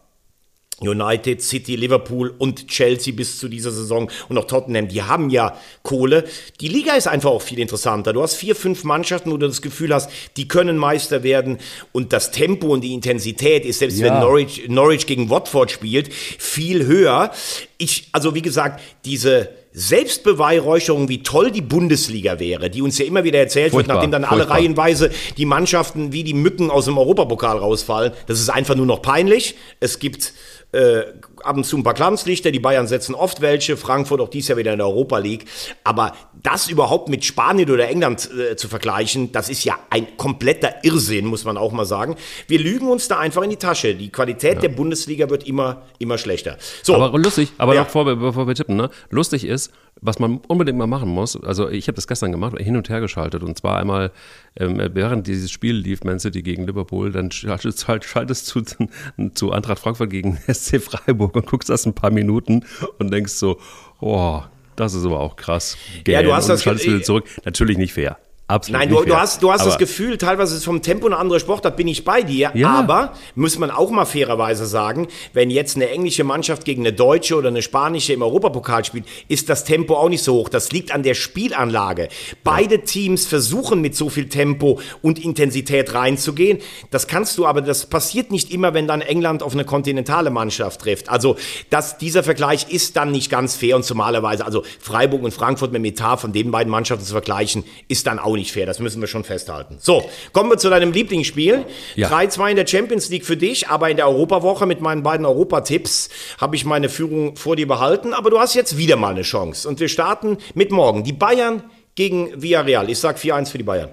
United, 0.80 1.42
City, 1.42 1.76
Liverpool 1.76 2.34
und 2.38 2.68
Chelsea 2.68 3.12
bis 3.14 3.38
zu 3.38 3.48
dieser 3.48 3.70
Saison 3.70 4.10
und 4.28 4.38
auch 4.38 4.46
Tottenham, 4.46 4.88
die 4.88 5.02
haben 5.02 5.30
ja 5.30 5.56
Kohle. 5.82 6.24
Die 6.60 6.68
Liga 6.68 6.94
ist 6.94 7.06
einfach 7.06 7.30
auch 7.30 7.42
viel 7.42 7.58
interessanter. 7.58 8.12
Du 8.12 8.22
hast 8.22 8.34
vier, 8.34 8.56
fünf 8.56 8.84
Mannschaften, 8.84 9.30
wo 9.30 9.36
du 9.36 9.46
das 9.46 9.62
Gefühl 9.62 9.94
hast, 9.94 10.10
die 10.36 10.48
können 10.48 10.78
Meister 10.78 11.22
werden 11.22 11.58
und 11.92 12.12
das 12.12 12.30
Tempo 12.30 12.68
und 12.68 12.82
die 12.82 12.94
Intensität 12.94 13.64
ist, 13.64 13.80
selbst 13.80 14.00
wenn 14.00 14.14
Norwich, 14.20 14.68
Norwich 14.68 15.06
gegen 15.06 15.30
Watford 15.30 15.70
spielt, 15.70 16.12
viel 16.12 16.86
höher. 16.86 17.30
Ich, 17.78 18.08
also 18.12 18.34
wie 18.34 18.42
gesagt, 18.42 18.80
diese 19.04 19.50
Selbstbeweihräucherung, 19.72 21.08
wie 21.08 21.22
toll 21.22 21.52
die 21.52 21.60
Bundesliga 21.60 22.40
wäre, 22.40 22.70
die 22.70 22.82
uns 22.82 22.98
ja 22.98 23.04
immer 23.04 23.22
wieder 23.22 23.38
erzählt 23.38 23.70
Furchtbar, 23.70 23.96
wird, 23.96 23.96
nachdem 23.96 24.10
dann 24.10 24.24
alle 24.24 24.40
furchtbar. 24.42 24.58
reihenweise 24.58 25.10
die 25.36 25.46
Mannschaften 25.46 26.12
wie 26.12 26.24
die 26.24 26.34
Mücken 26.34 26.70
aus 26.70 26.86
dem 26.86 26.98
Europapokal 26.98 27.56
rausfallen. 27.58 28.12
Das 28.26 28.40
ist 28.40 28.48
einfach 28.48 28.74
nur 28.74 28.86
noch 28.86 29.00
peinlich. 29.00 29.54
Es 29.78 30.00
gibt 30.00 30.32
äh, 30.72 31.02
ab 31.42 31.56
und 31.56 31.64
zu 31.64 31.76
ein 31.76 31.82
paar 31.82 31.94
Glanzlichter, 31.94 32.50
die 32.50 32.60
Bayern 32.60 32.86
setzen 32.86 33.14
oft 33.14 33.40
welche, 33.40 33.76
Frankfurt 33.76 34.20
auch 34.20 34.28
dies 34.28 34.48
Jahr 34.48 34.58
wieder 34.58 34.72
in 34.72 34.78
der 34.78 34.86
Europa 34.86 35.18
League. 35.18 35.46
Aber 35.84 36.14
das 36.42 36.68
überhaupt 36.68 37.08
mit 37.08 37.24
Spanien 37.24 37.70
oder 37.70 37.88
England 37.88 38.30
äh, 38.32 38.56
zu 38.56 38.68
vergleichen, 38.68 39.32
das 39.32 39.48
ist 39.48 39.64
ja 39.64 39.78
ein 39.90 40.16
kompletter 40.16 40.84
Irrsinn, 40.84 41.26
muss 41.26 41.44
man 41.44 41.56
auch 41.56 41.72
mal 41.72 41.84
sagen. 41.84 42.16
Wir 42.46 42.58
lügen 42.58 42.88
uns 42.88 43.08
da 43.08 43.18
einfach 43.18 43.42
in 43.42 43.50
die 43.50 43.56
Tasche. 43.56 43.94
Die 43.94 44.10
Qualität 44.10 44.62
der 44.62 44.68
Bundesliga 44.70 45.28
wird 45.30 45.46
immer, 45.46 45.82
immer 45.98 46.18
schlechter. 46.18 46.56
So, 46.82 46.94
Aber 46.94 47.18
lustig, 47.18 47.52
aber 47.58 47.74
Ja. 47.74 47.82
noch 47.82 47.90
vor, 47.90 48.04
bevor 48.04 48.46
wir 48.46 48.54
tippen, 48.54 48.76
ne? 48.76 48.90
Lustig 49.10 49.44
ist, 49.44 49.72
was 50.00 50.18
man 50.18 50.40
unbedingt 50.48 50.78
mal 50.78 50.86
machen 50.86 51.08
muss, 51.10 51.36
also 51.42 51.68
ich 51.68 51.86
habe 51.88 51.96
das 51.96 52.06
gestern 52.06 52.30
gemacht, 52.32 52.56
hin 52.58 52.76
und 52.76 52.88
her 52.88 53.00
geschaltet 53.00 53.42
und 53.42 53.58
zwar 53.58 53.76
einmal, 53.78 54.12
ähm, 54.56 54.80
während 54.94 55.26
dieses 55.26 55.50
Spiel 55.50 55.74
lief, 55.76 56.04
Man 56.04 56.20
City 56.20 56.42
gegen 56.42 56.66
Liverpool, 56.66 57.12
dann 57.12 57.30
schaltest, 57.30 57.86
halt, 57.88 58.04
schaltest 58.04 58.54
du 58.54 58.60
zu, 58.62 58.88
zu 59.34 59.52
Eintracht 59.52 59.78
Frankfurt 59.80 60.10
gegen 60.10 60.38
SC 60.52 60.80
Freiburg 60.80 61.36
und 61.36 61.46
guckst 61.46 61.68
das 61.68 61.84
ein 61.86 61.94
paar 61.94 62.10
Minuten 62.10 62.64
und 62.98 63.12
denkst 63.12 63.32
so, 63.32 63.58
oh, 64.00 64.42
das 64.80 64.94
ist 64.94 65.04
aber 65.04 65.20
auch 65.20 65.36
krass. 65.36 65.76
Ja, 66.06 66.22
du 66.22 66.32
hast 66.34 66.44
und 66.44 66.50
das 66.50 66.62
schaltest 66.64 66.86
wieder 66.86 67.02
zurück. 67.02 67.26
Natürlich 67.44 67.78
nicht 67.78 67.92
fair. 67.92 68.18
Absolut 68.50 68.80
Nein, 68.80 68.88
du, 68.88 69.04
du 69.04 69.16
hast, 69.16 69.42
du 69.44 69.52
hast 69.52 69.64
das 69.64 69.78
Gefühl, 69.78 70.18
teilweise 70.18 70.56
ist 70.56 70.64
vom 70.64 70.82
Tempo 70.82 71.06
eine 71.06 71.16
andere 71.16 71.38
Sportart, 71.38 71.76
bin 71.76 71.86
ich 71.86 72.04
bei 72.04 72.22
dir. 72.22 72.50
Ja. 72.54 72.70
Aber, 72.70 73.12
muss 73.36 73.58
man 73.58 73.70
auch 73.70 73.90
mal 73.90 74.04
fairerweise 74.04 74.66
sagen, 74.66 75.06
wenn 75.32 75.50
jetzt 75.50 75.76
eine 75.76 75.88
englische 75.88 76.24
Mannschaft 76.24 76.64
gegen 76.64 76.82
eine 76.82 76.92
deutsche 76.92 77.36
oder 77.36 77.46
eine 77.48 77.62
spanische 77.62 78.12
im 78.12 78.22
Europapokal 78.22 78.84
spielt, 78.84 79.04
ist 79.28 79.48
das 79.48 79.62
Tempo 79.62 79.94
auch 79.94 80.08
nicht 80.08 80.24
so 80.24 80.34
hoch. 80.34 80.48
Das 80.48 80.72
liegt 80.72 80.92
an 80.92 81.04
der 81.04 81.14
Spielanlage. 81.14 82.08
Beide 82.42 82.82
Teams 82.82 83.24
versuchen 83.26 83.80
mit 83.80 83.94
so 83.94 84.08
viel 84.08 84.28
Tempo 84.28 84.80
und 85.00 85.24
Intensität 85.24 85.94
reinzugehen. 85.94 86.58
Das 86.90 87.06
kannst 87.06 87.38
du, 87.38 87.46
aber 87.46 87.60
das 87.60 87.86
passiert 87.86 88.32
nicht 88.32 88.52
immer, 88.52 88.74
wenn 88.74 88.88
dann 88.88 89.00
England 89.00 89.44
auf 89.44 89.52
eine 89.52 89.64
kontinentale 89.64 90.30
Mannschaft 90.30 90.80
trifft. 90.80 91.08
Also, 91.08 91.36
das, 91.70 91.98
dieser 91.98 92.24
Vergleich 92.24 92.68
ist 92.68 92.96
dann 92.96 93.12
nicht 93.12 93.30
ganz 93.30 93.54
fair 93.54 93.76
und 93.76 93.84
zumalerweise, 93.84 94.44
also 94.44 94.64
Freiburg 94.80 95.22
und 95.22 95.32
Frankfurt 95.32 95.70
mit 95.70 95.82
Metar 95.82 96.18
von 96.18 96.32
den 96.32 96.50
beiden 96.50 96.70
Mannschaften 96.72 97.04
zu 97.04 97.12
vergleichen, 97.12 97.62
ist 97.86 98.08
dann 98.08 98.18
auch 98.18 98.34
nicht 98.34 98.39
fair. 98.48 98.66
Das 98.66 98.78
müssen 98.78 99.00
wir 99.00 99.08
schon 99.08 99.24
festhalten. 99.24 99.76
So, 99.80 100.08
kommen 100.32 100.50
wir 100.50 100.58
zu 100.58 100.70
deinem 100.70 100.92
Lieblingsspiel. 100.92 101.64
Ja. 101.96 102.08
3-2 102.08 102.50
in 102.50 102.56
der 102.56 102.66
Champions 102.66 103.08
League 103.10 103.24
für 103.24 103.36
dich, 103.36 103.68
aber 103.68 103.90
in 103.90 103.96
der 103.96 104.08
Europawoche 104.08 104.66
mit 104.66 104.80
meinen 104.80 105.02
beiden 105.02 105.26
Europatipps 105.26 106.08
habe 106.40 106.56
ich 106.56 106.64
meine 106.64 106.88
Führung 106.88 107.36
vor 107.36 107.56
dir 107.56 107.66
behalten. 107.68 108.14
Aber 108.14 108.30
du 108.30 108.38
hast 108.38 108.54
jetzt 108.54 108.76
wieder 108.76 108.96
mal 108.96 109.10
eine 109.10 109.22
Chance. 109.22 109.68
Und 109.68 109.80
wir 109.80 109.88
starten 109.88 110.38
mit 110.54 110.70
morgen. 110.70 111.04
Die 111.04 111.12
Bayern 111.12 111.62
gegen 111.94 112.40
Villarreal. 112.40 112.88
Ich 112.88 112.98
sag 112.98 113.16
4-1 113.18 113.50
für 113.50 113.58
die 113.58 113.64
Bayern. 113.64 113.90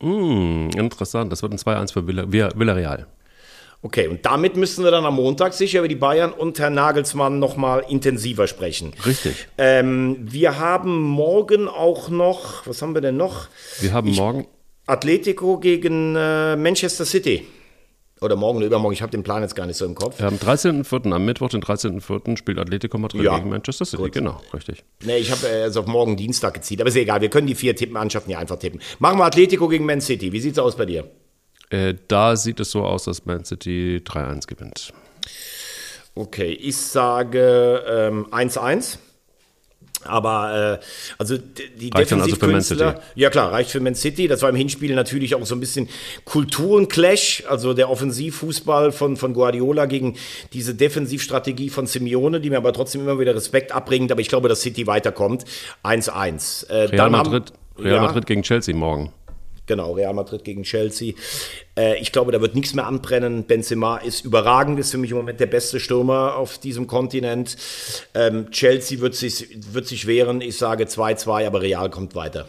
Hm, 0.00 0.70
interessant, 0.76 1.30
das 1.30 1.42
wird 1.42 1.52
ein 1.52 1.58
2-1 1.58 1.92
für 1.92 2.06
Villa, 2.06 2.24
Villa- 2.30 2.52
Villarreal. 2.56 3.06
Okay, 3.84 4.06
und 4.06 4.24
damit 4.24 4.56
müssen 4.56 4.84
wir 4.84 4.92
dann 4.92 5.04
am 5.04 5.16
Montag 5.16 5.54
sicher 5.54 5.80
über 5.80 5.88
die 5.88 5.96
Bayern 5.96 6.32
und 6.32 6.58
Herrn 6.60 6.74
Nagelsmann 6.74 7.40
nochmal 7.40 7.84
intensiver 7.88 8.46
sprechen. 8.46 8.92
Richtig. 9.04 9.48
Ähm, 9.58 10.18
wir 10.20 10.58
haben 10.60 11.00
morgen 11.02 11.66
auch 11.66 12.08
noch, 12.08 12.64
was 12.66 12.80
haben 12.80 12.94
wir 12.94 13.00
denn 13.00 13.16
noch? 13.16 13.48
Wir 13.80 13.92
haben 13.92 14.12
morgen, 14.14 14.46
Atletico 14.86 15.58
gegen 15.58 16.14
äh, 16.16 16.54
Manchester 16.56 17.04
City. 17.04 17.44
Oder 18.20 18.36
morgen 18.36 18.58
oder 18.58 18.66
übermorgen, 18.66 18.92
ich 18.94 19.02
habe 19.02 19.10
den 19.10 19.24
Plan 19.24 19.42
jetzt 19.42 19.56
gar 19.56 19.66
nicht 19.66 19.76
so 19.76 19.84
im 19.84 19.96
Kopf. 19.96 20.22
am 20.22 20.36
13.04., 20.36 21.12
am 21.12 21.24
Mittwoch, 21.24 21.48
den 21.48 21.60
13.04. 21.60 22.36
spielt 22.36 22.58
Atletico 22.60 22.96
Madrid 22.98 23.22
Ja. 23.24 23.36
gegen 23.36 23.50
Manchester 23.50 23.84
City. 23.84 24.00
Gut. 24.00 24.12
Genau, 24.12 24.40
richtig. 24.54 24.84
Nee, 25.04 25.16
ich 25.16 25.32
habe 25.32 25.48
äh, 25.48 25.62
also 25.64 25.80
auf 25.80 25.86
morgen 25.88 26.16
Dienstag 26.16 26.54
gezielt, 26.54 26.80
aber 26.80 26.88
ist 26.88 26.94
egal, 26.94 27.20
wir 27.20 27.30
können 27.30 27.48
die 27.48 27.56
vier 27.56 27.74
Tippenmannschaften 27.74 28.30
ja 28.30 28.38
einfach 28.38 28.60
tippen. 28.60 28.80
Machen 29.00 29.18
wir 29.18 29.24
Atletico 29.24 29.66
gegen 29.66 29.86
Man 29.86 30.00
City. 30.00 30.30
Wie 30.32 30.38
sieht's 30.38 30.60
aus 30.60 30.76
bei 30.76 30.86
dir? 30.86 31.10
Äh, 31.72 31.94
da 32.08 32.36
sieht 32.36 32.60
es 32.60 32.70
so 32.70 32.84
aus, 32.84 33.04
dass 33.04 33.24
Man 33.24 33.44
City 33.44 34.02
3-1 34.04 34.46
gewinnt. 34.46 34.92
Okay, 36.14 36.52
ich 36.52 36.76
sage 36.76 37.82
ähm, 37.88 38.26
1-1. 38.30 38.98
Aber 40.04 40.78
äh, 40.82 40.84
also 41.16 41.38
die 41.38 41.90
Reicht 41.94 42.10
dann 42.10 42.20
also 42.20 42.34
für 42.34 42.46
Man 42.46 42.56
Defensivkünstler, 42.56 42.92
City? 42.94 43.02
ja 43.14 43.30
klar, 43.30 43.52
reicht 43.52 43.70
für 43.70 43.78
Man 43.80 43.94
City. 43.94 44.26
Das 44.26 44.42
war 44.42 44.50
im 44.50 44.56
Hinspiel 44.56 44.94
natürlich 44.96 45.34
auch 45.36 45.46
so 45.46 45.54
ein 45.54 45.60
bisschen 45.60 45.88
Kulturenclash, 46.24 47.44
also 47.48 47.72
der 47.72 47.88
Offensivfußball 47.88 48.90
von, 48.90 49.16
von 49.16 49.32
Guardiola 49.32 49.86
gegen 49.86 50.16
diese 50.52 50.74
Defensivstrategie 50.74 51.70
von 51.70 51.86
Simeone, 51.86 52.40
die 52.40 52.50
mir 52.50 52.56
aber 52.56 52.72
trotzdem 52.72 53.02
immer 53.02 53.18
wieder 53.20 53.34
Respekt 53.34 53.70
abbringt. 53.72 54.10
Aber 54.10 54.20
ich 54.20 54.28
glaube, 54.28 54.48
dass 54.48 54.60
City 54.60 54.86
weiterkommt. 54.88 55.44
1-1. 55.84 56.66
Äh, 56.68 56.72
Real, 56.74 56.88
dann 56.88 57.16
haben- 57.16 57.30
Madrid, 57.30 57.52
Real 57.78 57.94
Ja. 57.96 58.02
Madrid 58.02 58.26
gegen 58.26 58.42
Chelsea 58.42 58.74
morgen. 58.74 59.12
Genau, 59.66 59.92
Real 59.92 60.12
Madrid 60.12 60.42
gegen 60.42 60.64
Chelsea. 60.64 61.14
Äh, 61.76 62.00
ich 62.00 62.12
glaube, 62.12 62.32
da 62.32 62.40
wird 62.40 62.54
nichts 62.54 62.74
mehr 62.74 62.86
anbrennen. 62.86 63.44
Benzema 63.44 63.98
ist 63.98 64.24
überragend, 64.24 64.78
ist 64.78 64.90
für 64.90 64.98
mich 64.98 65.10
im 65.10 65.16
Moment 65.16 65.40
der 65.40 65.46
beste 65.46 65.80
Stürmer 65.80 66.36
auf 66.36 66.58
diesem 66.58 66.86
Kontinent. 66.86 67.56
Ähm, 68.14 68.50
Chelsea 68.50 69.00
wird 69.00 69.14
sich, 69.14 69.48
wird 69.72 69.86
sich 69.86 70.06
wehren. 70.06 70.40
Ich 70.40 70.58
sage 70.58 70.84
2-2, 70.84 71.46
aber 71.46 71.62
Real 71.62 71.90
kommt 71.90 72.14
weiter. 72.14 72.48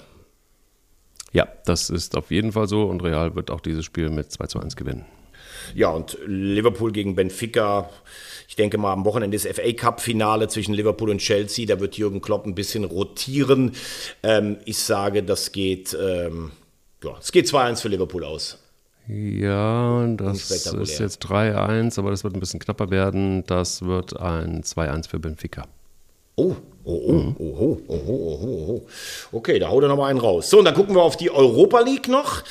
Ja, 1.31 1.47
das 1.65 1.89
ist 1.89 2.15
auf 2.15 2.29
jeden 2.29 2.51
Fall 2.51 2.67
so 2.67 2.83
und 2.83 3.01
Real 3.01 3.35
wird 3.35 3.49
auch 3.49 3.61
dieses 3.61 3.85
Spiel 3.85 4.09
mit 4.09 4.31
2 4.31 4.47
zu 4.47 4.59
1 4.59 4.75
gewinnen. 4.75 5.05
Ja, 5.73 5.89
und 5.89 6.17
Liverpool 6.25 6.91
gegen 6.91 7.15
Benfica. 7.15 7.89
Ich 8.47 8.55
denke 8.55 8.77
mal, 8.77 8.93
am 8.93 9.05
Wochenende 9.05 9.35
ist 9.35 9.47
FA 9.47 9.71
Cup-Finale 9.71 10.47
zwischen 10.47 10.73
Liverpool 10.73 11.09
und 11.09 11.19
Chelsea. 11.19 11.65
Da 11.65 11.79
wird 11.79 11.97
Jürgen 11.97 12.21
Klopp 12.21 12.45
ein 12.45 12.53
bisschen 12.53 12.83
rotieren. 12.83 13.71
Ähm, 14.21 14.57
ich 14.65 14.77
sage, 14.77 15.23
das 15.23 15.51
geht, 15.51 15.97
ähm, 15.99 16.51
ja, 17.03 17.17
es 17.19 17.31
geht 17.31 17.47
2-1 17.47 17.81
für 17.81 17.87
Liverpool 17.87 18.23
aus. 18.23 18.62
Ja, 19.07 20.07
das 20.07 20.49
ist 20.49 20.99
jetzt 20.99 21.25
3-1, 21.25 21.99
aber 21.99 22.11
das 22.11 22.23
wird 22.23 22.35
ein 22.35 22.39
bisschen 22.39 22.59
knapper 22.59 22.89
werden. 22.89 23.43
Das 23.47 23.83
wird 23.83 24.19
ein 24.19 24.63
2-1 24.63 25.09
für 25.09 25.19
Benfica. 25.19 25.65
Oh, 26.35 26.55
oh, 26.83 27.01
oh, 27.05 27.11
mhm. 27.11 27.35
oh, 27.37 27.43
oh, 27.43 27.81
oh, 27.87 27.95
oh, 27.95 28.05
oh. 28.07 28.39
oh, 28.41 28.87
oh. 29.31 29.37
Okay, 29.37 29.59
da 29.59 29.69
haut 29.69 29.83
er 29.83 29.89
nochmal 29.89 30.09
einen 30.09 30.19
raus. 30.19 30.49
So, 30.49 30.59
und 30.59 30.65
dann 30.65 30.73
gucken 30.73 30.95
wir 30.95 31.03
auf 31.03 31.17
die 31.17 31.29
Europa 31.29 31.81
League 31.81 32.07
noch. 32.07 32.43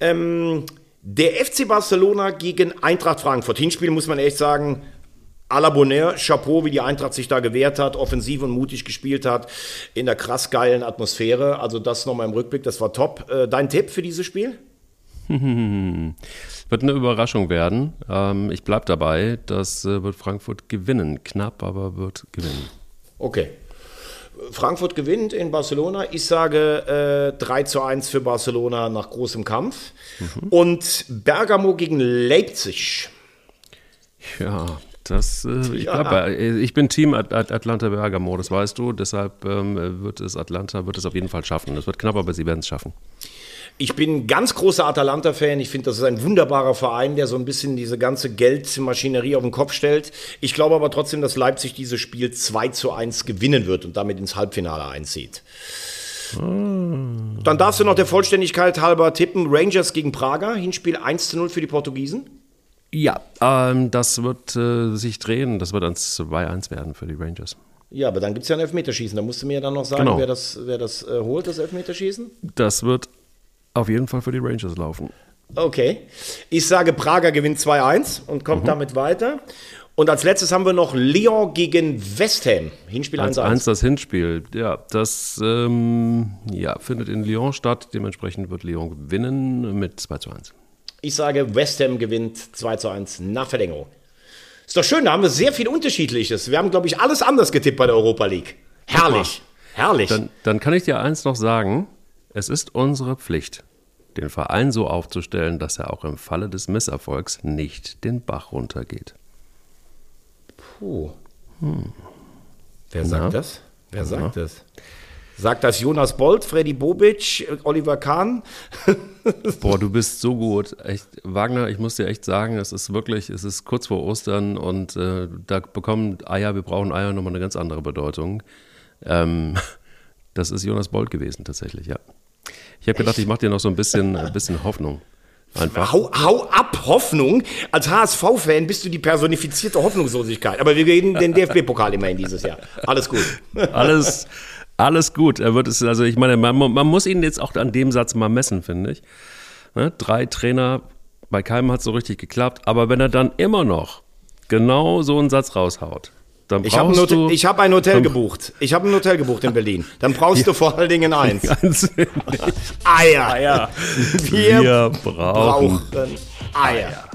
Ähm, 0.00 0.64
der 1.02 1.44
FC 1.44 1.66
Barcelona 1.66 2.30
gegen 2.30 2.72
Eintracht 2.82 3.20
Frankfurt. 3.20 3.58
Hinspiel 3.58 3.90
muss 3.90 4.06
man 4.06 4.18
echt 4.18 4.38
sagen, 4.38 4.82
A 5.48 5.58
la 5.58 5.70
Bonheur, 5.70 6.14
Chapeau, 6.14 6.64
wie 6.64 6.70
die 6.70 6.80
Eintracht 6.80 7.14
sich 7.14 7.26
da 7.26 7.40
gewehrt 7.40 7.78
hat, 7.78 7.96
offensiv 7.96 8.42
und 8.42 8.50
mutig 8.50 8.84
gespielt 8.84 9.24
hat, 9.26 9.50
in 9.94 10.06
der 10.06 10.14
krass 10.14 10.50
geilen 10.50 10.82
Atmosphäre. 10.82 11.60
Also 11.60 11.78
das 11.78 12.06
nochmal 12.06 12.26
im 12.28 12.34
Rückblick, 12.34 12.62
das 12.62 12.80
war 12.80 12.92
top. 12.92 13.30
Äh, 13.30 13.48
dein 13.48 13.68
Tipp 13.68 13.90
für 13.90 14.02
dieses 14.02 14.26
Spiel? 14.26 14.58
Wird 16.70 16.82
eine 16.82 16.92
Überraschung 16.92 17.48
werden. 17.50 17.92
Ähm, 18.08 18.50
ich 18.50 18.62
bleibe 18.64 18.86
dabei. 18.86 19.38
Das 19.46 19.84
äh, 19.84 20.02
wird 20.02 20.16
Frankfurt 20.16 20.68
gewinnen. 20.68 21.22
Knapp, 21.24 21.62
aber 21.62 21.96
wird 21.96 22.24
gewinnen. 22.32 22.68
Okay. 23.18 23.50
Frankfurt 24.52 24.94
gewinnt 24.94 25.32
in 25.32 25.50
Barcelona. 25.50 26.06
Ich 26.12 26.24
sage 26.24 27.32
äh, 27.34 27.38
3 27.38 27.62
zu 27.64 27.82
1 27.82 28.08
für 28.08 28.20
Barcelona 28.20 28.88
nach 28.88 29.10
großem 29.10 29.44
Kampf. 29.44 29.92
Und 30.50 31.04
Bergamo 31.08 31.74
gegen 31.74 31.98
Leipzig. 32.00 33.08
Ja, 34.38 34.78
Das, 35.04 35.44
äh, 35.44 35.60
ich, 35.74 35.84
Ja. 35.84 36.02
bei, 36.02 36.36
ich 36.36 36.74
bin 36.74 36.88
Team 36.88 37.14
At 37.14 37.32
At 37.32 37.50
Atlanta 37.50 37.88
Bergamo, 37.88 38.36
das 38.36 38.50
weißt 38.50 38.78
du. 38.78 38.92
Deshalb 38.92 39.44
ähm, 39.44 40.02
wird 40.02 40.20
es 40.20 40.36
Atlanta 40.36 40.86
wird 40.86 40.98
es 40.98 41.06
auf 41.06 41.14
jeden 41.14 41.28
Fall 41.28 41.44
schaffen. 41.44 41.76
Es 41.76 41.86
wird 41.86 41.98
knapp, 41.98 42.16
aber 42.16 42.32
sie 42.34 42.46
werden 42.46 42.60
es 42.60 42.68
schaffen. 42.68 42.92
Ich 43.80 43.94
bin 43.94 44.16
ein 44.16 44.26
ganz 44.26 44.54
großer 44.56 44.84
Atalanta-Fan. 44.86 45.60
Ich 45.60 45.70
finde, 45.70 45.86
das 45.86 45.98
ist 45.98 46.02
ein 46.04 46.20
wunderbarer 46.22 46.74
Verein, 46.74 47.14
der 47.14 47.28
so 47.28 47.36
ein 47.36 47.44
bisschen 47.44 47.76
diese 47.76 47.96
ganze 47.96 48.28
Geldmaschinerie 48.30 49.36
auf 49.36 49.42
den 49.42 49.52
Kopf 49.52 49.72
stellt. 49.72 50.10
Ich 50.40 50.52
glaube 50.52 50.74
aber 50.74 50.90
trotzdem, 50.90 51.20
dass 51.22 51.36
Leipzig 51.36 51.74
dieses 51.74 52.00
Spiel 52.00 52.32
2 52.32 52.68
zu 52.68 52.90
1 52.92 53.24
gewinnen 53.24 53.66
wird 53.66 53.84
und 53.84 53.96
damit 53.96 54.18
ins 54.18 54.34
Halbfinale 54.34 54.84
einzieht. 54.84 55.42
Dann 56.36 57.56
darfst 57.56 57.80
du 57.80 57.84
noch 57.84 57.94
der 57.94 58.04
Vollständigkeit 58.06 58.80
halber 58.80 59.14
tippen. 59.14 59.46
Rangers 59.48 59.92
gegen 59.92 60.12
Prager, 60.12 60.54
Hinspiel 60.54 60.96
1 60.96 61.28
zu 61.28 61.36
0 61.38 61.48
für 61.48 61.60
die 61.60 61.66
Portugiesen. 61.66 62.28
Ja, 62.92 63.20
ähm, 63.40 63.90
das 63.90 64.22
wird 64.22 64.56
äh, 64.56 64.96
sich 64.96 65.18
drehen. 65.18 65.58
Das 65.58 65.72
wird 65.72 65.84
ein 65.84 65.94
2-1 65.94 66.70
werden 66.70 66.94
für 66.94 67.06
die 67.06 67.14
Rangers. 67.14 67.56
Ja, 67.90 68.08
aber 68.08 68.20
dann 68.20 68.34
gibt 68.34 68.42
es 68.42 68.48
ja 68.48 68.56
ein 68.56 68.60
Elfmeterschießen. 68.60 69.16
Da 69.16 69.22
musst 69.22 69.42
du 69.42 69.46
mir 69.46 69.54
ja 69.54 69.60
dann 69.60 69.74
noch 69.74 69.84
sagen, 69.84 70.04
Genau. 70.04 70.18
wer 70.18 70.26
das, 70.26 70.58
wer 70.64 70.76
das 70.78 71.02
äh, 71.02 71.20
holt, 71.20 71.46
das 71.46 71.58
Elfmeterschießen. 71.58 72.30
Das 72.54 72.82
wird 72.82 73.08
auf 73.78 73.88
jeden 73.88 74.06
Fall 74.06 74.20
für 74.22 74.32
die 74.32 74.38
Rangers 74.38 74.76
laufen. 74.76 75.10
Okay. 75.54 76.02
Ich 76.50 76.66
sage, 76.66 76.92
Prager 76.92 77.32
gewinnt 77.32 77.58
2-1 77.58 78.26
und 78.26 78.44
kommt 78.44 78.68
damit 78.68 78.94
weiter. 78.94 79.40
Und 79.94 80.10
als 80.10 80.22
letztes 80.22 80.52
haben 80.52 80.64
wir 80.64 80.72
noch 80.72 80.94
Lyon 80.94 81.54
gegen 81.54 82.00
West 82.18 82.46
Ham. 82.46 82.70
Hinspiel 82.86 83.20
1-1 83.20 83.38
1-1. 83.40 83.64
das 83.64 83.80
Hinspiel. 83.80 84.44
Ja, 84.54 84.84
das 84.90 85.40
ähm, 85.42 86.34
ja, 86.52 86.78
findet 86.78 87.08
in 87.08 87.24
Lyon 87.24 87.52
statt. 87.52 87.88
Dementsprechend 87.92 88.48
wird 88.50 88.62
Lyon 88.62 88.90
gewinnen 88.90 89.76
mit 89.76 89.98
2 89.98 90.18
zu 90.18 90.30
1. 90.30 90.54
Ich 91.00 91.14
sage, 91.14 91.54
West 91.54 91.80
Ham 91.80 91.98
gewinnt 91.98 92.36
2-1 92.36 93.22
nach 93.22 93.48
Verlängerung. 93.48 93.86
Ist 94.66 94.76
doch 94.76 94.84
schön, 94.84 95.06
da 95.06 95.12
haben 95.12 95.22
wir 95.22 95.30
sehr 95.30 95.52
viel 95.52 95.66
Unterschiedliches. 95.66 96.50
Wir 96.50 96.58
haben, 96.58 96.70
glaube 96.70 96.86
ich, 96.86 97.00
alles 97.00 97.22
anders 97.22 97.50
getippt 97.50 97.78
bei 97.78 97.86
der 97.86 97.96
Europa 97.96 98.26
League. 98.26 98.56
Herrlich. 98.86 99.42
Herrlich. 99.74 100.08
Dann, 100.08 100.28
dann 100.42 100.60
kann 100.60 100.74
ich 100.74 100.84
dir 100.84 101.00
eins 101.00 101.24
noch 101.24 101.36
sagen. 101.36 101.88
Es 102.34 102.48
ist 102.48 102.74
unsere 102.74 103.16
Pflicht, 103.16 103.64
den 104.16 104.30
Verein 104.30 104.72
so 104.72 104.86
aufzustellen, 104.86 105.58
dass 105.58 105.78
er 105.78 105.92
auch 105.92 106.04
im 106.04 106.18
Falle 106.18 106.48
des 106.48 106.68
Misserfolgs 106.68 107.44
nicht 107.44 108.04
den 108.04 108.20
Bach 108.20 108.52
runtergeht. 108.52 109.14
Puh. 110.56 111.10
Wer 112.90 113.04
sagt 113.04 113.34
das? 113.34 113.60
Wer 113.90 114.04
sagt 114.04 114.36
das? 114.36 114.64
Sagt 115.36 115.62
das 115.62 115.78
Jonas 115.78 116.16
Bolt, 116.16 116.44
Freddy 116.44 116.72
Bobic, 116.72 117.48
Oliver 117.62 117.96
Kahn? 117.96 118.42
Boah, 119.60 119.78
du 119.78 119.88
bist 119.88 120.20
so 120.20 120.34
gut. 120.34 120.76
Echt, 120.84 121.06
Wagner, 121.22 121.68
ich 121.68 121.78
muss 121.78 121.94
dir 121.94 122.08
echt 122.08 122.24
sagen, 122.24 122.58
es 122.58 122.72
ist 122.72 122.92
wirklich, 122.92 123.30
es 123.30 123.44
ist 123.44 123.64
kurz 123.64 123.86
vor 123.86 124.02
Ostern 124.02 124.58
und 124.58 124.96
äh, 124.96 125.28
da 125.46 125.60
bekommen 125.60 126.18
Eier, 126.26 126.56
wir 126.56 126.62
brauchen 126.62 126.92
Eier 126.92 127.12
nochmal 127.12 127.32
eine 127.32 127.40
ganz 127.40 127.54
andere 127.54 127.82
Bedeutung. 127.82 128.42
Ähm, 129.04 129.56
das 130.34 130.50
ist 130.50 130.64
Jonas 130.64 130.88
Bolt 130.88 131.12
gewesen, 131.12 131.44
tatsächlich, 131.44 131.86
ja. 131.86 132.00
Ich 132.88 132.94
habe 132.94 133.04
gedacht, 133.04 133.18
ich 133.18 133.26
mache 133.26 133.40
dir 133.40 133.50
noch 133.50 133.60
so 133.60 133.68
ein 133.68 133.76
bisschen, 133.76 134.16
ein 134.16 134.32
bisschen 134.32 134.64
Hoffnung. 134.64 135.02
Einfach. 135.54 135.92
Hau, 135.92 136.10
hau 136.10 136.48
ab, 136.48 136.84
Hoffnung. 136.86 137.42
Als 137.70 137.86
HSV-Fan 137.86 138.66
bist 138.66 138.82
du 138.82 138.88
die 138.88 138.98
personifizierte 138.98 139.82
Hoffnungslosigkeit. 139.82 140.58
Aber 140.58 140.74
wir 140.74 140.86
gewinnen 140.86 141.12
den 141.12 141.34
DFB-Pokal 141.34 141.92
immerhin 141.92 142.16
dieses 142.16 142.42
Jahr. 142.44 142.56
Alles 142.86 143.10
gut. 143.10 143.20
Alles, 143.74 144.26
alles 144.78 145.12
gut. 145.12 145.38
Er 145.38 145.54
wird 145.54 145.68
es, 145.68 145.82
also 145.82 146.02
ich 146.02 146.16
meine, 146.16 146.38
man, 146.38 146.56
man 146.56 146.86
muss 146.86 147.04
ihn 147.04 147.22
jetzt 147.22 147.42
auch 147.42 147.54
an 147.56 147.72
dem 147.72 147.92
Satz 147.92 148.14
mal 148.14 148.30
messen, 148.30 148.62
finde 148.62 148.92
ich. 148.92 149.02
Ne? 149.74 149.92
Drei 149.98 150.24
Trainer, 150.24 150.80
bei 151.28 151.42
keinem 151.42 151.70
hat 151.70 151.80
es 151.80 151.84
so 151.84 151.90
richtig 151.90 152.16
geklappt, 152.16 152.66
aber 152.66 152.88
wenn 152.88 153.00
er 153.00 153.10
dann 153.10 153.32
immer 153.36 153.64
noch 153.64 154.02
genau 154.48 155.02
so 155.02 155.18
einen 155.18 155.28
Satz 155.28 155.54
raushaut, 155.54 156.10
dann 156.48 156.64
Ich 156.64 156.76
habe 156.76 156.92
ein, 156.92 156.96
hab 156.98 157.58
ein 157.60 157.72
Hotel 157.72 158.00
gebucht. 158.02 158.52
Ich 158.58 158.72
habe 158.72 158.88
ein 158.88 158.94
Hotel 158.94 159.16
gebucht 159.18 159.44
in 159.44 159.52
Berlin. 159.52 159.84
Dann 159.98 160.12
brauchst 160.14 160.46
du 160.46 160.52
vor 160.54 160.76
allen 160.76 160.88
Dingen 160.88 161.12
eins. 161.12 161.42
Ganz 161.60 161.90
Eier. 162.84 163.38
ja. 163.38 163.68
Wir, 164.30 164.62
Wir 164.62 164.92
brauchen 165.04 165.80
brauchen 165.90 166.16
Eier. 166.54 167.07